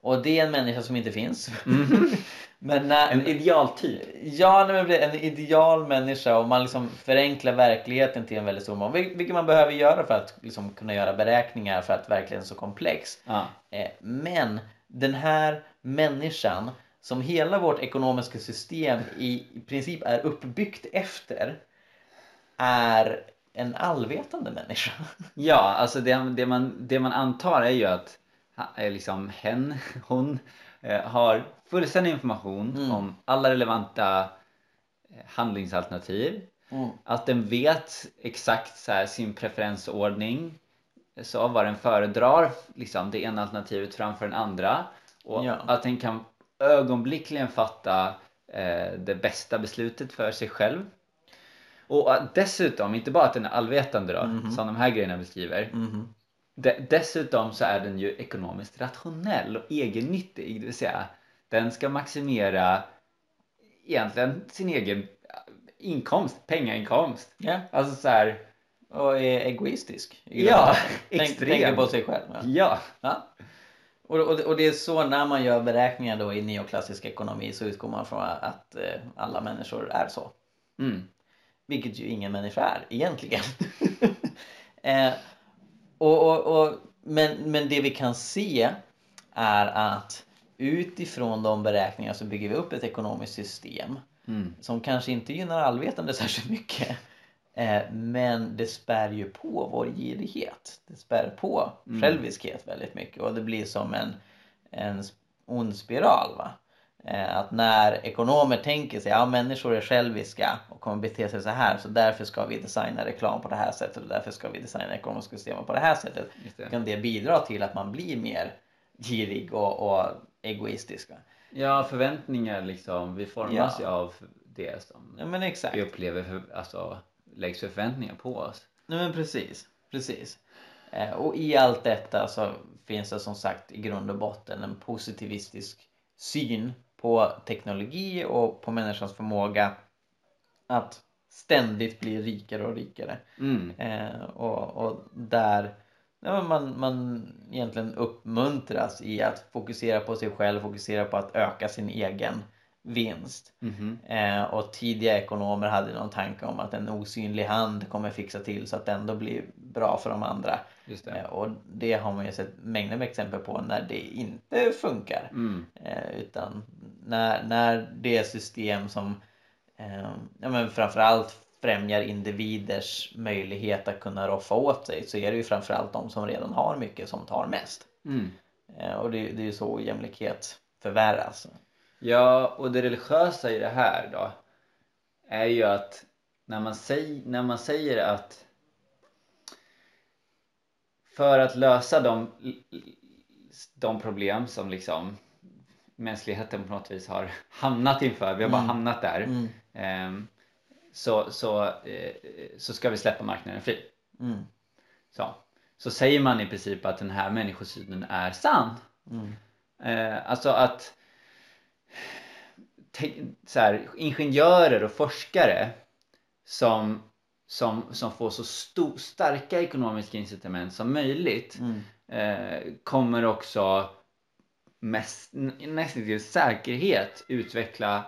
Och 0.00 0.22
det 0.22 0.40
är 0.40 0.44
en 0.44 0.50
människa 0.50 0.82
som 0.82 0.96
inte 0.96 1.12
finns. 1.12 1.50
Men 2.58 2.88
när, 2.88 3.12
En 3.12 3.26
idealtyp. 3.26 4.02
Ja, 4.22 4.70
en 4.78 5.14
ideal 5.14 5.86
människa 5.86 6.36
och 6.38 6.48
man 6.48 6.62
liksom 6.62 6.88
förenklar 6.88 7.52
verkligheten 7.52 8.26
till 8.26 8.36
en 8.38 8.44
väldigt 8.44 8.64
stor 8.64 8.74
mån. 8.76 8.92
Vil- 8.92 9.16
Vilket 9.16 9.34
man 9.34 9.46
behöver 9.46 9.72
göra 9.72 10.06
för 10.06 10.14
att 10.14 10.34
liksom 10.42 10.70
kunna 10.74 10.94
göra 10.94 11.12
beräkningar 11.12 11.80
för 11.82 11.92
att 11.94 12.10
verkligen 12.10 12.42
är 12.42 12.46
så 12.46 12.54
komplex. 12.54 13.18
Ja. 13.24 13.46
Eh, 13.70 13.90
Men 14.00 14.60
den 14.86 15.14
här 15.14 15.62
människan 15.84 16.70
som 17.00 17.20
hela 17.20 17.58
vårt 17.58 17.78
ekonomiska 17.78 18.38
system 18.38 19.00
i 19.18 19.46
i 19.54 19.60
princip 19.60 20.02
är 20.02 20.26
uppbyggt 20.26 20.86
efter 20.92 21.58
är 22.56 23.24
en 23.52 23.74
allvetande 23.74 24.50
människa. 24.50 24.92
Ja, 25.34 25.74
alltså 25.74 26.00
det, 26.00 26.14
det, 26.36 26.46
man, 26.46 26.76
det 26.80 27.00
man 27.00 27.12
antar 27.12 27.62
är 27.62 27.70
ju 27.70 27.84
att 27.84 28.18
liksom 28.78 29.28
hen, 29.28 29.74
hon, 30.06 30.38
eh, 30.80 31.00
har 31.00 31.44
fullständig 31.66 32.10
information 32.10 32.74
Mm. 32.76 32.90
om 32.90 33.16
alla 33.24 33.50
relevanta 33.50 34.20
eh, 35.10 35.16
handlingsalternativ. 35.26 36.40
Mm. 36.68 36.88
Att 37.04 37.26
den 37.26 37.46
vet 37.48 38.06
exakt 38.22 38.78
så 38.78 38.92
här, 38.92 39.06
sin 39.06 39.34
preferensordning. 39.34 40.54
Så 41.22 41.48
vad 41.48 41.64
den 41.64 41.76
föredrar, 41.76 42.50
liksom 42.74 43.10
det 43.10 43.22
ena 43.22 43.42
alternativet 43.42 43.94
framför 43.94 44.24
den 44.24 44.34
andra. 44.34 44.84
Och 45.24 45.44
Ja. 45.44 45.54
att 45.66 45.82
den 45.82 45.96
kan 45.96 46.24
ögonblickligen 46.58 47.48
fatta 47.48 48.14
eh, 48.52 48.92
det 48.98 49.14
bästa 49.22 49.58
beslutet 49.58 50.12
för 50.12 50.30
sig 50.30 50.48
själv. 50.48 50.86
Och 51.86 52.16
dessutom, 52.34 52.94
inte 52.94 53.10
bara 53.10 53.24
att 53.24 53.34
den 53.34 53.44
är 53.44 53.50
allvetande 53.50 54.12
då, 54.12 54.24
Mhm. 54.26 54.50
som 54.50 54.66
de 54.66 54.76
här 54.76 54.90
grejerna 54.90 55.16
beskriver. 55.18 55.70
Mhm. 55.72 56.14
De, 56.56 56.72
dessutom 56.90 57.52
så 57.52 57.64
är 57.64 57.80
den 57.80 57.98
ju 57.98 58.10
ekonomiskt 58.16 58.80
rationell 58.80 59.56
och 59.56 59.72
egennyttig. 59.72 60.60
Det 60.60 60.66
vill 60.66 60.74
säga, 60.74 61.04
den 61.48 61.72
ska 61.72 61.88
maximera 61.88 62.82
egentligen 63.86 64.44
sin 64.48 64.68
egen 64.68 65.06
inkomst, 65.78 66.46
pengainkomst. 66.46 67.34
Ja. 67.38 67.60
Alltså 67.72 67.94
så 67.94 68.08
här, 68.08 68.38
Och 68.90 69.16
är 69.18 69.40
egoistisk. 69.40 70.22
Ja, 70.24 70.76
extremt. 71.10 71.50
tänker 71.50 71.76
på 71.76 71.86
sig 71.86 72.04
själv. 72.04 72.24
Ja. 72.44 72.78
ja. 73.00 73.28
Och, 74.08 74.18
och, 74.18 74.40
och 74.40 74.56
det 74.56 74.66
är 74.66 74.72
så 74.72 75.04
när 75.06 75.26
man 75.26 75.44
gör 75.44 75.62
beräkningar 75.62 76.16
då 76.16 76.32
i 76.32 76.42
neoklassisk 76.42 77.04
ekonomi 77.04 77.52
så 77.52 77.64
utgår 77.64 77.88
man 77.88 78.06
från 78.06 78.20
att 78.20 78.74
eh, 78.74 79.00
alla 79.16 79.40
människor 79.40 79.90
är 79.90 80.08
så. 80.08 80.30
Mm. 80.78 81.02
Vilket 81.66 81.98
ju 81.98 82.06
ingen 82.06 82.32
människa 82.32 82.60
är 82.60 82.86
egentligen. 82.90 83.42
eh, 84.82 85.12
och, 85.98 86.30
och, 86.30 86.62
och, 86.62 86.74
men, 87.02 87.50
men 87.50 87.68
det 87.68 87.80
vi 87.80 87.90
kan 87.90 88.14
se 88.14 88.70
är 89.32 89.66
att 89.66 90.24
utifrån 90.56 91.42
de 91.42 91.62
beräkningarna 91.62 92.14
så 92.14 92.24
bygger 92.24 92.48
vi 92.48 92.54
upp 92.54 92.72
ett 92.72 92.84
ekonomiskt 92.84 93.34
system 93.34 93.98
Mm. 94.28 94.54
som 94.60 94.80
kanske 94.80 95.12
inte 95.12 95.32
gynnar 95.32 95.60
allvetande 95.60 96.14
särskilt 96.14 96.50
mycket. 96.50 96.96
Eh, 97.54 97.82
men 97.92 98.56
det 98.56 98.66
spär 98.66 99.10
ju 99.10 99.30
på 99.30 99.68
vår 99.72 99.86
girighet. 99.86 100.80
Det 100.86 100.96
spär 100.96 101.34
på 101.36 101.72
själviskhet 102.02 102.68
väldigt 102.68 102.94
mycket 102.94 103.22
och 103.22 103.34
det 103.34 103.40
blir 103.40 103.64
som 103.64 103.94
en, 103.94 104.14
en 104.70 105.02
ond 105.46 105.76
spiral. 105.76 106.36
Va? 106.38 106.50
Eh, 107.04 107.36
att 107.36 107.50
när 107.50 108.06
ekonomer 108.06 108.56
tänker 108.56 109.00
sig 109.00 109.12
att 109.12 109.18
ja, 109.18 109.26
människor 109.26 109.74
är 109.74 109.80
själviska 109.80 110.58
och 110.68 110.80
kommer 110.80 110.96
bete 111.02 111.28
sig 111.28 111.42
så 111.42 111.48
här 111.48 111.78
så 111.78 111.88
därför 111.88 112.24
ska 112.24 112.46
vi 112.46 112.60
designa 112.60 113.04
reklam 113.04 113.40
på 113.40 113.48
det 113.48 113.56
här 113.56 113.72
sättet 113.72 114.02
och 114.02 114.08
därför 114.08 114.30
ska 114.30 114.50
vi 114.50 114.60
designa 114.60 114.94
ekonomiska 114.94 115.36
system 115.36 115.64
på 115.66 115.72
det 115.72 115.80
här 115.80 115.94
sättet. 115.94 116.30
Det. 116.56 116.70
Kan 116.70 116.84
det 116.84 116.96
bidra 116.96 117.38
till 117.38 117.62
att 117.62 117.74
man 117.74 117.92
blir 117.92 118.16
mer 118.16 118.52
girig 118.98 119.54
och, 119.54 119.90
och 119.90 120.06
egoistisk. 120.42 121.10
Va? 121.10 121.16
Ja, 121.50 121.84
förväntningar 121.90 122.62
liksom. 122.62 123.14
Vi 123.14 123.26
formas 123.26 123.76
Ja. 123.80 123.84
ju 123.84 123.86
av 123.86 124.14
det 124.44 124.82
som 124.82 125.16
Ja 125.18 125.70
vi 125.72 125.82
upplever, 125.82 126.22
för, 126.22 126.42
alltså 126.54 126.98
läggs 127.36 127.60
för 127.60 127.68
förväntningar 127.68 128.14
på 128.14 128.36
oss. 128.36 128.66
Nej 128.86 128.98
men 128.98 129.12
precis, 129.12 129.68
precis. 129.90 130.38
Eh, 130.92 131.10
och 131.10 131.36
i 131.36 131.56
allt 131.56 131.84
detta 131.84 132.28
så 132.28 132.52
finns 132.86 133.10
det 133.10 133.20
som 133.20 133.34
sagt 133.34 133.72
i 133.72 133.80
grund 133.80 134.10
och 134.10 134.18
botten 134.18 134.62
en 134.62 134.76
positivistisk 134.76 135.88
syn 136.16 136.72
på 136.96 137.32
teknologi 137.46 138.24
och 138.24 138.62
på 138.62 138.70
människans 138.70 139.12
förmåga 139.12 139.72
att 140.66 141.00
ständigt 141.30 142.00
bli 142.00 142.22
rikare 142.22 142.66
och 142.66 142.74
rikare. 142.74 143.18
Mm. 143.38 143.70
Eh, 143.78 144.22
och, 144.22 144.86
och 144.86 145.04
där 145.12 145.74
ja, 146.20 146.42
man, 146.42 146.80
man 146.80 147.26
egentligen 147.52 147.94
uppmuntras 147.94 149.02
i 149.02 149.22
att 149.22 149.48
fokusera 149.52 150.00
på 150.00 150.16
sig 150.16 150.30
själv, 150.30 150.60
fokusera 150.60 151.04
på 151.04 151.16
att 151.16 151.36
öka 151.36 151.68
sin 151.68 151.88
egen 151.88 152.42
vinst. 152.84 153.52
Mhm. 153.60 153.98
Eh, 154.06 154.42
och 154.42 154.72
tidiga 154.72 155.18
ekonomer 155.18 155.68
hade 155.68 155.94
någon 155.94 156.10
tanke 156.10 156.46
om 156.46 156.60
att 156.60 156.74
en 156.74 156.88
osynlig 156.88 157.44
hand 157.44 157.88
kommer 157.88 158.10
fixa 158.10 158.40
till 158.40 158.66
så 158.66 158.76
att 158.76 158.86
det 158.86 158.92
ändå 158.92 159.14
blir 159.14 159.44
bra 159.54 159.98
för 160.02 160.10
de 160.10 160.22
andra. 160.22 160.58
Just 160.86 161.06
Eh, 161.06 161.14
det. 161.14 161.24
och 161.24 161.48
det 161.72 161.92
har 161.92 162.12
man 162.12 162.26
ju 162.26 162.32
sett 162.32 162.50
mängder 162.62 162.96
med 162.96 163.08
exempel 163.08 163.40
på 163.40 163.60
när 163.60 163.86
det 163.88 164.00
inte 164.00 164.72
funkar. 164.80 165.28
Mm. 165.30 165.66
Eh, 165.74 166.18
utan 166.18 166.62
när, 167.06 167.42
när 167.42 167.92
det 167.96 168.26
system 168.26 168.88
som 168.88 169.20
eh, 169.76 170.10
ja, 170.40 170.48
men 170.48 170.70
framförallt 170.70 171.38
främjar 171.62 172.02
individers 172.02 173.12
möjlighet 173.16 173.88
att 173.88 174.00
kunna 174.00 174.28
roffa 174.28 174.54
åt 174.54 174.86
sig 174.86 175.06
så 175.06 175.18
är 175.18 175.30
det 175.30 175.36
ju 175.36 175.42
framförallt 175.42 175.92
de 175.92 176.10
som 176.10 176.26
redan 176.26 176.52
har 176.52 176.76
mycket 176.76 177.08
som 177.08 177.26
tar 177.26 177.46
mest. 177.46 177.84
Mm. 178.06 178.30
Eh, 178.78 178.94
och 178.94 179.10
det, 179.10 179.18
det 179.18 179.42
är 179.42 179.46
ju 179.46 179.52
så 179.52 179.74
ojämlikhet 179.74 180.58
förvärras. 180.82 181.46
Ja, 182.06 182.46
och 182.46 182.72
det 182.72 182.82
religiösa 182.82 183.50
i 183.50 183.58
det 183.58 183.68
här 183.68 184.08
då 184.12 184.32
är 185.28 185.44
ju 185.44 185.62
att 185.62 186.04
när 186.46 186.60
man, 186.60 186.74
säger, 186.74 187.22
när 187.26 187.42
man 187.42 187.58
säger 187.58 188.06
att 188.14 188.46
för 191.16 191.38
att 191.38 191.56
lösa 191.56 192.00
de, 192.00 192.30
de 193.74 194.00
problem 194.00 194.46
som 194.46 194.70
liksom 194.70 195.16
mänskligheten 195.96 196.64
på 196.64 196.72
något 196.72 196.90
vis 196.90 197.08
har 197.08 197.30
hamnat 197.48 198.02
inför, 198.02 198.34
vi 198.34 198.42
har 198.44 198.50
bara 198.50 198.58
Mm. 198.62 198.68
hamnat 198.68 199.02
där, 199.02 199.20
Mm. 199.20 199.48
ehm, 199.72 200.28
så, 200.92 201.30
så, 201.30 201.64
eh, 201.64 202.12
så 202.58 202.72
ska 202.74 202.90
vi 202.90 202.96
släppa 202.96 203.24
marknaden 203.24 203.60
fri. 203.60 203.84
Mm. 204.20 204.44
Så, 205.10 205.34
så 205.76 205.90
säger 205.90 206.20
man 206.20 206.40
i 206.40 206.46
princip 206.46 206.86
att 206.86 206.98
den 206.98 207.10
här 207.10 207.30
människosynen 207.30 208.02
är 208.08 208.30
sann. 208.30 208.76
Mm. 209.10 209.32
Eh, 209.82 210.30
alltså 210.30 210.50
att 210.50 210.94
så 213.46 213.60
här, 213.60 213.88
ingenjörer 213.96 214.84
och 214.84 214.92
forskare 214.92 215.70
som, 216.44 217.02
som, 217.46 217.82
som 217.90 218.12
får 218.12 218.30
så 218.30 218.42
sto- 218.42 218.96
starka 218.96 219.60
ekonomiska 219.60 220.18
incitament 220.18 220.72
som 220.72 220.92
möjligt 220.92 221.58
Mm. 221.58 221.80
eh, 222.08 222.72
kommer 222.84 223.24
också 223.24 223.90
mest, 224.80 225.30
nästan 225.32 226.02
till 226.02 226.24
säkerhet 226.24 227.24
utveckla 227.28 228.04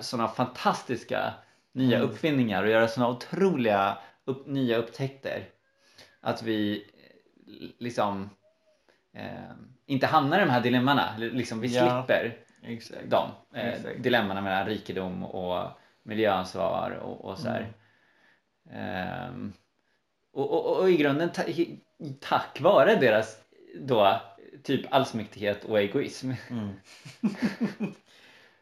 sådana 0.00 0.28
fantastiska 0.28 1.34
nya 1.72 1.96
Mm. 1.98 2.10
uppfinningar 2.10 2.62
och 2.62 2.70
göra 2.70 2.88
sådana 2.88 3.10
otroliga 3.12 3.98
upp, 4.24 4.46
nya 4.46 4.76
upptäckter 4.76 5.48
att 6.20 6.42
vi 6.42 6.76
eh, 6.76 7.68
liksom 7.78 8.30
eh, 9.14 9.50
inte 9.86 10.06
hamnar 10.06 10.38
i 10.38 10.44
de 10.44 10.50
här 10.50 10.60
dilemmana, 10.60 11.14
liksom 11.18 11.60
vi 11.60 11.68
Ja. 11.76 12.04
Exakt. 12.62 13.10
dem. 13.10 13.30
Eh, 13.54 13.68
Exakt. 13.68 14.02
dilemmana 14.02 14.40
mellan 14.40 14.66
rikedom 14.66 15.24
och 15.24 15.70
miljöansvar 16.02 16.90
och, 16.90 17.24
och 17.24 17.38
så 17.38 17.48
här. 17.48 17.60
Mm. 17.60 17.72
Ehm, 18.70 19.52
och, 20.32 20.50
och, 20.50 20.78
och 20.80 20.90
i 20.90 20.96
grunden 20.96 21.32
ta, 21.32 21.42
tack 22.20 22.60
vare 22.60 22.96
deras 22.96 23.36
då 23.74 24.20
typ 24.62 24.86
allsmäktighet 24.90 25.64
och 25.64 25.80
egoism. 25.80 26.32
Mm. 26.50 26.72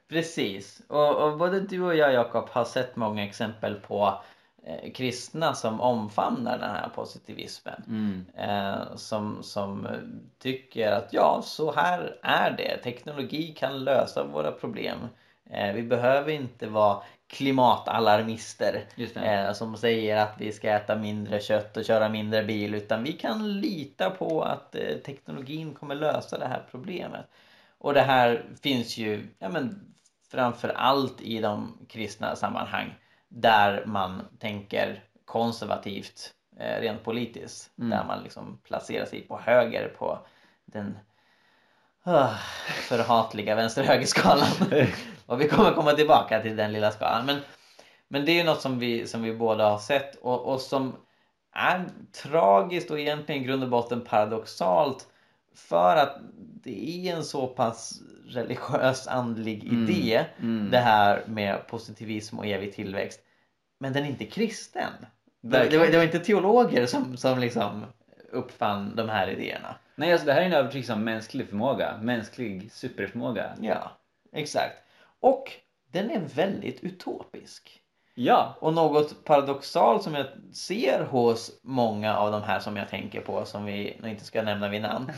Precis. 0.09 0.82
Och, 0.88 1.16
och 1.16 1.38
både 1.38 1.61
du 1.61 1.82
och 1.82 1.96
jag 1.96 2.12
Jakob 2.12 2.48
har 2.48 2.64
sett 2.64 2.96
många 2.96 3.24
exempel 3.24 3.74
på 3.74 4.06
eh, 4.06 4.18
kristna 4.94 5.55
som 5.55 5.81
omfamnar 5.81 6.59
den 6.59 6.70
här 6.70 6.88
positivismen. 6.88 7.83
Mm. 7.88 8.26
Eh, 8.37 8.96
som, 8.96 9.42
som 9.42 9.87
eh, 9.87 9.92
tycker 10.38 10.92
att 10.92 11.12
ja, 11.12 11.40
så 11.44 11.72
här 11.72 12.16
är 12.22 12.50
det. 12.50 12.76
Teknologi 12.76 13.55
kan 13.59 13.85
lösa 13.85 14.24
våra 14.24 14.52
problem. 14.52 14.98
Eh, 15.50 15.74
vi 15.74 15.83
behöver 15.83 16.33
inte 16.33 16.66
vara 16.66 17.02
klimatalarmister 17.26 18.85
eh, 19.14 19.52
som 19.52 19.76
säger 19.76 20.16
att 20.16 20.35
vi 20.38 20.52
ska 20.52 20.70
äta 20.70 20.96
mindre 20.96 21.40
kött 21.40 21.76
och 21.76 21.85
köra 21.85 22.09
mindre 22.09 22.44
bil 22.44 22.74
utan 22.74 23.02
vi 23.02 23.12
kan 23.12 23.61
lita 23.61 24.11
på 24.11 24.42
att 24.42 24.74
eh, 24.74 24.96
teknologin 24.96 25.74
kommer 25.74 25.94
lösa 25.94 26.38
det 26.38 26.46
här 26.46 26.62
problemet. 26.70 27.26
Och 27.79 27.94
det 27.94 28.02
här 28.02 28.44
finns 28.62 28.98
ju 28.98 29.26
ja, 29.38 29.48
men, 29.48 29.94
framför 30.31 30.68
allt 30.68 31.20
i 31.20 31.40
de 31.40 31.79
kristna 31.88 32.37
sammanhang 32.37 32.94
där 33.28 33.84
man 33.86 34.22
tänker 34.38 35.04
konservativt 35.24 36.34
eh, 36.60 36.80
rent 36.80 37.04
politiskt. 37.04 37.70
Mm. 37.78 37.90
Där 37.90 38.04
man 38.04 38.22
liksom 38.22 38.58
placerar 38.64 39.06
sig 39.06 39.20
på 39.20 39.38
höger 39.38 39.88
på 39.98 40.18
den 40.64 40.98
ah, 42.02 42.34
förhatliga 42.66 43.54
vänster-högerskalan. 43.54 44.48
och 45.26 45.40
vi 45.40 45.48
kommer 45.48 45.72
komma 45.72 45.92
tillbaka 45.92 46.42
till 46.42 46.56
den 46.56 46.72
lilla 46.72 46.90
skalan. 46.90 47.26
Men, 47.26 47.40
men 48.08 48.24
det 48.24 48.32
är 48.32 48.36
ju 48.36 48.44
något 48.44 48.60
som 48.60 48.78
vi, 48.78 49.06
som 49.06 49.22
vi 49.22 49.34
båda 49.34 49.70
har 49.70 49.78
sett 49.78 50.14
och, 50.14 50.52
och 50.52 50.60
som 50.60 50.96
är 51.52 51.88
tragiskt 52.22 52.90
och 52.90 53.00
egentligen 53.00 53.42
i 53.42 53.44
grund 53.44 53.62
och 53.62 53.68
botten 53.68 54.04
paradoxalt 54.04 55.08
för 55.57 55.97
att 55.97 56.19
det 56.62 57.09
är 57.09 57.16
en 57.16 57.25
så 57.25 57.47
pass 57.47 58.01
religiös 58.27 59.07
andlig 59.07 59.64
idé 59.64 60.25
mm. 60.40 60.71
det 60.71 60.79
här 60.79 61.25
med 61.27 61.66
positivism 61.66 62.38
och 62.38 62.47
evig 62.47 62.75
tillväxt. 62.75 63.21
Men 63.81 63.92
den 63.92 64.05
är 64.05 64.09
inte 64.09 64.27
kristen. 64.27 64.92
Det, 65.40 65.69
det, 65.71 65.79
var, 65.79 65.87
det 65.87 65.97
var 65.97 66.05
inte 66.05 66.19
teologer 66.19 66.87
som, 66.87 67.16
som 67.16 67.38
liksom 67.38 67.85
uppfann 68.33 68.97
de 68.97 69.09
här 69.09 69.29
idéerna. 69.31 69.75
Nej, 69.95 70.12
alltså 70.12 70.27
det 70.27 70.33
här 70.33 70.40
är 70.40 70.47
en 70.47 70.53
övertygelse 70.53 70.92
om 70.92 71.05
mänsklig 71.05 71.49
förmåga, 71.49 71.99
mänsklig 72.03 72.73
superförmåga. 72.73 73.57
Ja, 73.61 73.92
exakt. 74.33 74.77
Och 75.21 75.53
den 75.92 76.11
är 76.11 76.21
väldigt 76.21 76.85
utopisk. 76.85 77.81
Ja, 78.19 78.57
Och 78.61 78.75
något 78.75 79.25
paradoxalt 79.25 80.03
som 80.03 80.14
jag 80.14 80.27
ser 80.53 81.05
hos 81.05 81.61
många 81.62 82.16
av 82.16 82.33
de 82.33 82.42
här 82.42 82.61
som 82.61 82.77
jag 82.77 82.88
tänker 82.88 83.21
på 83.21 83.45
som 83.45 83.64
vi 83.64 84.01
inte 84.05 84.25
ska 84.25 84.42
nämna 84.42 84.69
vid 84.69 84.83
namn. 84.83 85.12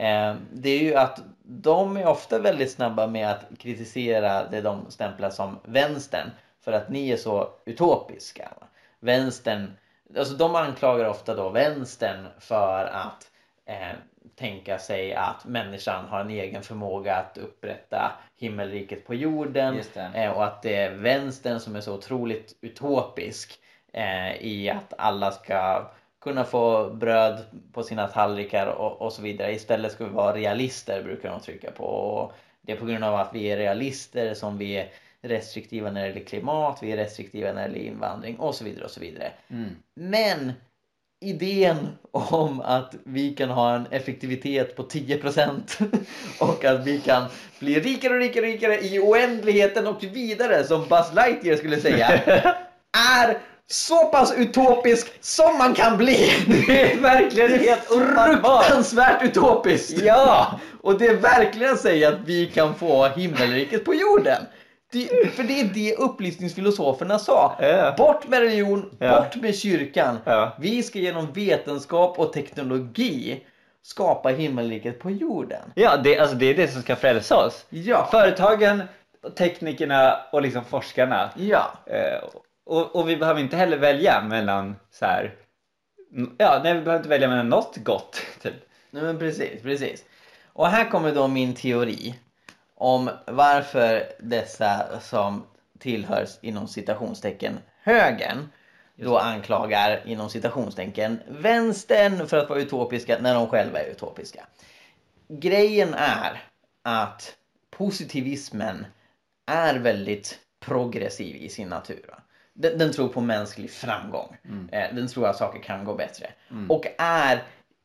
Eh, 0.00 0.34
det 0.52 0.70
är 0.70 0.82
ju 0.82 0.94
att 0.94 1.22
de 1.42 1.96
är 1.96 2.06
ofta 2.06 2.38
väldigt 2.38 2.70
snabba 2.70 3.06
med 3.06 3.30
att 3.30 3.46
kritisera 3.58 4.48
det 4.48 4.60
de 4.60 4.90
stämplar 4.90 5.30
som 5.30 5.58
vänstern 5.64 6.30
för 6.60 6.72
att 6.72 6.88
ni 6.88 7.10
är 7.10 7.16
så 7.16 7.48
utopiska. 7.64 8.52
Vänstern, 9.00 9.76
alltså 10.18 10.34
de 10.34 10.54
anklagar 10.54 11.08
ofta 11.08 11.34
då 11.34 11.48
vänstern 11.48 12.26
för 12.38 12.84
att 12.84 13.30
eh, 13.66 13.96
tänka 14.36 14.78
sig 14.78 15.14
att 15.14 15.44
människan 15.44 16.04
har 16.08 16.20
en 16.20 16.30
egen 16.30 16.62
förmåga 16.62 17.14
att 17.16 17.38
upprätta 17.38 18.12
himmelriket 18.36 19.06
på 19.06 19.14
jorden 19.14 19.80
eh, 20.14 20.30
och 20.30 20.44
att 20.44 20.62
det 20.62 20.76
är 20.76 20.90
vänstern 20.90 21.60
som 21.60 21.76
är 21.76 21.80
så 21.80 21.94
otroligt 21.94 22.56
utopisk 22.60 23.58
eh, 23.92 24.36
i 24.36 24.70
att 24.70 24.94
alla 24.98 25.30
ska 25.30 25.90
kunna 26.20 26.44
få 26.44 26.90
bröd 26.90 27.44
på 27.72 27.82
sina 27.82 28.08
tallrikar 28.08 28.66
och, 28.66 29.02
och 29.02 29.12
så 29.12 29.22
vidare. 29.22 29.54
Istället 29.54 29.92
ska 29.92 30.04
vi 30.04 30.10
vara 30.10 30.34
realister 30.34 31.02
brukar 31.02 31.30
de 31.30 31.40
trycka 31.40 31.70
på. 31.70 31.84
Och 31.84 32.32
det 32.62 32.72
är 32.72 32.76
på 32.76 32.86
grund 32.86 33.04
av 33.04 33.14
att 33.14 33.30
vi 33.34 33.44
är 33.44 33.56
realister 33.56 34.34
som 34.34 34.58
vi 34.58 34.76
är 34.76 34.88
restriktiva 35.22 35.90
när 35.90 36.00
det 36.00 36.08
gäller 36.08 36.26
klimat, 36.26 36.78
vi 36.82 36.92
är 36.92 36.96
restriktiva 36.96 37.52
när 37.52 37.68
det 37.68 37.74
gäller 37.78 37.90
invandring 37.90 38.38
och 38.38 38.54
så 38.54 38.64
vidare 38.64 38.84
och 38.84 38.90
så 38.90 39.00
vidare. 39.00 39.32
Mm. 39.48 39.70
Men 39.94 40.52
idén 41.20 41.88
om 42.10 42.60
att 42.60 42.94
vi 43.04 43.34
kan 43.34 43.50
ha 43.50 43.74
en 43.74 43.86
effektivitet 43.90 44.76
på 44.76 44.82
10% 44.82 45.60
och 46.40 46.64
att 46.64 46.86
vi 46.86 47.00
kan 47.00 47.24
bli 47.58 47.80
rikare 47.80 48.14
och 48.14 48.20
rikare 48.20 48.46
och 48.46 48.52
rikare 48.52 48.80
i 48.80 48.98
oändligheten 48.98 49.86
och 49.86 50.04
vidare 50.04 50.64
som 50.64 50.80
Buzz 50.88 51.14
Lightyear 51.14 51.56
skulle 51.56 51.80
säga 51.80 52.08
är 53.16 53.38
så 53.70 54.06
pass 54.06 54.34
utopisk 54.36 55.12
som 55.20 55.58
man 55.58 55.74
kan 55.74 55.96
bli. 55.96 56.30
Det 56.66 56.92
är 56.92 57.00
verkligen 57.00 57.58
helt! 57.58 57.84
Fruktansvärt 57.84 59.22
utopiskt! 59.22 60.02
Ja! 60.02 60.60
Och 60.82 60.98
det 60.98 61.06
är 61.06 61.14
verkligen 61.14 61.76
säga 61.76 62.08
att 62.08 62.20
vi 62.24 62.46
kan 62.46 62.74
få 62.74 63.06
himmelriket 63.06 63.84
på 63.84 63.94
jorden. 63.94 64.42
Det, 64.92 65.32
för 65.34 65.42
det 65.42 65.60
är 65.60 65.64
det 65.64 65.94
upplysningsfilosoferna 65.94 67.18
sa. 67.18 67.56
Ja. 67.60 67.94
Bort 67.98 68.28
med 68.28 68.40
religion, 68.40 68.90
Ja. 68.98 69.20
bort 69.20 69.42
med 69.42 69.56
kyrkan. 69.56 70.18
Ja. 70.24 70.56
Vi 70.58 70.82
ska 70.82 70.98
genom 70.98 71.32
vetenskap 71.32 72.18
och 72.18 72.32
teknologi 72.32 73.44
skapa 73.82 74.28
himmelriket 74.28 74.98
på 74.98 75.10
jorden. 75.10 75.62
Ja, 75.74 75.96
det, 75.96 76.18
alltså, 76.18 76.36
det 76.36 76.46
är 76.46 76.54
det 76.54 76.68
som 76.68 76.82
ska 76.82 76.96
frälsa 76.96 77.36
oss. 77.36 77.66
Företagen, 78.10 78.82
teknikerna 79.38 80.18
och 80.32 80.42
liksom 80.42 80.64
forskarna. 80.64 81.30
Ja. 81.36 81.72
Eh, 81.86 82.28
och, 82.70 82.96
och 82.96 83.08
vi 83.08 83.16
behöver 83.16 83.40
inte 83.40 83.56
heller 83.56 83.78
välja 83.78 84.22
mellan 84.22 84.76
så 84.90 85.04
här. 85.04 85.34
Ja, 86.38 86.60
nej, 86.64 86.74
vi 86.74 86.80
behöver 86.80 86.96
inte 86.96 87.08
välja 87.08 87.28
mellan 87.28 87.48
något 87.48 87.76
gott. 87.76 88.22
Typ. 88.42 88.54
Nej, 88.90 89.02
men 89.02 89.18
precis, 89.18 89.62
precis. 89.62 90.04
Och 90.46 90.66
här 90.66 90.90
kommer 90.90 91.14
då 91.14 91.28
min 91.28 91.54
teori 91.54 92.14
om 92.74 93.10
varför 93.26 94.12
dessa 94.20 95.00
som 95.00 95.46
tillhör 95.78 96.26
inom 96.40 96.68
citationstecken 96.68 97.58
högern 97.82 98.48
då 98.96 99.18
anklagar 99.18 100.02
inom 100.06 100.30
citationstecken 100.30 101.20
vänstern 101.28 102.26
för 102.26 102.36
att 102.36 102.48
vara 102.48 102.60
utopiska 102.60 103.18
när 103.20 103.34
de 103.34 103.46
själva 103.46 103.78
är 103.78 103.90
utopiska. 103.90 104.46
Grejen 105.28 105.94
är 105.94 106.42
att 106.82 107.36
positivismen 107.70 108.86
är 109.46 109.74
väldigt 109.74 110.38
progressiv 110.60 111.36
i 111.36 111.48
sin 111.48 111.68
natur. 111.68 112.14
Den, 112.60 112.78
den 112.78 112.92
tror 112.92 113.08
på 113.08 113.20
mänsklig 113.20 113.70
framgång. 113.70 114.36
Eh, 114.72 114.94
Den 114.94 115.08
tror 115.08 115.26
att 115.26 115.36
saker 115.36 115.62
kan 115.62 115.84
gå 115.84 115.94
bättre. 115.94 116.26
Och 116.68 116.86
är 116.98 117.42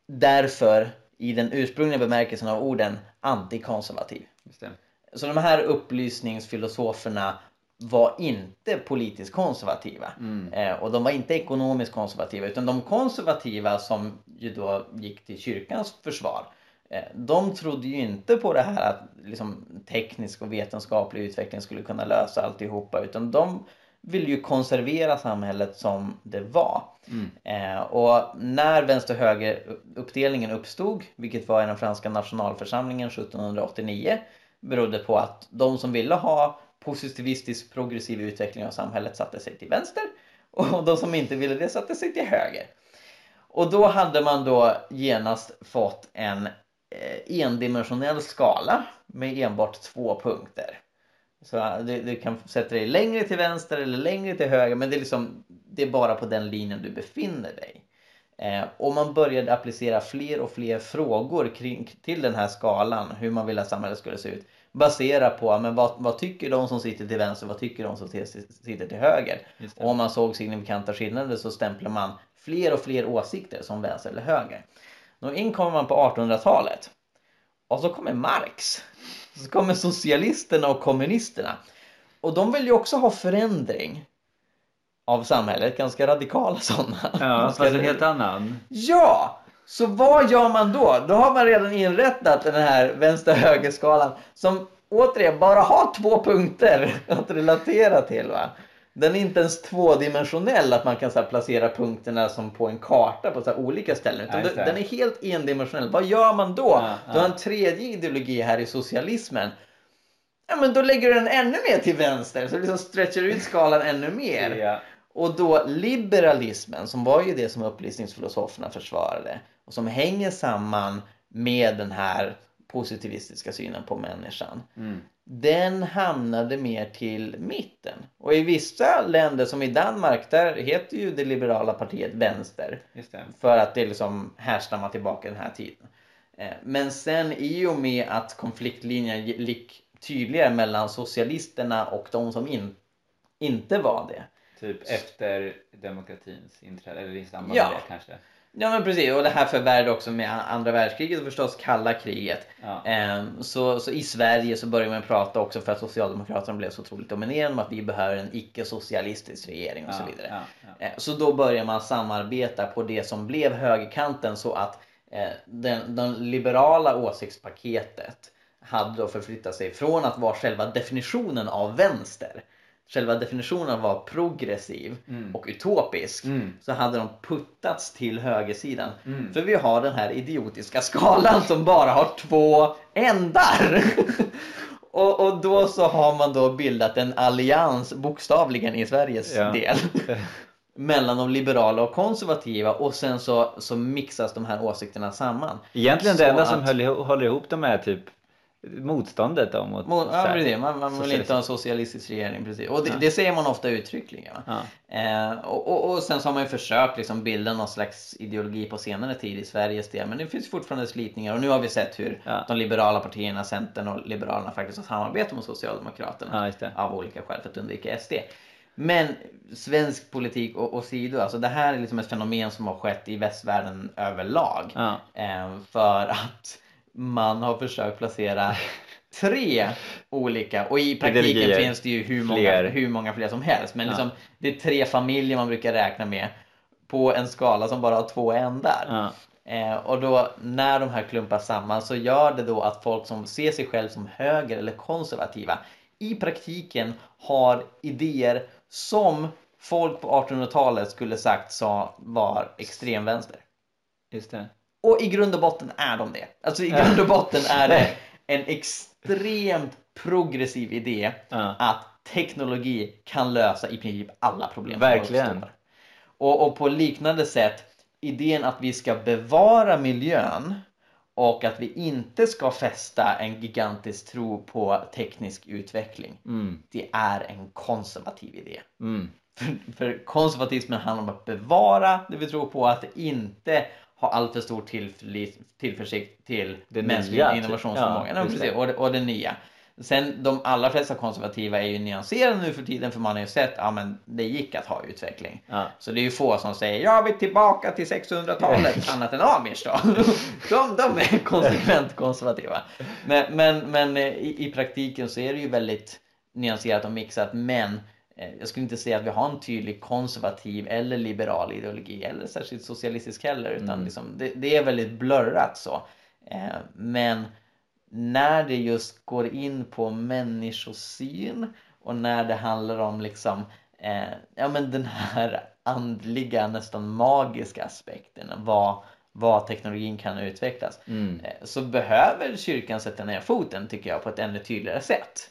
därför 0.08 0.88
i 1.18 1.32
den 1.32 1.52
ursprungliga 1.52 1.98
bemärkelsen 1.98 2.48
av 2.48 2.62
orden 2.62 2.98
antikonservativ. 3.20 4.22
Så 5.12 5.26
de 5.26 5.36
här 5.36 5.62
upplysningsfilosoferna 5.62 7.38
var 7.78 8.14
inte 8.18 8.76
politiskt 8.76 9.32
konservativa. 9.32 10.12
Eh, 10.52 10.72
och 10.72 10.92
de 10.92 11.04
var 11.04 11.10
inte 11.10 11.34
ekonomiskt 11.34 11.92
konservativa. 11.92 12.46
Utan 12.46 12.66
de 12.66 12.80
konservativa 12.80 13.78
som 13.78 14.18
ju 14.38 14.54
då 14.54 14.86
gick 14.94 15.24
till 15.24 15.38
kyrkans 15.38 15.94
försvar. 16.04 16.46
Eh, 16.90 17.02
de 17.14 17.54
trodde 17.54 17.88
ju 17.88 17.96
inte 17.96 18.36
på 18.36 18.52
det 18.52 18.62
här 18.62 18.90
att 18.90 19.24
liksom, 19.24 19.64
teknisk 19.88 20.42
och 20.42 20.52
vetenskaplig 20.52 21.20
utveckling 21.22 21.60
skulle 21.60 21.82
kunna 21.82 22.04
lösa 22.04 22.42
alltihopa. 22.42 23.04
Utan 23.04 23.30
de 23.30 23.64
ville 24.06 24.26
ju 24.26 24.40
konservera 24.40 25.18
samhället 25.18 25.76
som 25.76 26.20
det 26.22 26.40
var. 26.40 26.82
Eh, 27.44 27.80
och 27.80 28.36
när 28.36 28.82
vänster-höger 28.82 29.78
uppdelningen 29.96 30.50
uppstod, 30.50 31.04
vilket 31.16 31.48
var 31.48 31.62
i 31.62 31.66
den 31.66 31.76
franska 31.76 32.08
nationalförsamlingen 32.08 33.08
1789, 33.08 34.18
berodde 34.60 34.98
på 34.98 35.18
att 35.18 35.46
de 35.50 35.78
som 35.78 35.92
ville 35.92 36.14
ha 36.14 36.60
positivistisk 36.84 37.74
progressiv 37.74 38.20
utveckling 38.20 38.66
av 38.66 38.70
samhället 38.70 39.16
satte 39.16 39.40
sig 39.40 39.58
till 39.58 39.68
vänster 39.68 40.02
och 40.50 40.84
de 40.84 40.96
som 40.96 41.14
inte 41.14 41.36
ville 41.36 41.54
det 41.54 41.68
satte 41.68 41.94
sig 41.94 42.12
till 42.12 42.26
höger. 42.26 42.66
Och 43.48 43.70
då 43.70 43.86
hade 43.86 44.20
man 44.20 44.44
då 44.44 44.76
genast 44.90 45.52
fått 45.60 46.08
en 46.12 46.46
eh, 46.90 47.40
endimensionell 47.40 48.22
skala 48.22 48.86
med 49.06 49.38
enbart 49.38 49.80
två 49.80 50.20
punkter. 50.20 50.78
Så 51.42 51.82
du, 51.86 52.02
du 52.02 52.16
kan 52.16 52.38
sätta 52.46 52.74
dig 52.74 52.86
längre 52.86 53.24
till 53.24 53.36
vänster 53.36 53.76
eller 53.76 53.98
längre 53.98 54.34
till 54.36 54.48
höger 54.48 54.76
men 54.76 54.90
det 54.90 54.96
är, 54.96 55.00
liksom, 55.00 55.44
det 55.48 55.82
är 55.82 55.90
bara 55.90 56.14
på 56.14 56.26
den 56.26 56.50
linjen 56.50 56.82
du 56.82 56.90
befinner 56.90 57.52
dig. 57.52 57.82
Eh, 58.38 58.64
och 58.76 58.94
man 58.94 59.14
började 59.14 59.52
applicera 59.52 60.00
fler 60.00 60.40
och 60.40 60.50
fler 60.50 60.78
frågor 60.78 61.54
kring, 61.54 61.90
till 62.02 62.22
den 62.22 62.34
här 62.34 62.48
skalan, 62.48 63.10
hur 63.18 63.30
man 63.30 63.46
vill 63.46 63.58
att 63.58 63.68
samhället 63.68 63.98
skulle 63.98 64.18
se 64.18 64.28
ut. 64.28 64.46
Baserat 64.72 65.40
på 65.40 65.58
men 65.58 65.74
vad, 65.74 65.94
vad 65.98 66.18
tycker 66.18 66.50
de 66.50 66.68
som 66.68 66.80
sitter 66.80 67.06
till 67.06 67.18
vänster, 67.18 67.46
vad 67.46 67.58
tycker 67.58 67.84
de 67.84 67.96
som 67.96 68.08
sitter 68.08 68.86
till 68.86 68.98
höger? 68.98 69.38
Och 69.76 69.90
om 69.90 69.96
man 69.96 70.10
såg 70.10 70.36
signifikanta 70.36 70.94
skillnader 70.94 71.36
så 71.36 71.50
stämplar 71.50 71.90
man 71.90 72.10
fler 72.36 72.72
och 72.72 72.80
fler 72.80 73.06
åsikter 73.06 73.62
som 73.62 73.82
vänster 73.82 74.10
eller 74.10 74.22
höger. 74.22 74.64
Då 75.18 75.34
in 75.34 75.52
kommer 75.52 75.70
man 75.70 75.86
på 75.86 75.94
1800-talet. 75.94 76.90
Och 77.68 77.80
så 77.80 77.88
kommer 77.88 78.12
Marx. 78.12 78.84
Så 79.34 79.50
kommer 79.50 79.74
socialisterna 79.74 80.68
och 80.68 80.80
kommunisterna. 80.80 81.56
Och 82.20 82.34
de 82.34 82.52
vill 82.52 82.64
ju 82.64 82.72
också 82.72 82.96
ha 82.96 83.10
förändring 83.10 84.04
av 85.06 85.22
samhället, 85.22 85.76
ganska 85.76 86.06
radikala 86.06 86.58
sådana. 86.60 86.96
Ja, 87.20 87.52
fast 87.56 87.60
en 87.60 87.80
helt 87.80 88.02
annan. 88.02 88.60
Ja! 88.68 89.40
Så 89.66 89.86
vad 89.86 90.30
gör 90.30 90.48
man 90.48 90.72
då? 90.72 91.04
Då 91.08 91.14
har 91.14 91.34
man 91.34 91.44
redan 91.44 91.72
inrättat 91.72 92.42
den 92.42 92.54
här 92.54 92.92
vänster-höger-skalan 92.92 94.12
som 94.34 94.68
återigen 94.88 95.38
bara 95.38 95.60
har 95.60 95.94
två 95.94 96.24
punkter 96.24 96.94
att 97.08 97.30
relatera 97.30 98.02
till. 98.02 98.28
Va? 98.28 98.50
Den 98.98 99.16
är 99.16 99.20
inte 99.20 99.40
ens 99.40 99.62
tvådimensionell 99.62 100.72
att 100.72 100.84
man 100.84 100.96
kan 100.96 101.10
så 101.10 101.22
placera 101.22 101.68
punkterna 101.68 102.28
som 102.28 102.50
på 102.50 102.68
en 102.68 102.78
karta 102.78 103.30
på 103.30 103.42
så 103.42 103.54
olika 103.54 103.94
ställen. 103.94 104.28
Utan 104.28 104.42
Ja, 104.56 104.64
den 104.64 104.76
är 104.76 104.82
helt 104.82 105.24
endimensionell. 105.24 105.90
Vad 105.90 106.04
gör 106.04 106.34
man 106.34 106.54
då? 106.54 106.82
Ja, 106.82 107.12
Du 107.12 107.18
har 107.18 107.26
en 107.26 107.36
tredje 107.36 107.88
ideologi 107.88 108.40
här 108.40 108.58
i 108.58 108.66
socialismen. 108.66 109.50
Ja 110.48 110.56
men 110.56 110.72
då 110.72 110.82
lägger 110.82 111.08
du 111.08 111.14
den 111.14 111.28
ännu 111.28 111.56
mer 111.70 111.78
till 111.78 111.96
vänster 111.96 112.48
så 112.48 112.54
du 112.54 112.60
liksom 112.60 112.78
stretchar 112.78 113.22
ut 113.22 113.42
skalan 113.42 113.82
ännu 113.82 114.10
mer. 114.10 114.56
Ja. 114.56 114.80
Och 115.14 115.36
då 115.36 115.64
liberalismen, 115.66 116.86
som 116.86 117.04
var 117.04 117.22
ju 117.22 117.34
det 117.34 117.48
som 117.48 117.62
upplysningsfilosoferna 117.62 118.70
försvarade 118.70 119.40
och 119.66 119.74
som 119.74 119.86
hänger 119.86 120.30
samman 120.30 121.02
med 121.28 121.76
den 121.76 121.92
här 121.92 122.36
positivistiska 122.68 123.52
synen 123.52 123.82
på 123.88 123.96
människan. 123.96 124.62
Mm. 124.76 125.00
Den 125.28 125.82
hamnade 125.82 126.56
mer 126.56 126.84
till 126.84 127.36
mitten. 127.38 127.98
Och 128.18 128.34
i 128.34 128.42
vissa 128.42 129.06
länder 129.06 129.44
som 129.44 129.62
i 129.62 129.66
Danmark, 129.66 130.30
där 130.30 130.54
heter 130.56 130.96
ju 130.96 131.10
det 131.10 131.24
liberala 131.24 131.72
partiet 131.72 132.14
vänster. 132.14 132.82
För 133.40 133.58
att 133.58 133.74
det 133.74 133.86
liksom 133.86 134.34
härstammar 134.36 134.88
tillbaka 134.88 135.28
den 135.28 135.38
här 135.38 135.50
tiden. 135.50 135.86
Eh, 136.36 136.50
Men 136.62 136.90
sen 136.90 137.32
i 137.32 137.66
och 137.66 137.76
med 137.78 138.06
att 138.08 138.36
konfliktlinjen 138.36 139.26
gick 139.26 139.82
tydligare 140.00 140.54
mellan 140.54 140.88
socialisterna 140.88 141.86
och 141.86 142.08
de 142.12 142.32
som 142.32 142.48
in, 142.48 142.76
inte 143.38 143.78
var 143.78 144.06
det. 144.08 144.22
Typ 144.60 144.82
efter 144.90 145.56
demokratins 145.70 146.62
inträde, 146.62 147.00
eller 147.00 147.14
i 147.16 147.24
samband 147.24 147.56
Ja. 147.58 147.68
med 147.68 147.78
det 147.78 147.88
kanske. 147.88 148.12
Ja 148.58 148.70
men 148.70 148.84
precis, 148.84 149.12
och 149.14 149.22
det 149.22 149.28
här 149.28 149.44
förvärrade 149.46 149.90
också 149.90 150.10
med 150.10 150.52
andra 150.52 150.72
världskriget 150.72 151.18
och 151.18 151.24
förstås 151.24 151.56
kalla 151.60 151.94
kriget. 151.94 152.46
Ja. 152.62 152.82
Ehm, 152.84 153.42
Så, 153.42 153.80
så 153.80 153.90
i 153.90 154.02
Sverige 154.02 154.56
så 154.56 154.66
började 154.66 154.90
man 154.92 155.02
prata 155.02 155.40
också 155.40 155.60
för 155.60 155.72
att 155.72 155.78
Socialdemokraterna 155.78 156.58
blev 156.58 156.70
så 156.70 156.82
otroligt 156.82 157.08
dominerande 157.08 157.52
om 157.52 157.58
att 157.58 157.72
vi 157.72 157.82
behöver 157.82 158.16
en 158.16 158.28
icke-socialistisk 158.32 159.48
regering 159.48 159.86
och 159.86 159.94
så 159.94 160.02
Ja, 160.02 160.06
vidare. 160.16 160.28
ja, 160.30 160.40
ja. 160.78 160.86
Eh, 160.86 160.92
Så 160.96 161.12
då 161.12 161.32
börjar 161.32 161.64
man 161.64 161.80
samarbeta 161.80 162.66
på 162.66 162.82
det 162.82 163.06
som 163.06 163.26
blev 163.26 163.52
högerkanten 163.52 164.36
så 164.36 164.52
att 164.52 164.78
eh, 165.10 165.28
den, 165.46 165.96
den 165.96 166.30
liberala 166.30 166.96
åsiktspaketet 166.96 168.18
hade 168.60 168.96
då 169.02 169.08
förflyttat 169.08 169.54
sig 169.54 169.74
från 169.74 170.04
att 170.04 170.18
vara 170.18 170.34
själva 170.34 170.66
definitionen 170.66 171.48
av 171.48 171.76
vänster 171.76 172.42
Själva 172.88 173.14
definitionen 173.14 173.82
vara 173.82 173.94
progressiv 173.98 174.96
och 175.34 175.44
utopisk 175.48 176.24
Mm. 176.24 176.52
så 176.62 176.72
hade 176.72 176.98
de 176.98 177.08
puttats 177.22 177.92
till 177.92 178.18
högersidan. 178.18 178.90
Mm. 179.06 179.32
För 179.32 179.42
vi 179.42 179.54
har 179.54 179.80
den 179.82 179.94
här 179.94 180.10
idiotiska 180.10 180.80
skalan 180.80 181.42
som 181.42 181.64
bara 181.64 181.90
har 181.90 182.08
två 182.18 182.74
ändar. 182.94 183.82
och, 184.90 185.20
och 185.20 185.40
då 185.40 185.68
så 185.68 185.86
har 185.88 186.14
man 186.18 186.32
då 186.32 186.52
bildat 186.52 186.96
en 186.96 187.12
allians 187.16 187.92
bokstavligen 187.94 188.74
i 188.74 188.86
Sveriges 188.86 189.36
Ja. 189.36 189.50
del. 189.52 189.76
mellan 190.78 191.16
de 191.16 191.30
liberala 191.30 191.82
och 191.82 191.92
konservativa 191.94 192.72
och 192.72 192.94
sen 192.94 193.18
så, 193.20 193.54
så 193.58 193.76
mixas 193.76 194.34
de 194.34 194.44
här 194.44 194.62
åsikterna 194.62 195.12
samman. 195.12 195.58
Egentligen 195.72 196.16
Så 196.16 196.22
det 196.22 196.28
enda 196.30 196.42
att- 196.42 196.48
som 196.48 196.62
håller 197.06 197.24
ihop 197.24 197.48
dem 197.48 197.64
är 197.64 197.78
typ 197.78 198.00
motståndet 198.70 199.52
då 199.52 199.66
mot 199.66 199.86
Mot, 199.86 200.08
ja, 200.12 200.28
precis. 200.32 200.58
Man, 200.58 200.78
man 200.78 201.00
vill 201.02 201.12
inte 201.12 201.32
ha 201.32 201.38
en 201.38 201.44
socialistisk 201.44 202.10
regering. 202.10 202.44
Precis. 202.44 202.68
Och 202.70 202.84
det, 202.84 202.90
Ja. 202.90 202.94
det 203.00 203.10
säger 203.10 203.32
man 203.34 203.46
ofta 203.46 203.68
uttryckligen. 203.68 204.36
Ja. 204.46 204.58
Eh, 204.88 205.38
och, 205.38 205.68
och, 205.68 205.90
och 205.92 206.02
sen 206.02 206.20
så 206.20 206.28
har 206.28 206.34
man 206.34 206.42
ju 206.42 206.48
försökt 206.48 206.96
liksom 206.96 207.22
bilda 207.24 207.52
någon 207.52 207.68
slags 207.68 208.16
ideologi 208.20 208.64
på 208.64 208.78
senare 208.78 209.14
tid 209.14 209.38
i 209.38 209.44
Sveriges 209.44 209.90
del. 209.90 210.08
Men 210.08 210.18
det 210.18 210.26
finns 210.26 210.50
fortfarande 210.50 210.86
slitningar. 210.86 211.34
Och 211.34 211.40
nu 211.40 211.48
har 211.48 211.58
vi 211.58 211.68
sett 211.68 211.98
hur 211.98 212.20
Ja. 212.24 212.44
de 212.48 212.56
liberala 212.56 213.00
partierna, 213.00 213.44
Centern 213.44 213.88
och 213.88 214.06
Liberalerna 214.06 214.50
faktiskt 214.50 214.78
har 214.78 214.84
samarbetat 214.84 215.32
med 215.32 215.44
Socialdemokraterna. 215.44 216.52
Av 216.76 216.94
olika 216.94 217.22
skäl 217.22 217.40
för 217.42 217.48
att 217.50 217.56
undvika 217.56 217.98
SD. 217.98 218.12
Men 218.74 219.06
svensk 219.54 220.10
politik 220.10 220.56
och, 220.56 220.74
och 220.74 220.84
sidor, 220.84 221.20
alltså 221.20 221.38
det 221.38 221.48
här 221.48 221.74
är 221.74 221.78
liksom 221.78 221.98
ett 221.98 222.08
fenomen 222.08 222.50
som 222.50 222.66
har 222.66 222.74
skett 222.74 223.08
i 223.08 223.16
västvärlden 223.16 223.90
överlag. 223.96 224.72
Eh, 225.14 225.58
för 225.70 226.06
att 226.06 226.58
man 226.96 227.42
har 227.42 227.58
försökt 227.58 227.98
placera 227.98 228.52
tre 229.20 229.68
olika 230.10 230.66
och 230.66 230.80
i 230.80 230.94
praktiken 230.96 231.24
Ideologier. 231.30 231.60
finns 231.60 231.80
det 231.80 231.88
ju 231.90 232.02
hur 232.02 232.24
många, 232.24 232.40
Fler. 232.40 232.64
hur 232.64 232.88
många 232.88 233.12
fler 233.12 233.28
som 233.28 233.42
helst. 233.42 233.74
Men 233.74 233.86
Ja. 233.86 233.90
liksom, 233.92 234.10
det 234.38 234.48
är 234.48 234.60
tre 234.60 234.84
familjer 234.86 235.36
man 235.36 235.46
brukar 235.48 235.72
räkna 235.72 236.04
med 236.06 236.28
på 236.86 237.14
en 237.14 237.28
skala 237.28 237.68
som 237.68 237.80
bara 237.80 237.94
har 237.96 238.08
två 238.08 238.32
ändar. 238.32 238.86
Ja. 238.88 239.12
Eh, 239.52 239.74
och 239.76 240.00
då 240.00 240.30
när 240.42 240.80
de 240.80 240.88
här 240.90 241.02
klumpas 241.02 241.46
samman 241.46 241.82
så 241.82 241.94
gör 241.96 242.32
det 242.34 242.42
då 242.42 242.60
att 242.60 242.82
folk 242.82 243.06
som 243.06 243.26
ser 243.26 243.52
sig 243.52 243.66
själv 243.66 243.88
som 243.88 244.08
höger 244.16 244.58
eller 244.58 244.72
konservativa 244.72 245.58
i 245.98 246.14
praktiken 246.14 246.94
har 247.18 247.64
idéer 247.82 248.42
som 248.68 249.28
folk 249.58 250.00
på 250.00 250.08
1800-talet 250.28 250.90
skulle 250.90 251.16
sagt 251.16 251.52
sa 251.52 251.94
var 251.98 252.52
extremvänster. 252.58 253.36
Just 254.12 254.30
det. 254.30 254.46
Och 254.86 255.02
i 255.02 255.08
grund 255.08 255.34
och 255.34 255.40
botten 255.40 255.72
är 255.76 255.96
de 255.96 256.12
det. 256.12 256.26
Alltså 256.42 256.64
i 256.64 256.70
grund 256.70 257.00
och 257.00 257.08
botten 257.08 257.42
är 257.50 257.68
det 257.68 257.96
en 258.26 258.44
extremt 258.46 259.76
progressiv 259.94 260.72
idé 260.72 261.12
att 261.58 261.84
teknologi 262.12 263.00
kan 263.04 263.34
lösa 263.34 263.68
i 263.68 263.76
princip 263.76 264.08
alla 264.18 264.48
problem 264.48 264.80
Verkligen. 264.80 265.44
Och, 266.18 266.46
och 266.46 266.56
på 266.56 266.68
liknande 266.68 267.26
sätt, 267.26 267.64
idén 268.00 268.44
att 268.44 268.56
vi 268.60 268.72
ska 268.72 268.94
bevara 268.94 269.78
miljön 269.78 270.54
och 271.14 271.44
att 271.44 271.60
vi 271.60 271.72
inte 271.72 272.26
ska 272.26 272.50
fästa 272.50 273.16
en 273.20 273.40
gigantisk 273.40 274.12
tro 274.12 274.42
på 274.42 274.82
teknisk 274.94 275.46
utveckling. 275.46 276.18
Mm. 276.24 276.62
Det 276.70 276.90
är 276.92 277.20
en 277.20 277.50
konservativ 277.52 278.34
idé. 278.34 278.60
Mm. 278.80 279.10
För, 279.38 279.72
för 279.76 280.04
konservatismen 280.04 280.80
handlar 280.80 281.02
om 281.02 281.08
att 281.08 281.24
bevara 281.24 282.00
det 282.08 282.16
vi 282.16 282.26
tror 282.26 282.46
på, 282.46 282.66
att 282.66 282.96
inte 282.96 283.66
ha 284.00 284.08
alltför 284.12 284.40
stor 284.40 284.62
tillförlit- 284.62 285.38
tillförsikt 285.60 286.26
till 286.26 286.56
Det 286.68 286.82
mänsklig 286.82 287.16
nya, 287.16 287.30
typ. 287.30 287.38
innovationsförmåga. 287.38 288.12
Ja, 288.14 288.24
precis. 288.24 288.52
Och, 288.54 288.66
det, 288.66 288.74
och 288.74 288.92
det 288.92 289.00
nya. 289.00 289.36
Sen 289.80 290.22
de 290.22 290.40
allra 290.44 290.70
flesta 290.70 290.94
konservativa 290.94 291.58
är 291.62 291.66
ju 291.66 291.78
nyanserade 291.78 292.36
nu 292.42 292.52
för 292.52 292.62
tiden 292.62 292.92
för 292.92 293.00
man 293.00 293.12
har 293.16 293.20
ju 293.20 293.26
sett 293.26 293.52
att 293.52 293.58
ja, 293.58 293.70
men 293.70 293.98
det 294.04 294.22
gick 294.24 294.54
att 294.54 294.66
ha 294.66 294.82
utveckling. 294.88 295.42
Ja. 295.46 295.66
Så 295.78 295.92
det 295.92 296.00
är 296.00 296.02
ju 296.02 296.10
få 296.10 296.38
som 296.38 296.54
säger 296.54 296.84
jag 296.84 297.02
vill 297.02 297.18
tillbaka 297.18 297.70
till 297.70 297.84
600-talet 297.86 298.90
annat 298.94 299.12
än 299.12 299.20
Amish 299.20 299.64
då. 299.64 299.80
De, 300.50 300.76
de 300.76 300.98
är 300.98 301.18
konsekvent 301.24 301.96
konservativa. 301.96 302.62
Men, 303.06 303.36
men, 303.36 303.58
men 303.58 303.96
eh, 303.96 304.02
i, 304.06 304.46
i 304.46 304.52
praktiken 304.52 305.08
så 305.08 305.20
är 305.20 305.32
det 305.32 305.38
ju 305.40 305.48
väldigt 305.48 306.00
nyanserat 306.34 306.84
och 306.84 306.92
mixat 306.92 307.30
men 307.32 307.80
jag 308.38 308.48
skulle 308.48 308.62
inte 308.64 308.76
säga 308.76 308.96
att 308.96 309.04
vi 309.04 309.10
har 309.10 309.30
en 309.30 309.40
tydlig 309.40 309.80
konservativ 309.80 310.66
eller 310.68 310.96
liberal 310.96 311.52
ideologi 311.52 312.04
eller 312.04 312.26
särskilt 312.26 312.64
socialistisk 312.64 313.24
heller 313.24 313.50
utan 313.50 313.84
liksom, 313.84 314.14
det, 314.16 314.32
det 314.36 314.56
är 314.56 314.64
väldigt 314.64 314.92
blurrat 314.92 315.58
så. 315.58 315.82
Eh, 316.30 316.56
Men 316.74 317.24
när 317.90 318.44
det 318.44 318.56
just 318.56 319.04
går 319.06 319.26
in 319.34 319.64
på 319.64 319.90
människosyn 319.90 321.52
och 321.82 321.96
när 321.96 322.24
det 322.24 322.34
handlar 322.34 322.78
om 322.78 323.00
liksom 323.00 323.42
eh, 323.78 324.02
ja 324.34 324.48
men 324.48 324.70
den 324.70 324.84
här 324.86 325.48
andliga 325.62 326.48
nästan 326.48 326.88
magiska 326.88 327.64
aspekten 327.64 328.30
vad, 328.36 328.82
vad 329.12 329.46
teknologin 329.46 329.96
kan 329.96 330.18
utvecklas 330.18 330.80
Mm. 330.86 331.20
eh, 331.24 331.32
så 331.44 331.62
behöver 331.62 332.36
kyrkan 332.36 332.80
sätta 332.80 333.04
ner 333.04 333.20
foten 333.20 333.68
tycker 333.68 333.90
jag 333.90 334.02
på 334.02 334.08
ett 334.08 334.18
ännu 334.18 334.38
tydligare 334.38 334.80
sätt 334.80 335.30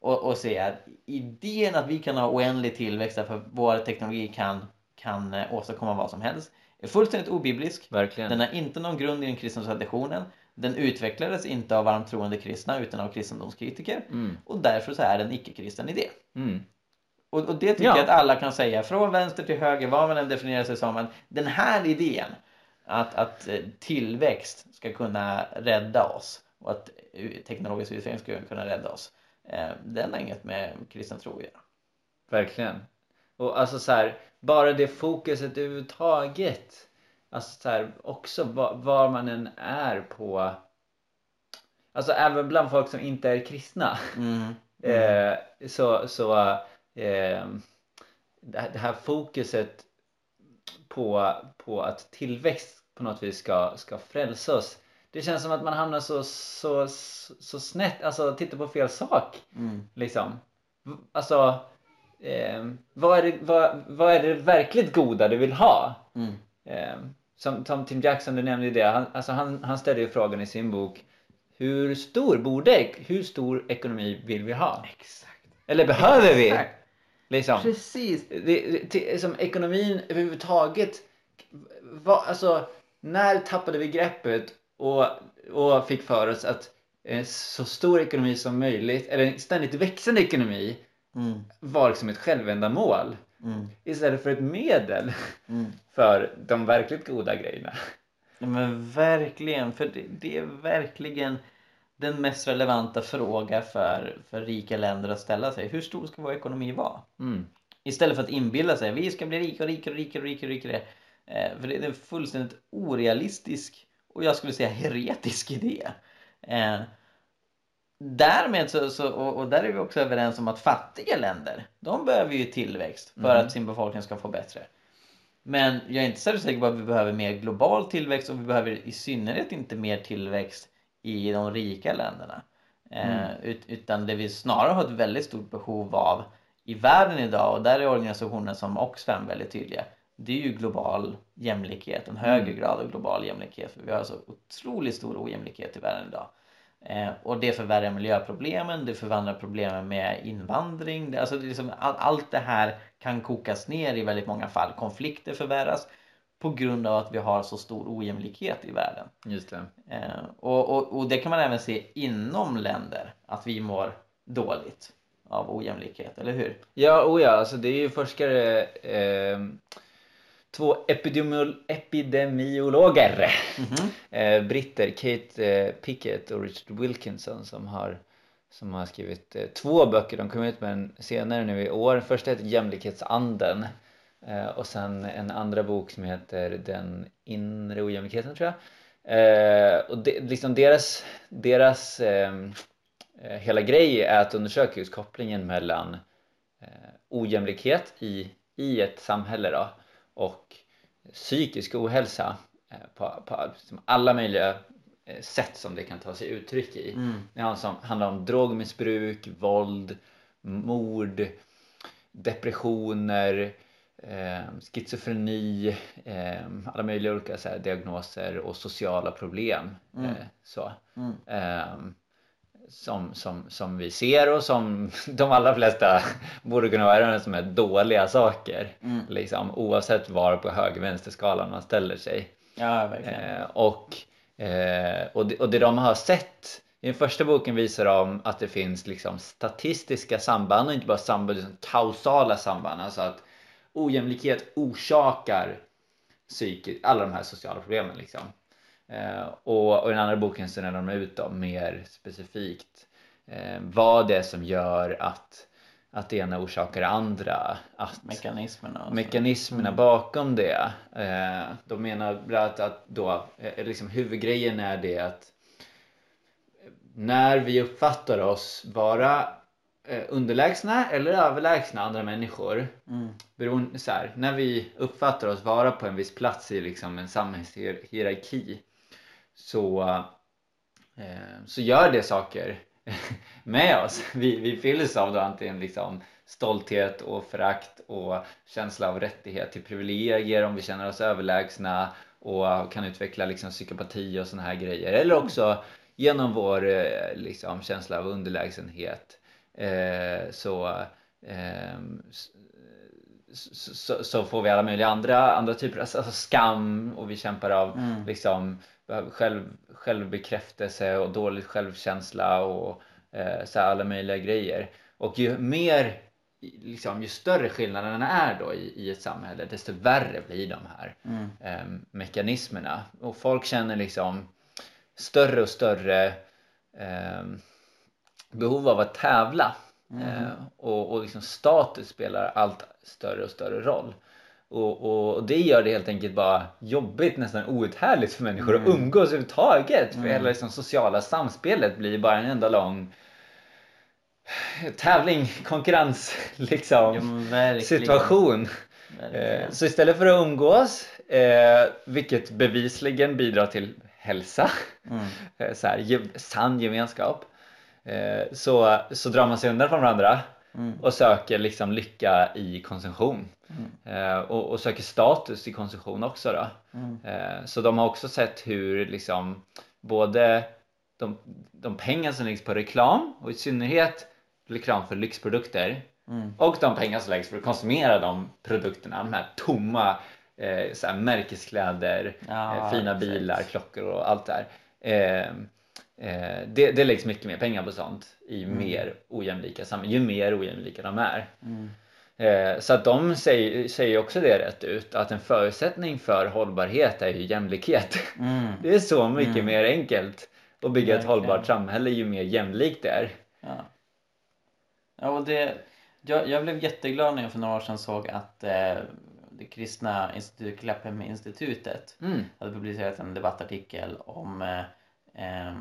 och, 0.00 0.24
och 0.24 0.36
säga 0.36 0.66
att 0.66 0.86
idén 1.06 1.74
att 1.74 1.86
vi 1.88 1.98
kan 1.98 2.16
ha 2.16 2.28
oändlig 2.30 2.76
tillväxt 2.76 3.16
därför 3.16 3.36
att 3.36 3.46
vår 3.52 3.78
teknologi 3.78 4.28
kan, 4.28 4.66
kan 4.94 5.34
eh, 5.34 5.54
åstadkomma 5.54 5.94
vad 5.94 6.10
som 6.10 6.20
helst 6.20 6.52
är 6.78 6.86
fullständigt 6.88 7.28
obiblisk 7.30 7.92
Verkligen. 7.92 8.30
den 8.30 8.40
har 8.40 8.54
inte 8.54 8.80
någon 8.80 8.96
grund 8.98 9.22
i 9.24 9.26
den 9.26 9.36
kristna 9.36 9.64
traditionen. 9.64 10.22
Den 10.54 10.74
utvecklades 10.74 11.46
inte 11.46 11.76
av 11.78 11.84
varmt 11.84 12.06
troende 12.08 12.36
kristna 12.36 12.78
utan 12.78 13.00
av 13.00 13.08
kristendomskritiker. 13.08 14.00
Mm. 14.08 14.38
Och 14.44 14.58
därför 14.58 14.94
så 14.94 15.02
är 15.02 15.18
det 15.18 15.24
en 15.24 15.32
icke-kristen 15.32 15.88
idé. 15.88 16.08
Mm. 16.36 16.60
Och, 17.30 17.44
och 17.44 17.54
det 17.54 17.72
tycker 17.74 17.84
Ja. 17.84 17.96
jag 17.96 18.04
att 18.04 18.20
alla 18.20 18.36
kan 18.36 18.52
säga 18.52 18.82
från 18.82 19.12
vänster 19.12 19.42
till 19.42 19.58
höger, 19.58 19.86
vad 19.88 20.08
man 20.08 20.16
än 20.16 20.28
definierar 20.28 20.64
sig 20.64 20.76
som. 20.76 20.94
Men 20.94 21.06
den 21.28 21.46
här 21.46 21.86
idén 21.86 22.30
att, 22.84 23.14
att 23.14 23.48
eh, 23.48 23.58
tillväxt 23.78 24.74
ska 24.74 24.92
kunna 24.92 25.46
rädda 25.56 26.08
oss 26.08 26.40
och 26.60 26.70
att 26.70 26.90
teknologisk 27.46 27.92
utveckling 27.92 28.18
ska 28.18 28.48
kunna 28.48 28.66
rädda 28.66 28.88
oss. 28.88 29.12
Eh, 29.48 29.70
den 29.84 30.12
har 30.12 30.20
inget 30.20 30.44
med 30.44 30.72
kristen 30.90 31.18
tro 31.18 31.36
att 31.36 31.42
göra. 31.44 31.60
Verkligen. 32.30 32.76
Och 33.36 33.60
alltså 33.60 33.78
så 33.78 33.92
här, 33.92 34.18
bara 34.40 34.72
det 34.72 34.88
fokuset 34.88 35.58
överhuvudtaget. 35.58 36.88
Alltså 37.30 37.60
så 37.60 37.68
här, 37.68 37.92
också 38.02 38.44
var, 38.44 38.74
var 38.74 39.08
man 39.10 39.28
än 39.28 39.48
är 39.56 40.00
på. 40.00 40.54
Alltså 41.92 42.12
även 42.12 42.48
bland 42.48 42.70
folk 42.70 42.88
som 42.88 43.00
inte 43.00 43.30
är 43.30 43.44
kristna. 43.46 43.98
Mm. 44.16 44.54
Eh, 44.82 45.38
så 45.68 46.08
så 46.08 46.38
eh, 46.94 47.46
det 48.40 48.58
här- 48.58 48.70
det 48.72 48.78
här 48.78 48.92
fokuset 48.92 49.84
på, 50.88 51.32
på 51.56 51.82
att 51.82 52.10
tillväxt 52.10 52.82
på 52.94 53.02
något 53.02 53.22
vis 53.22 53.38
ska, 53.38 53.72
ska 53.76 53.98
frälsa 53.98 54.56
oss. 54.56 54.78
Det 55.16 55.22
känns 55.22 55.42
som 55.42 55.52
att 55.52 55.64
man 55.64 55.72
hamnar 55.72 56.00
så, 56.00 56.22
så, 56.22 56.88
så, 57.40 57.60
snett, 57.60 58.02
alltså 58.02 58.34
tittar 58.34 58.58
på 58.58 58.68
fel 58.68 58.88
sak. 58.88 59.42
Mm. 59.56 59.88
Liksom. 59.94 60.40
Alltså, 61.12 61.60
eh, 62.20 62.64
vad, 62.92 63.18
är 63.18 63.22
det, 63.22 63.38
vad, 63.40 63.84
vad 63.88 64.12
är 64.14 64.22
det 64.22 64.34
verkligt 64.34 64.92
goda 64.92 65.28
du 65.28 65.36
vill 65.36 65.52
ha? 65.52 65.94
Mm. 66.14 66.34
Eh, 66.64 66.96
som, 67.36 67.64
som 67.64 67.84
Tim 67.84 68.00
Jackson, 68.00 68.36
du 68.36 68.42
nämnde 68.42 68.66
ju 68.66 68.72
det, 68.72 68.82
han, 68.82 69.06
alltså 69.12 69.32
han, 69.32 69.64
han 69.64 69.78
ställde 69.78 70.00
ju 70.00 70.08
frågan 70.08 70.40
i 70.40 70.46
sin 70.46 70.70
bok 70.70 71.04
hur 71.58 71.94
stor 71.94 72.38
borde, 72.38 72.90
hur 72.96 73.22
stor 73.22 73.64
ekonomi 73.68 74.22
vill 74.24 74.44
vi 74.44 74.52
ha? 74.52 74.84
Exakt. 74.98 75.46
Eller 75.66 75.86
behöver 75.86 76.34
vi? 76.34 76.48
Exakt. 76.48 76.70
Liksom. 77.28 77.60
Precis. 77.62 78.28
Det, 78.28 78.90
det, 78.90 79.20
som 79.20 79.36
ekonomin 79.38 80.00
överhuvudtaget, 80.08 80.96
vad, 81.82 82.28
alltså 82.28 82.68
när 83.00 83.38
tappade 83.38 83.78
vi 83.78 83.88
greppet 83.88 84.52
och, 84.76 85.06
och 85.52 85.88
fick 85.88 86.02
för 86.02 86.26
oss 86.28 86.44
att 86.44 86.70
en 87.04 87.24
så 87.26 87.64
stor 87.64 88.00
ekonomi 88.00 88.34
som 88.36 88.58
möjligt, 88.58 89.08
eller 89.08 89.24
en 89.24 89.38
ständigt 89.38 89.74
växande 89.74 90.20
ekonomi, 90.20 90.76
Mm. 91.14 91.40
var 91.60 91.88
liksom 91.88 92.08
ett 92.08 92.16
självändamål 92.18 93.16
Mm. 93.44 93.66
istället 93.84 94.22
för 94.22 94.30
ett 94.30 94.40
medel 94.40 95.12
Mm. 95.48 95.66
för 95.94 96.34
de 96.46 96.66
verkligt 96.66 97.06
goda 97.06 97.34
grejerna. 97.36 97.72
Ja, 98.38 98.46
men 98.46 98.90
verkligen, 98.90 99.72
för 99.72 99.90
det, 99.94 100.04
det 100.20 100.38
är 100.38 100.42
verkligen 100.62 101.36
den 101.96 102.20
mest 102.20 102.48
relevanta 102.48 103.02
fråga 103.02 103.62
för, 103.62 104.18
för 104.30 104.40
rika 104.40 104.76
länder 104.76 105.08
att 105.08 105.20
ställa 105.20 105.52
sig. 105.52 105.68
Hur 105.68 105.80
stor 105.80 106.06
ska 106.06 106.22
vår 106.22 106.32
ekonomi 106.34 106.72
vara? 106.72 107.00
Mm. 107.20 107.46
Istället 107.84 108.16
för 108.16 108.22
att 108.22 108.30
inbilla 108.30 108.76
sig 108.76 108.92
vi 108.92 109.10
ska 109.10 109.26
bli 109.26 109.38
rika 109.40 109.62
och 109.64 109.68
rikare 109.68 109.92
och 109.94 109.98
rikare 109.98 110.22
och 110.22 110.26
rikare. 110.28 110.48
Och 110.48 110.54
rikare. 110.54 110.82
Eh, 111.26 111.60
för 111.60 111.68
det 111.68 111.76
är 111.76 111.82
en 111.82 111.94
fullständigt 111.94 112.56
orealistisk 112.70 113.85
och 114.16 114.24
jag 114.24 114.36
skulle 114.36 114.52
säga 114.52 114.68
heretisk 114.68 115.50
idé. 115.50 115.88
Eh, 116.42 116.80
därmed 117.98 118.70
så, 118.70 118.90
så 118.90 119.08
och, 119.12 119.36
och 119.36 119.48
där 119.48 119.64
är 119.64 119.72
vi 119.72 119.78
också 119.78 120.00
överens 120.00 120.38
om 120.38 120.48
att 120.48 120.58
fattiga 120.58 121.16
länder 121.16 121.66
de 121.80 122.04
behöver 122.04 122.34
ju 122.34 122.44
tillväxt 122.44 123.10
för 123.10 123.30
Mm. 123.30 123.46
att 123.46 123.52
sin 123.52 123.66
befolkning 123.66 124.02
ska 124.02 124.16
få 124.16 124.28
bättre. 124.28 124.66
Men 125.42 125.80
jag 125.88 126.04
är 126.04 126.06
inte 126.06 126.20
särskilt 126.20 126.42
säker 126.44 126.60
på 126.60 126.66
att 126.66 126.74
vi 126.74 126.82
behöver 126.82 127.12
mer 127.12 127.32
global 127.32 127.90
tillväxt 127.90 128.30
och 128.30 128.40
vi 128.40 128.44
behöver 128.44 128.70
i 128.70 128.92
synnerhet 128.92 129.52
inte 129.52 129.76
mer 129.76 129.96
tillväxt 129.96 130.68
i 131.02 131.32
de 131.32 131.54
rika 131.54 131.92
länderna. 131.92 132.42
Eh, 132.90 133.40
ut, 133.42 133.60
utan 133.66 134.06
det 134.06 134.14
vi 134.14 134.28
snarare 134.28 134.72
har 134.72 134.84
ett 134.84 134.90
väldigt 134.90 135.24
stort 135.24 135.50
behov 135.50 135.94
av 135.94 136.24
i 136.64 136.74
världen 136.74 137.18
idag 137.18 137.56
och 137.56 137.62
där 137.62 137.80
är 137.80 137.88
organisationer 137.88 138.54
som 138.54 138.78
Oxfam 138.78 139.26
väldigt 139.26 139.50
tydliga. 139.50 139.84
Det 140.16 140.32
är 140.32 140.42
ju 140.42 140.52
global 140.52 141.16
jämlikhet, 141.34 142.08
en 142.08 142.16
högre 142.16 142.52
grad 142.52 142.80
av 142.80 142.90
global 142.90 143.26
jämlikhet 143.26 143.72
för 143.72 143.82
vi 143.82 143.92
har 143.92 144.04
så 144.04 144.14
otroligt 144.26 144.94
stor 144.94 145.24
ojämlikhet 145.24 145.76
i 145.76 145.80
världen 145.80 146.08
idag. 146.08 146.28
Eh, 146.80 147.08
och 147.22 147.40
det 147.40 147.52
förvärrar 147.52 147.90
miljöproblemen, 147.90 148.86
det 148.86 148.94
förvandlar 148.94 149.34
problemen 149.34 149.88
med 149.88 150.20
invandring. 150.26 151.10
Det, 151.10 151.18
alltså 151.18 151.38
det 151.38 151.46
liksom, 151.46 151.72
all, 151.78 151.94
allt 151.98 152.30
det 152.30 152.38
här 152.38 152.78
kan 152.98 153.20
kokas 153.20 153.68
ner 153.68 153.94
i 153.94 154.04
väldigt 154.04 154.26
många 154.26 154.48
fall. 154.48 154.72
Konflikter 154.76 155.34
förvärras 155.34 155.88
på 156.38 156.50
grund 156.50 156.86
av 156.86 156.96
att 156.96 157.14
vi 157.14 157.18
har 157.18 157.42
så 157.42 157.56
stor 157.56 157.84
ojämlikhet 157.88 158.64
i 158.64 158.70
världen. 158.70 159.08
Just 159.26 159.50
det. 159.50 159.62
Eh, 159.90 160.24
och, 160.40 160.76
och, 160.76 160.98
och 160.98 161.08
det 161.08 161.18
kan 161.18 161.30
man 161.30 161.40
även 161.40 161.58
se 161.58 161.86
inom 161.94 162.56
länder, 162.56 163.14
att 163.26 163.46
vi 163.46 163.60
mår 163.60 163.92
dåligt 164.24 164.92
av 165.28 165.56
ojämlikhet, 165.56 166.18
eller 166.18 166.32
hur? 166.32 166.58
Ja, 166.74 167.04
oh 167.04 167.22
ja, 167.22 167.30
alltså 167.30 167.56
det 167.56 167.68
är 167.68 167.78
ju 167.78 167.90
forskare, 167.90 168.62
eh, 168.62 169.38
två 170.56 170.76
epidemiol 170.88 171.54
epidemiologer, 171.68 173.30
Mhm. 173.58 173.90
eh, 174.10 174.42
britter, 174.42 174.90
Kate 174.90 175.44
eh, 175.46 175.72
Pickett 175.72 176.30
och 176.30 176.42
Richard 176.42 176.78
Wilkinson 176.80 177.44
som 177.44 177.66
har, 177.66 177.98
som 178.50 178.74
har 178.74 178.86
skrivit 178.86 179.36
eh, 179.36 179.46
två 179.46 179.86
böcker. 179.86 180.16
De 180.16 180.28
kom 180.30 180.42
ut 180.42 180.60
med 180.60 180.72
en 180.72 180.96
senare 180.98 181.44
nu 181.44 181.62
i 181.62 181.70
år. 181.70 182.00
Första 182.00 182.30
heter 182.30 182.44
Jämlikhetsanden 182.44 183.66
och 184.56 184.66
sen 184.66 185.04
en 185.04 185.30
andra 185.30 185.62
bok 185.62 185.90
som 185.90 186.04
heter 186.04 186.50
Den 186.50 187.06
inre 187.24 187.82
ojämlikheten 187.82 188.34
tror 188.34 188.52
jag. 189.04 189.90
Och 189.90 189.98
det, 189.98 190.20
liksom 190.20 190.54
deras, 190.54 191.04
deras 191.28 192.00
ehm, 192.00 192.52
eh, 193.22 193.36
hela 193.38 193.60
grej 193.60 194.02
är 194.02 194.20
att 194.20 194.34
undersöka 194.34 194.80
just 194.80 194.92
kopplingen 194.92 195.46
mellan 195.46 195.96
ojämlikhet 197.10 197.92
i, 197.98 198.30
i 198.56 198.80
ett 198.80 199.00
samhälle 199.00 199.50
då, 199.50 199.68
och 200.16 200.56
psykisk 201.12 201.74
ohälsa 201.74 202.36
eh, 202.70 202.78
på, 202.94 203.22
på 203.26 203.50
liksom 203.54 203.80
alla 203.84 204.14
möjliga 204.14 204.58
eh, 205.04 205.20
sätt 205.20 205.56
som 205.56 205.74
det 205.74 205.82
kan 205.82 205.98
ta 205.98 206.14
sig 206.14 206.28
uttryck 206.28 206.76
i. 206.76 206.92
Mm. 206.92 207.28
Det 207.34 207.40
handlar 207.40 207.70
om, 207.70 207.76
handlar 207.82 208.08
om 208.08 208.24
drogmissbruk, 208.24 209.28
våld, 209.38 209.96
mord, 210.40 211.26
depressioner, 212.12 213.52
eh, 214.02 214.40
schizofreni, 214.72 215.76
eh, 216.04 216.46
alla 216.64 216.82
möjliga 216.82 217.12
olika 217.12 217.38
så 217.38 217.48
här, 217.48 217.58
diagnoser 217.58 218.38
och 218.38 218.56
sociala 218.56 219.10
problem. 219.10 219.76
Mm. 219.96 220.10
Eh, 220.10 220.26
så. 220.42 220.72
Mm. 220.96 221.94
Som, 222.68 223.14
som, 223.14 223.44
som 223.48 223.78
vi 223.78 223.90
ser 223.90 224.32
och 224.32 224.44
som 224.44 224.90
de 225.06 225.32
allra 225.32 225.54
flesta 225.54 226.02
borde 226.42 226.68
kunna 226.68 226.84
vara 226.84 227.20
som 227.20 227.34
är 227.34 227.42
dåliga 227.42 228.08
saker. 228.08 228.68
Mm. 228.82 229.00
Liksom, 229.08 229.50
oavsett 229.54 230.10
var 230.10 230.36
på 230.36 230.50
höger-vänster-skalan 230.50 231.50
man 231.50 231.62
ställer 231.62 231.96
sig. 231.96 232.28
Ja, 232.54 232.86
verkligen. 232.86 233.20
Eh, 233.20 233.42
och, 233.54 233.96
eh, 234.44 235.06
och, 235.14 235.26
det, 235.26 235.40
och 235.40 235.50
det 235.50 235.58
de 235.58 235.78
har 235.78 235.94
sett 235.94 236.62
i 236.80 236.86
den 236.86 236.94
första 236.94 237.24
boken 237.24 237.54
visar 237.54 237.84
de 237.84 238.20
att 238.24 238.38
det 238.38 238.48
finns 238.48 238.86
liksom 238.86 239.18
statistiska 239.18 240.18
samband 240.18 240.68
och 240.68 240.74
inte 240.74 240.86
bara 240.86 240.98
samband 240.98 241.38
utan 241.38 241.56
kausala 241.60 242.36
samband. 242.36 242.80
Alltså 242.80 243.00
att 243.00 243.22
ojämlikhet 243.72 244.52
orsakar 244.56 245.58
psykiskt, 246.28 246.84
alla 246.84 247.06
de 247.06 247.12
här 247.12 247.22
sociala 247.22 247.60
problemen. 247.60 247.96
Liksom. 247.96 248.20
Eh, 248.88 249.28
och, 249.42 249.82
och 249.82 249.90
i 249.90 249.92
den 249.92 250.02
andra 250.02 250.16
boken 250.16 250.48
så 250.48 250.60
de 250.60 250.88
ut 250.88 251.16
dem 251.16 251.40
mer 251.40 251.84
specifikt 251.86 252.86
eh, 253.26 253.60
vad 253.60 254.08
det 254.08 254.16
är 254.16 254.22
som 254.22 254.44
gör 254.44 254.96
att, 255.00 255.46
att 255.90 256.08
det 256.08 256.16
ena 256.16 256.38
orsakar 256.38 256.80
det 256.80 256.86
andra. 256.86 257.58
Att, 257.76 258.04
Mekanismerna. 258.04 258.80
och 258.82 258.88
så. 258.88 258.94
mekanismerna 258.94 259.72
bakom 259.72 260.36
det. 260.36 260.72
Eh, 260.96 261.54
de 261.64 261.82
menar 261.82 262.14
annat 262.26 262.60
att 262.60 262.84
då, 262.88 263.26
eh, 263.38 263.64
liksom 263.64 263.88
huvudgrejen 263.90 264.60
är 264.60 264.76
det 264.76 264.98
att 264.98 265.32
när 266.94 267.38
vi 267.38 267.62
uppfattar 267.62 268.18
oss 268.18 268.66
vara 268.74 269.28
eh, 269.88 270.02
underlägsna 270.08 270.90
eller 270.90 271.12
överlägsna 271.12 271.80
andra 271.80 272.02
människor 272.02 272.68
Mm. 272.88 273.08
beroende, 273.36 273.78
så 273.78 273.90
här, 273.90 274.12
när 274.16 274.32
vi 274.32 274.72
uppfattar 274.76 275.28
oss 275.28 275.44
vara 275.44 275.70
på 275.70 275.86
en 275.86 275.96
viss 275.96 276.14
plats 276.14 276.52
i 276.52 276.60
liksom 276.60 276.98
en 276.98 277.08
samhällshierarki 277.08 278.62
så, 279.36 279.88
eh, 280.96 281.44
så 281.46 281.60
gör 281.60 281.92
det 281.92 282.02
saker 282.02 282.58
med 283.44 283.84
oss. 283.84 284.04
Vi, 284.14 284.36
vi 284.36 284.56
fylls 284.56 284.96
av 284.96 285.12
då 285.12 285.20
antingen 285.20 285.60
liksom 285.60 286.00
stolthet 286.26 287.02
och 287.02 287.24
förakt 287.24 287.80
och 287.86 288.24
känsla 288.46 288.88
av 288.88 289.00
rättighet 289.00 289.52
till 289.52 289.62
privilegier 289.62 290.42
om 290.42 290.54
vi 290.54 290.62
känner 290.62 290.88
oss 290.88 291.00
överlägsna 291.00 291.88
och 292.18 292.72
kan 292.72 292.84
utveckla 292.84 293.26
liksom 293.26 293.50
psykopati 293.50 294.20
och 294.20 294.26
såna 294.26 294.42
här 294.42 294.54
grejer. 294.54 294.92
Eller 294.92 295.14
också 295.14 295.64
genom 295.96 296.34
vår 296.34 296.68
eh, 296.68 297.14
liksom, 297.16 297.62
känsla 297.62 297.98
av 297.98 298.06
underlägsenhet 298.06 299.18
eh, 299.54 300.30
så, 300.30 300.82
ehm, 301.26 302.02
så, 303.32 304.04
så, 304.04 304.24
får 304.24 304.42
vi 304.42 304.50
alla 304.50 304.62
möjliga 304.62 304.88
andra, 304.88 305.32
andra 305.32 305.54
typer, 305.54 305.80
alltså 305.80 306.02
skam 306.02 306.92
och 306.96 307.10
vi 307.10 307.16
kämpar 307.16 307.50
av 307.50 307.78
Mm. 307.78 308.06
liksom 308.06 308.58
själv, 309.12 309.56
självbekräftelse 309.74 310.96
och 310.98 311.10
dålig 311.12 311.44
självkänsla 311.44 312.44
och 312.44 312.82
eh, 313.12 313.44
så 313.44 313.60
alla 313.60 313.84
möjliga 313.84 314.16
grejer. 314.18 314.70
Och 314.98 315.18
ju 315.18 315.38
mer, 315.38 316.00
liksom, 316.40 317.02
ju 317.02 317.08
större 317.08 317.48
skillnaderna 317.48 318.08
är 318.08 318.38
då 318.38 318.54
i, 318.54 318.72
i 318.76 318.90
ett 318.90 319.02
samhälle 319.02 319.44
desto 319.44 319.72
värre 319.72 320.22
blir 320.26 320.48
de 320.48 320.58
här 320.78 320.94
Mm. 321.04 321.28
eh, 321.40 321.80
mekanismerna. 321.90 322.82
Och 323.00 323.16
folk 323.16 323.44
känner 323.44 323.76
liksom 323.76 324.28
större 324.96 325.42
och 325.42 325.48
större 325.48 326.06
eh, 326.78 327.24
behov 328.30 328.68
av 328.68 328.80
att 328.80 328.94
tävla. 328.94 329.56
Eh, 329.90 330.28
och 330.56 330.92
och 330.92 331.02
liksom 331.02 331.22
status 331.22 331.88
spelar 331.88 332.32
allt 332.34 332.64
större 332.82 333.24
och 333.24 333.30
större 333.30 333.60
roll. 333.60 333.94
Och, 334.48 335.14
och, 335.16 335.26
det 335.26 335.40
gör 335.40 335.62
det 335.62 335.70
helt 335.70 335.88
enkelt 335.88 336.14
bara 336.14 336.46
jobbigt, 336.58 337.16
nästan 337.16 337.46
outhärdligt 337.46 338.14
för 338.14 338.24
människor 338.24 338.56
att 338.56 338.68
umgås 338.68 339.08
överhuvudtaget. 339.08 339.94
För 339.94 340.02
hela 340.02 340.28
liksom 340.28 340.50
sociala 340.50 341.00
samspelet 341.00 341.78
blir 341.78 341.98
bara 341.98 342.18
en 342.18 342.30
enda 342.30 342.48
lång 342.48 342.94
tävling, 344.76 345.26
konkurrens 345.44 346.16
liksom 346.36 347.26
Ja, 347.32 347.60
situation. 347.60 348.48
Verkligen. 349.00 349.42
Eh, 349.42 349.50
Så 349.50 349.66
istället 349.66 349.98
för 349.98 350.06
att 350.06 350.26
umgås, 350.26 350.88
eh, 351.08 351.68
vilket 351.86 352.30
bevisligen 352.30 353.16
bidrar 353.16 353.46
till 353.46 353.74
hälsa, 353.98 354.50
Mm. 354.90 355.04
eh, 355.38 355.54
så 355.54 355.66
här, 355.66 356.00
sann 356.18 356.60
gemenskap, 356.60 357.24
så, 358.32 358.78
så 358.90 359.08
drar 359.08 359.26
man 359.26 359.38
sig 359.38 359.50
undan 359.50 359.68
från 359.68 359.80
varandra 359.80 360.20
Mm. 360.56 360.78
och 360.82 360.94
söker 360.94 361.38
liksom 361.38 361.72
lycka 361.72 362.28
i 362.34 362.60
konsumtion. 362.60 363.28
Mm. 363.48 363.96
Eh, 363.96 364.18
och, 364.18 364.50
och 364.50 364.60
söker 364.60 364.82
status 364.82 365.48
i 365.48 365.52
konsumtion 365.52 366.04
också 366.04 366.32
då. 366.32 366.46
Mm. 366.78 366.98
Eh, 367.04 367.44
så 367.44 367.60
de 367.60 367.78
har 367.78 367.86
också 367.86 368.08
sett 368.08 368.46
hur 368.46 368.86
liksom 368.86 369.42
både 369.80 370.44
de, 370.98 371.18
de 371.52 371.76
pengar 371.76 372.12
som 372.12 372.26
läggs 372.26 372.44
på 372.44 372.54
reklam 372.54 373.14
och 373.20 373.30
i 373.30 373.34
synnerhet 373.34 374.06
reklam 374.48 374.86
för 374.86 374.96
lyxprodukter 374.96 375.82
Mm. 376.08 376.34
och 376.38 376.56
de 376.60 376.76
pengar 376.76 377.00
som 377.00 377.10
läggs 377.10 377.28
för 377.28 377.36
att 377.36 377.42
konsumera 377.42 377.98
de 377.98 378.30
produkterna, 378.42 379.04
de 379.04 379.12
här 379.12 379.26
tomma 379.36 379.96
eh, 380.36 380.94
märkeskläder, 380.94 382.16
Ja, 382.28 382.56
eh, 382.56 382.70
fina 382.70 382.94
bilar, 382.94 383.42
klockor 383.42 383.84
och 383.84 384.10
allt 384.10 384.26
det 384.26 384.32
här. 384.32 384.46
Eh, 386.00 386.48
det, 386.48 386.72
det 386.72 386.84
läggs 386.84 387.04
mycket 387.04 387.24
mer 387.24 387.36
pengar 387.36 387.62
på 387.62 387.72
sånt 387.72 388.06
i 388.28 388.46
mer 388.46 388.94
ojämlika 389.08 389.64
samhällen, 389.64 389.92
ju 389.92 390.00
mer 390.00 390.40
ojämlika 390.40 390.82
de 390.82 390.98
är. 390.98 391.26
Mm. 391.42 391.70
Eh, 392.16 392.60
så 392.60 392.74
att 392.74 392.84
de 392.84 393.16
säger, 393.16 393.68
säger 393.68 393.98
också 393.98 394.20
det 394.20 394.38
rätt 394.38 394.64
ut, 394.64 394.94
att 394.94 395.10
en 395.10 395.20
förutsättning 395.20 395.98
för 395.98 396.26
hållbarhet 396.26 397.02
är 397.02 397.08
ju 397.08 397.22
jämlikhet. 397.22 397.96
Mm. 398.18 398.52
Det 398.62 398.74
är 398.74 398.78
så 398.78 399.08
mycket 399.08 399.44
mer 399.44 399.64
enkelt 399.64 400.28
att 400.62 400.72
bygga 400.72 400.98
ett 400.98 401.04
hållbart 401.04 401.46
samhälle 401.46 401.90
ju 401.90 402.04
mer 402.04 402.22
jämlikt 402.22 402.82
det 402.82 402.88
är. 402.88 403.10
Ja. 403.40 403.64
ja 405.00 405.08
och 405.08 405.24
det, 405.24 405.54
jag, 406.00 406.28
jag 406.28 406.42
blev 406.42 406.64
jätteglad 406.64 407.14
när 407.14 407.22
jag 407.22 407.32
för 407.32 407.38
några 407.38 407.56
år 407.56 407.60
sedan 407.60 407.78
såg 407.78 408.08
att 408.08 408.44
eh, 408.44 408.76
det 409.30 409.44
kristna 409.50 410.14
institutet, 410.14 410.60
Clapham-institutet 410.60 411.96
Mm. 412.00 412.24
hade 412.38 412.52
publicerat 412.52 412.98
en 412.98 413.14
debattartikel 413.14 413.96
om 413.96 414.42
eh, 415.14 415.56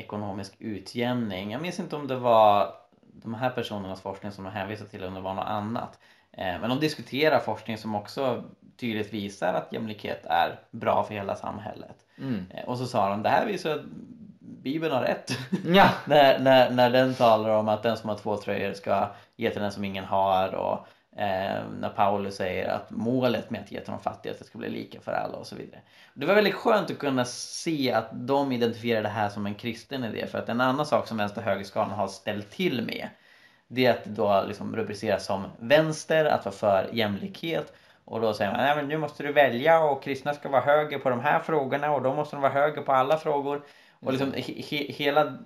ekonomisk 0.00 0.54
utjämning. 0.58 1.50
Jag 1.50 1.62
minns 1.62 1.80
inte 1.80 1.96
om 1.96 2.06
det 2.06 2.16
var 2.16 2.74
de 3.12 3.34
här 3.34 3.50
personernas 3.50 4.00
forskning 4.00 4.32
som 4.32 4.44
de 4.44 4.50
hänvisar 4.50 4.86
till 4.86 4.98
eller 4.98 5.08
om 5.08 5.14
det 5.14 5.20
var 5.20 5.34
något 5.34 5.46
annat. 5.46 5.98
Eh, 6.32 6.60
men 6.60 6.70
de 6.70 6.80
diskuterar 6.80 7.38
forskning 7.38 7.78
som 7.78 7.94
också 7.94 8.44
tydligt 8.76 9.12
visar 9.12 9.54
att 9.54 9.72
jämlikhet 9.72 10.26
är 10.26 10.60
bra 10.70 11.04
för 11.04 11.14
hela 11.14 11.34
samhället. 11.34 11.96
Mm. 12.18 12.46
Eh, 12.50 12.64
och 12.64 12.78
så 12.78 12.86
sa 12.86 13.08
de 13.08 13.22
det 13.22 13.28
här 13.28 13.46
visar 13.46 13.70
att 13.70 13.84
Bibeln 14.40 14.94
har 14.94 15.02
rätt. 15.02 15.38
Ja. 15.66 15.88
när, 16.04 16.38
när, 16.38 16.70
när 16.70 16.90
den 16.90 17.14
talar 17.14 17.50
om 17.50 17.68
att 17.68 17.82
den 17.82 17.96
som 17.96 18.08
har 18.08 18.16
två 18.16 18.36
tröjor 18.36 18.72
ska 18.72 19.08
ge 19.36 19.50
till 19.50 19.62
den 19.62 19.72
som 19.72 19.84
ingen 19.84 20.04
har 20.04 20.54
och 20.54 20.86
Eh, 21.20 21.62
när 21.80 21.88
Paulus 21.88 22.36
säger 22.36 22.68
att 22.68 22.90
målet 22.90 23.50
med 23.50 23.60
att 23.60 23.72
ge 23.72 23.80
till 23.80 23.90
de 23.90 24.00
fattiga 24.00 24.32
att 24.32 24.38
det 24.38 24.44
ska 24.44 24.58
bli 24.58 24.68
lika 24.68 25.00
för 25.00 25.12
alla 25.12 25.36
och 25.36 25.46
så 25.46 25.56
vidare. 25.56 25.80
Det 26.14 26.26
var 26.26 26.34
väldigt 26.34 26.54
skönt 26.54 26.90
att 26.90 26.98
kunna 26.98 27.24
se 27.24 27.92
att 27.92 28.08
de 28.12 28.52
identifierar 28.52 29.02
det 29.02 29.08
här 29.08 29.28
som 29.28 29.46
en 29.46 29.54
kristen 29.54 30.04
idé 30.04 30.26
för 30.26 30.38
att 30.38 30.48
en 30.48 30.60
annan 30.60 30.86
sak 30.86 31.08
som 31.08 31.16
vänster 31.16 31.40
och 31.40 31.44
högerskalan 31.44 31.90
har 31.90 32.08
ställt 32.08 32.50
till 32.50 32.82
med 32.82 33.08
det 33.68 33.86
är 33.86 33.90
att 33.90 34.04
det 34.04 34.10
då 34.10 34.44
liksom 34.48 34.76
rubriceras 34.76 35.24
som 35.24 35.44
vänster, 35.58 36.24
att 36.24 36.44
vara 36.44 36.54
för 36.54 36.90
jämlikhet 36.92 37.72
och 38.04 38.20
då 38.20 38.34
säger 38.34 38.50
man 38.50 38.60
Nej, 38.60 38.76
men 38.76 38.88
nu 38.88 38.98
måste 38.98 39.22
du 39.22 39.32
välja 39.32 39.80
och 39.80 40.02
kristna 40.02 40.34
ska 40.34 40.48
vara 40.48 40.62
höger 40.62 40.98
på 40.98 41.10
de 41.10 41.20
här 41.20 41.40
frågorna 41.40 41.92
och 41.92 42.02
då 42.02 42.14
måste 42.14 42.36
de 42.36 42.42
vara 42.42 42.52
höger 42.52 42.82
på 42.82 42.92
alla 42.92 43.18
frågor. 43.18 43.62
Och 44.00 44.12
liksom 44.12 44.32
he, 44.32 44.62
he, 44.70 44.92
hela 44.92 45.38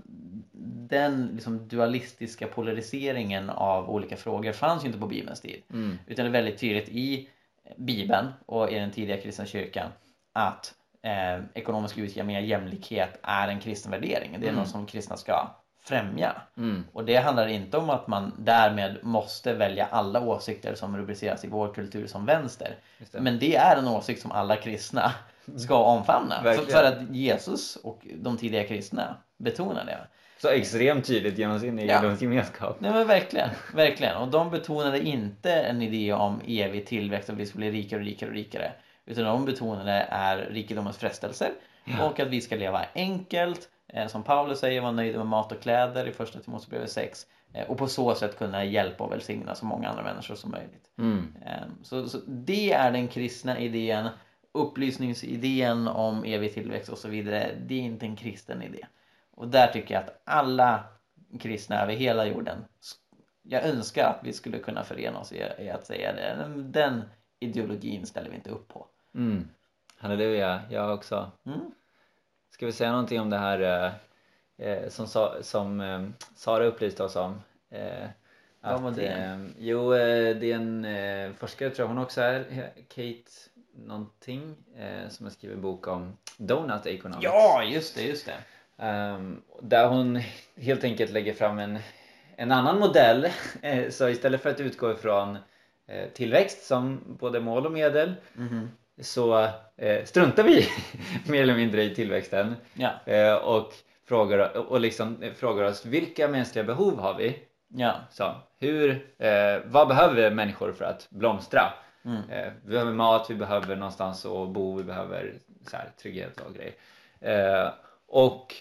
den 0.88 1.26
liksom 1.34 1.68
dualistiska 1.68 2.46
polariseringen 2.46 3.50
av 3.50 3.90
olika 3.90 4.16
frågor 4.16 4.52
fanns 4.52 4.82
ju 4.82 4.86
inte 4.86 4.98
på 4.98 5.06
Bibelns 5.06 5.40
tid. 5.40 5.62
Mm. 5.72 5.98
Utan 6.06 6.24
det 6.24 6.28
är 6.28 6.32
väldigt 6.32 6.58
tydligt 6.58 6.88
i 6.88 7.28
Bibeln 7.76 8.26
och 8.46 8.70
i 8.72 8.74
den 8.74 8.90
tidiga 8.90 9.16
kristna 9.20 9.46
kyrkan 9.46 9.90
att 10.32 10.74
eh, 11.02 11.44
ekonomisk 11.54 11.98
utjämning 11.98 12.36
och 12.36 12.42
jämlikhet 12.42 13.18
är 13.22 13.48
en 13.48 13.60
kristen 13.60 13.90
värdering. 13.90 14.36
Det 14.40 14.46
är 14.46 14.50
Mm. 14.50 14.60
något 14.60 14.68
som 14.68 14.86
kristna 14.86 15.16
ska 15.16 15.50
främja. 15.80 16.42
Mm. 16.56 16.84
Och 16.92 17.04
det 17.04 17.16
handlar 17.16 17.46
inte 17.46 17.78
om 17.78 17.90
att 17.90 18.06
man 18.06 18.32
därmed 18.38 18.98
måste 19.02 19.54
välja 19.54 19.86
alla 19.86 20.20
åsikter 20.20 20.74
som 20.74 20.96
rubriceras 20.96 21.44
i 21.44 21.48
vår 21.48 21.74
kultur 21.74 22.06
som 22.06 22.26
vänster. 22.26 22.76
Det. 23.10 23.20
Men 23.20 23.38
det 23.38 23.56
är 23.56 23.76
en 23.76 23.88
åsikt 23.88 24.22
som 24.22 24.32
alla 24.32 24.56
kristna 24.56 25.12
ska 25.56 25.76
omfamna. 25.76 26.42
För, 26.42 26.52
för 26.54 26.84
att 26.84 27.10
Jesus 27.10 27.76
och 27.76 28.06
de 28.16 28.36
tidiga 28.36 28.64
kristna 28.66 29.16
betonar 29.38 29.84
det. 29.84 29.98
Så 30.38 30.48
extremt 30.48 31.04
tydligt 31.06 31.38
genom 31.38 31.60
sin 31.60 31.78
Ja. 31.78 31.84
egendomsgemenskap. 31.84 32.76
Nej 32.80 32.92
men 32.92 33.06
verkligen, 33.06 33.48
verkligen. 33.74 34.16
Och 34.16 34.28
de 34.28 34.50
betonade 34.50 35.00
inte 35.00 35.52
en 35.52 35.82
idé 35.82 36.12
om 36.12 36.40
evig 36.46 36.86
tillväxt, 36.86 37.30
att 37.30 37.36
vi 37.36 37.46
ska 37.46 37.58
bli 37.58 37.70
rikare 37.70 38.00
och 38.00 38.06
rikare 38.06 38.30
och 38.30 38.36
rikare. 38.36 38.72
Utan 39.06 39.24
de 39.24 39.44
betonade 39.44 40.06
är 40.10 40.36
rikedomens 40.36 40.96
frestelser 40.98 41.50
och 42.02 42.20
att 42.20 42.28
vi 42.28 42.40
ska 42.40 42.56
leva 42.56 42.84
enkelt, 42.94 43.68
eh, 43.88 44.06
som 44.06 44.22
Paulus 44.22 44.58
säger, 44.58 44.80
vara 44.80 44.92
nöjda 44.92 45.18
med 45.18 45.26
mat 45.26 45.52
och 45.52 45.60
kläder 45.62 46.06
i 46.08 46.12
första 46.12 46.38
Timoteusbrevet 46.40 46.90
6 46.90 47.26
eh, 47.54 47.70
och 47.70 47.78
på 47.78 47.86
så 47.86 48.14
sätt 48.14 48.38
kunna 48.38 48.64
hjälpa 48.64 49.04
och 49.04 49.12
välsigna 49.12 49.54
så 49.54 49.66
många 49.66 49.88
andra 49.88 50.02
människor 50.02 50.34
som 50.34 50.50
möjligt. 50.50 50.84
Mm. 50.98 51.34
Eh, 51.46 51.52
Så, 51.82 52.08
så 52.08 52.18
det 52.26 52.72
är 52.72 52.90
den 52.92 53.08
kristna 53.08 53.58
idén, 53.58 54.08
upplysningsidén 54.52 55.88
om 55.88 56.24
evig 56.24 56.54
tillväxt 56.54 56.88
och 56.88 56.98
så 56.98 57.08
vidare. 57.08 57.50
Det 57.66 57.74
är 57.74 57.80
inte 57.82 58.06
en 58.06 58.16
kristen 58.16 58.62
idé. 58.62 58.86
Och 59.36 59.48
där 59.48 59.66
tycker 59.66 59.94
jag 59.94 60.04
att 60.04 60.20
alla 60.24 60.84
kristna 61.40 61.82
över 61.82 61.92
hela 61.92 62.26
jorden, 62.26 62.64
jag 63.42 63.64
önskar 63.64 64.04
att 64.04 64.20
vi 64.22 64.32
skulle 64.32 64.58
kunna 64.58 64.84
förena 64.84 65.18
oss 65.18 65.32
i, 65.32 65.70
att 65.70 65.86
säga 65.86 66.12
det. 66.12 66.46
Den 66.56 67.02
ideologin 67.40 68.06
ställer 68.06 68.30
vi 68.30 68.36
inte 68.36 68.50
upp 68.50 68.68
på. 68.68 68.86
Mm. 69.14 69.48
Halleluja, 69.96 70.62
jag 70.70 70.94
också. 70.94 71.30
Mm. 71.46 71.60
Ska 72.50 72.66
vi 72.66 72.72
säga 72.72 72.90
någonting 72.90 73.20
om 73.20 73.30
det 73.30 73.38
här 73.38 73.60
eh, 73.60 73.92
eh, 74.68 74.88
som, 74.88 75.06
sa, 75.06 75.42
som 75.42 75.80
eh, 75.80 76.08
Sara 76.34 76.64
upplyste 76.64 77.04
oss 77.04 77.16
om? 77.16 77.40
Eh, 77.70 78.08
Vad 78.60 78.82
var 78.82 78.90
det? 78.90 79.06
Eh, 79.06 79.38
jo, 79.58 79.94
eh, 79.94 80.36
det 80.36 80.52
är 80.52 80.54
en 80.54 80.84
eh, 80.84 81.32
forskare 81.32 81.70
tror 81.70 81.88
jag 81.88 81.94
hon 81.94 82.02
också 82.02 82.20
är, 82.20 82.44
Kate 82.88 83.30
någonting, 83.76 84.56
som 85.08 85.26
har 85.26 85.30
skrivit 85.30 85.56
en 85.56 85.62
bok 85.62 85.88
om 85.88 86.16
Donut 86.36 86.86
Economics. 86.86 87.24
Ja, 87.24 87.62
just 87.62 87.94
det, 87.94 88.02
just 88.02 88.26
det. 88.26 88.36
Ehm, 88.78 89.42
där 89.62 89.88
hon 89.88 90.20
helt 90.56 90.84
enkelt 90.84 91.10
lägger 91.12 91.32
fram 91.34 91.58
en, 91.58 91.78
en 92.36 92.52
annan 92.52 92.78
modell. 92.78 93.28
Eh, 93.62 93.90
så 93.90 94.08
istället 94.08 94.40
för 94.42 94.50
att 94.50 94.60
utgå 94.60 94.92
ifrån 94.92 95.38
eh, 95.86 96.08
tillväxt 96.14 96.64
som 96.66 97.00
både 97.20 97.40
mål 97.40 97.66
och 97.66 97.72
medel 97.72 98.14
Mhm. 98.34 98.70
så 99.00 99.48
eh, 99.76 100.04
struntar 100.04 100.42
vi 100.42 100.68
mer 101.28 101.42
eller 101.42 101.54
mindre 101.54 101.82
i 101.82 101.94
tillväxten 101.94 102.54
Ja, 102.74 103.38
och, 103.40 103.72
frågar, 104.08 104.56
och 104.56 104.80
liksom 104.80 105.24
frågar 105.36 105.64
oss 105.64 105.86
vilka 105.86 106.28
mänskliga 106.28 106.64
behov 106.64 106.98
har 106.98 107.14
vi? 107.14 107.38
ja. 107.68 107.94
Så, 108.10 108.34
hur, 108.58 109.06
vad 109.68 109.88
behöver 109.88 110.30
människor 110.30 110.72
för 110.72 110.84
att 110.84 111.06
blomstra? 111.10 111.62
Mm. 112.04 112.22
Vi 112.64 112.70
behöver 112.70 112.92
mat, 112.92 113.30
vi 113.30 113.34
behöver 113.34 113.76
någonstans 113.76 114.26
att 114.26 114.48
bo, 114.48 114.76
vi 114.76 114.84
behöver 114.84 115.34
så 115.70 115.76
här, 115.76 115.90
trygghet 116.02 116.40
och 116.40 116.54
grejer. 116.54 116.74
Och, 118.14 118.54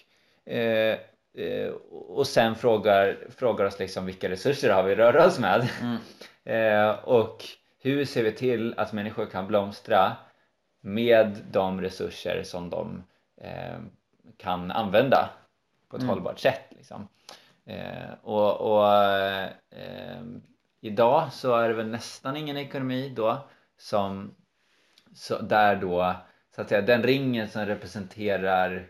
eh, 0.46 0.98
eh, 1.34 1.68
och 1.90 2.26
sen 2.26 2.54
frågar, 2.54 3.16
frågar 3.36 3.64
oss 3.64 3.78
liksom 3.78 4.06
vilka 4.06 4.28
resurser 4.28 4.70
har 4.70 4.82
vi 4.82 4.92
att 4.92 4.98
röra 4.98 5.26
oss 5.26 5.38
med? 5.38 5.68
Mm. 5.82 5.96
Eh, 6.46 6.90
och 6.90 7.44
hur 7.80 8.04
ser 8.04 8.22
vi 8.24 8.32
till 8.32 8.74
att 8.76 8.92
människor 8.92 9.26
kan 9.26 9.46
blomstra 9.46 10.16
med 10.80 11.38
de 11.50 11.80
resurser 11.80 12.42
som 12.42 12.70
de 12.70 13.02
eh, 13.40 13.78
kan 14.36 14.70
använda 14.70 15.30
på 15.88 15.96
ett 15.96 16.02
Mm. 16.02 16.08
hållbart 16.14 16.38
sätt. 16.38 16.60
Liksom. 16.70 17.08
Eh, 17.66 18.12
och 18.22 18.60
och 18.60 18.94
eh, 19.78 20.22
idag 20.80 21.32
så 21.32 21.56
är 21.56 21.68
det 21.68 21.74
väl 21.74 21.88
nästan 21.88 22.36
ingen 22.36 22.56
ekonomi 22.56 23.12
då 23.16 23.48
som 23.78 24.34
så 25.14 25.38
där 25.42 25.76
då 25.76 26.14
så 26.54 26.60
att 26.60 26.68
säga 26.68 26.82
den 26.82 27.02
ringen 27.02 27.48
som 27.48 27.66
representerar 27.66 28.86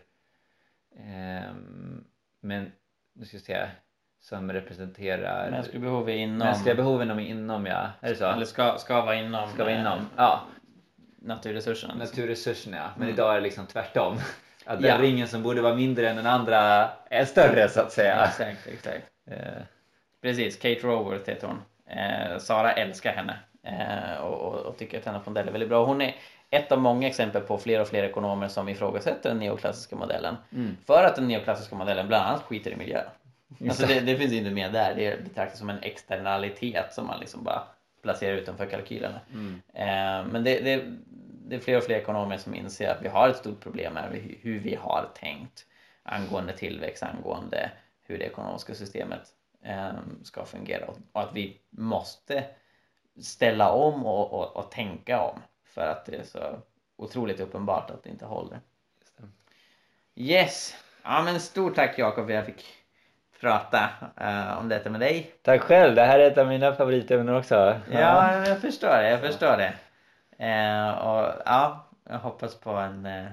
men 2.41 2.71
nu 3.15 3.25
ska 3.25 3.35
jag 3.37 3.43
säga 3.43 3.67
som 4.19 4.51
representerar 4.53 5.51
Mänskliga 5.51 5.81
behov 5.81 6.09
är 6.09 6.13
inom... 6.13 6.37
mänskliga 6.37 6.75
behov 6.75 7.01
inom, 7.03 7.19
inom 7.19 7.65
ja, 7.65 7.89
är 8.01 8.09
det 8.09 8.15
så? 8.15 8.25
Eller 8.25 8.45
ska, 8.45 8.77
ska 8.77 9.01
vara 9.01 9.15
inom... 9.15 9.49
Ska 9.49 9.63
vara 9.63 9.73
eh, 9.73 9.79
inom, 9.79 9.99
ja, 10.15 10.41
Naturresurserna. 11.21 11.95
naturresurserna 11.95 12.77
ja. 12.77 12.89
Men 12.95 13.03
Mm. 13.03 13.13
idag 13.13 13.31
är 13.31 13.35
det 13.35 13.41
liksom 13.43 13.65
tvärtom. 13.67 14.17
Att 14.65 14.81
den 14.81 14.89
Ja. 14.89 15.01
ringen 15.01 15.27
som 15.27 15.43
borde 15.43 15.61
vara 15.61 15.75
mindre 15.75 16.09
än 16.09 16.15
den 16.15 16.25
andra 16.25 16.89
är 17.09 17.25
större 17.25 17.69
så 17.69 17.81
att 17.81 17.91
säga. 17.91 18.25
Exakt, 18.25 18.67
exakt. 18.67 19.03
Eh, 19.31 19.37
Precis, 20.21 20.55
Kate 20.57 20.79
Raworth 20.87 21.29
heter 21.29 21.47
hon. 21.47 21.61
Eh, 21.97 22.37
Sara 22.37 22.71
älskar 22.71 23.13
henne 23.13 23.39
eh, 23.63 24.17
och, 24.21 24.33
och, 24.53 24.65
och 24.65 24.77
tycker 24.77 24.97
att 24.97 25.05
hennes 25.05 25.25
modell 25.25 25.47
är 25.47 25.51
väldigt 25.51 25.69
bra. 25.69 25.85
Hon 25.85 26.01
är 26.01 26.15
ett 26.55 26.71
av 26.71 26.81
många 26.81 27.07
exempel 27.07 27.41
på 27.41 27.57
fler 27.57 27.81
och 27.81 27.87
fler 27.87 28.03
ekonomer 28.03 28.47
som 28.47 28.69
ifrågasätter 28.69 29.29
den 29.29 29.39
neoklassiska 29.39 29.95
modellen. 29.95 30.35
Mm. 30.51 30.77
För 30.85 31.03
att 31.03 31.15
den 31.15 31.27
neoklassiska 31.27 31.75
modellen 31.75 32.07
bland 32.07 32.25
annat 32.25 32.43
skiter 32.43 32.71
i 32.71 32.75
miljö. 32.75 33.03
Alltså 33.69 33.87
det, 33.87 33.99
det 33.99 34.17
finns 34.17 34.33
inte 34.33 34.51
med 34.51 34.73
där. 34.73 34.95
Det 34.95 35.23
betraktas 35.23 35.59
som 35.59 35.69
en 35.69 35.83
externalitet 35.83 36.93
som 36.93 37.07
man 37.07 37.19
liksom 37.19 37.43
bara 37.43 37.63
placerar 38.01 38.37
utanför 38.37 38.65
kalkylerna. 38.65 39.19
Mm. 39.33 39.61
Eh, 39.73 40.31
men 40.31 40.43
det, 40.43 40.59
det, 40.59 40.83
det 41.47 41.55
är 41.55 41.59
fler 41.59 41.77
och 41.77 41.83
fler 41.83 41.95
ekonomer 41.95 42.37
som 42.37 42.55
inser 42.55 42.89
att 42.89 43.01
vi 43.01 43.07
har 43.07 43.29
ett 43.29 43.37
stort 43.37 43.59
problem 43.59 43.93
med 43.93 44.03
hur- 44.11 44.37
hur 44.41 44.59
vi 44.59 44.75
har 44.75 45.09
tänkt 45.15 45.65
angående 46.03 46.53
tillväxt, 46.53 47.03
angående 47.03 47.71
hur 48.03 48.17
det 48.17 48.25
ekonomiska 48.25 48.75
systemet 48.75 49.21
eh, 49.63 49.93
ska 50.23 50.45
fungera 50.45 50.85
och, 50.85 50.97
och 51.11 51.21
att 51.21 51.33
vi 51.33 51.57
måste 51.69 52.43
ställa 53.21 53.71
om 53.71 54.05
och, 54.05 54.33
och, 54.33 54.55
och 54.57 54.71
tänka 54.71 55.21
om 55.21 55.39
för 55.75 55.81
att 55.87 56.05
det 56.05 56.15
är 56.15 56.23
så 56.23 56.59
otroligt 56.97 57.39
uppenbart 57.39 57.89
att 57.91 58.03
det 58.03 58.09
inte 58.09 58.25
håller. 58.25 58.59
Det. 59.17 59.23
Yes! 60.23 60.75
Ja 61.03 61.21
men 61.25 61.39
stort 61.39 61.75
tack 61.75 61.99
Jakob 61.99 62.25
för 62.27 62.33
att 62.33 62.35
jag 62.37 62.45
fick 62.45 62.65
prata 63.41 63.89
eh, 64.17 64.57
om 64.57 64.69
detta 64.69 64.89
med 64.89 64.99
dig. 64.99 65.31
Tack 65.41 65.61
själv, 65.61 65.95
det 65.95 66.01
här 66.05 66.19
är 66.19 66.31
ett 66.31 66.37
av 66.37 66.47
mina 66.47 66.73
favoritämnen 66.73 67.35
också. 67.35 67.79
Ja, 67.91 68.45
jag 68.47 68.61
förstår 68.61 68.87
det. 68.87 69.09
Jag 69.09 69.19
förstår 69.21 69.57
det. 69.57 69.73
Eh, 70.45 70.89
och 70.89 71.41
ja, 71.45 71.87
jag 72.09 72.19
hoppas 72.19 72.55
på 72.55 72.69
en 72.71 73.05
eh, 73.05 73.25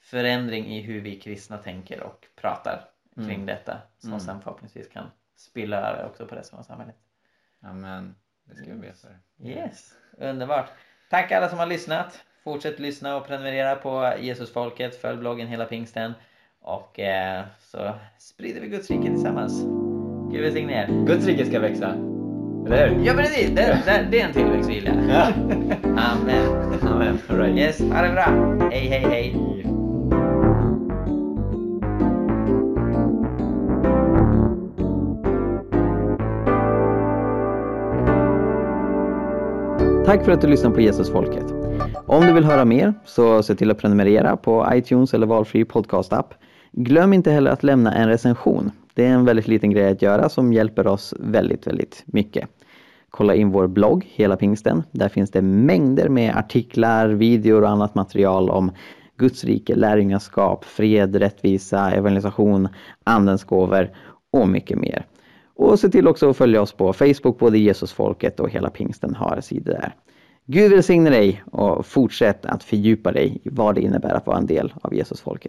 förändring 0.00 0.66
i 0.66 0.80
hur 0.80 1.00
vi 1.00 1.20
kristna 1.20 1.58
tänker 1.58 2.00
och 2.02 2.26
pratar 2.36 2.84
kring 3.14 3.24
Mm. 3.34 3.46
detta 3.46 3.78
som 3.98 4.08
Mm. 4.10 4.20
sen 4.20 4.40
förhoppningsvis 4.40 4.88
kan 4.88 5.10
spilla 5.36 5.76
över 5.90 6.06
också 6.06 6.26
på 6.26 6.34
resten 6.34 6.58
av 6.58 6.62
samhället. 6.62 6.96
Amen. 7.62 8.14
Det 8.44 8.54
ska 8.54 8.64
vi 8.66 8.74
be 8.78 8.92
för. 8.92 9.18
Yes, 9.48 9.94
underbart. 10.18 10.70
Tack 11.10 11.32
alla 11.32 11.48
som 11.48 11.58
har 11.58 11.66
lyssnat. 11.66 12.20
Fortsätt 12.44 12.78
lyssna 12.78 13.16
och 13.16 13.26
prenumerera 13.26 13.74
på 13.74 14.12
Jesusfolket. 14.20 15.00
Följ 15.00 15.18
bloggen 15.18 15.48
Hela 15.48 15.64
Pingsten. 15.64 16.12
Och 16.62 17.00
eh, 17.00 17.44
så 17.60 17.92
sprider 18.18 18.60
vi 18.60 18.66
Guds 18.66 18.90
rike 18.90 19.02
tillsammans. 19.02 19.62
Gud 20.32 20.42
välsigne 20.42 20.72
er. 20.72 21.06
Guds 21.06 21.26
rike 21.26 21.46
ska 21.46 21.60
växa. 21.60 21.88
Eller 22.66 22.88
hur? 22.88 23.06
Ja 23.06 23.12
precis, 23.12 23.50
det, 23.50 23.82
det, 23.86 24.06
det 24.10 24.20
är 24.20 24.26
en 24.26 24.32
tillväxtvilja. 24.32 24.94
Ja. 25.08 25.32
Amen. 25.82 26.46
Amen. 26.82 27.18
All 27.28 27.36
right. 27.36 27.58
Yes, 27.58 27.80
ha 27.80 28.02
det 28.02 28.12
bra. 28.12 28.58
Hej, 28.70 28.86
hej, 28.86 29.00
hej. 29.00 29.49
Tack 40.10 40.24
för 40.24 40.32
att 40.32 40.40
du 40.40 40.46
lyssnar 40.46 40.70
på 40.70 40.80
Jesusfolket. 40.80 41.44
Om 42.06 42.26
du 42.26 42.32
vill 42.32 42.44
höra 42.44 42.64
mer 42.64 42.94
så 43.04 43.42
se 43.42 43.54
till 43.54 43.70
att 43.70 43.78
prenumerera 43.78 44.36
på 44.36 44.68
iTunes 44.72 45.14
eller 45.14 45.26
valfri 45.26 45.64
podcastapp. 45.64 46.34
Glöm 46.72 47.12
inte 47.12 47.30
heller 47.30 47.50
att 47.50 47.62
lämna 47.62 47.94
en 47.94 48.08
recension. 48.08 48.70
Det 48.94 49.06
är 49.06 49.10
en 49.10 49.24
väldigt 49.24 49.48
liten 49.48 49.70
grej 49.70 49.88
att 49.92 50.02
göra 50.02 50.28
som 50.28 50.52
hjälper 50.52 50.86
oss 50.86 51.14
väldigt, 51.18 51.66
väldigt 51.66 52.02
mycket. 52.06 52.48
kolla 53.10 53.34
in 53.34 53.50
vår 53.50 53.66
blogg 53.66 54.06
Hela 54.14 54.36
Pingsten. 54.36 54.82
Där 54.90 55.08
finns 55.08 55.30
det 55.30 55.42
mängder 55.42 56.08
med 56.08 56.36
artiklar, 56.36 57.08
videor 57.08 57.62
och 57.62 57.70
annat 57.70 57.94
material 57.94 58.50
om 58.50 58.72
Guds 59.16 59.44
rike, 59.44 59.74
lärjungaskap, 59.74 60.64
fred, 60.64 61.16
rättvisa, 61.16 61.90
evangelisation, 61.90 62.68
andens 63.04 63.44
gåvor 63.44 63.90
och 64.30 64.48
mycket 64.48 64.78
mer. 64.78 65.06
Och 65.60 65.80
se 65.80 65.88
till 65.88 66.08
också 66.08 66.30
att 66.30 66.36
följa 66.36 66.62
oss 66.62 66.72
på 66.72 66.92
Facebook, 66.92 67.38
både 67.38 67.58
Jesusfolket 67.58 68.40
och 68.40 68.50
Hela 68.50 68.70
Pingsten 68.70 69.14
har 69.14 69.40
sidor 69.40 69.72
där. 69.72 69.94
Gud 70.46 70.70
välsigne 70.70 71.10
dig 71.10 71.42
och 71.52 71.86
fortsätt 71.86 72.44
att 72.46 72.64
fördjupa 72.64 73.12
dig 73.12 73.40
i 73.44 73.48
vad 73.48 73.74
det 73.74 73.80
innebär 73.80 74.14
att 74.14 74.26
vara 74.26 74.38
en 74.38 74.46
del 74.46 74.72
av 74.82 74.94
Jesusfolket. 74.94 75.48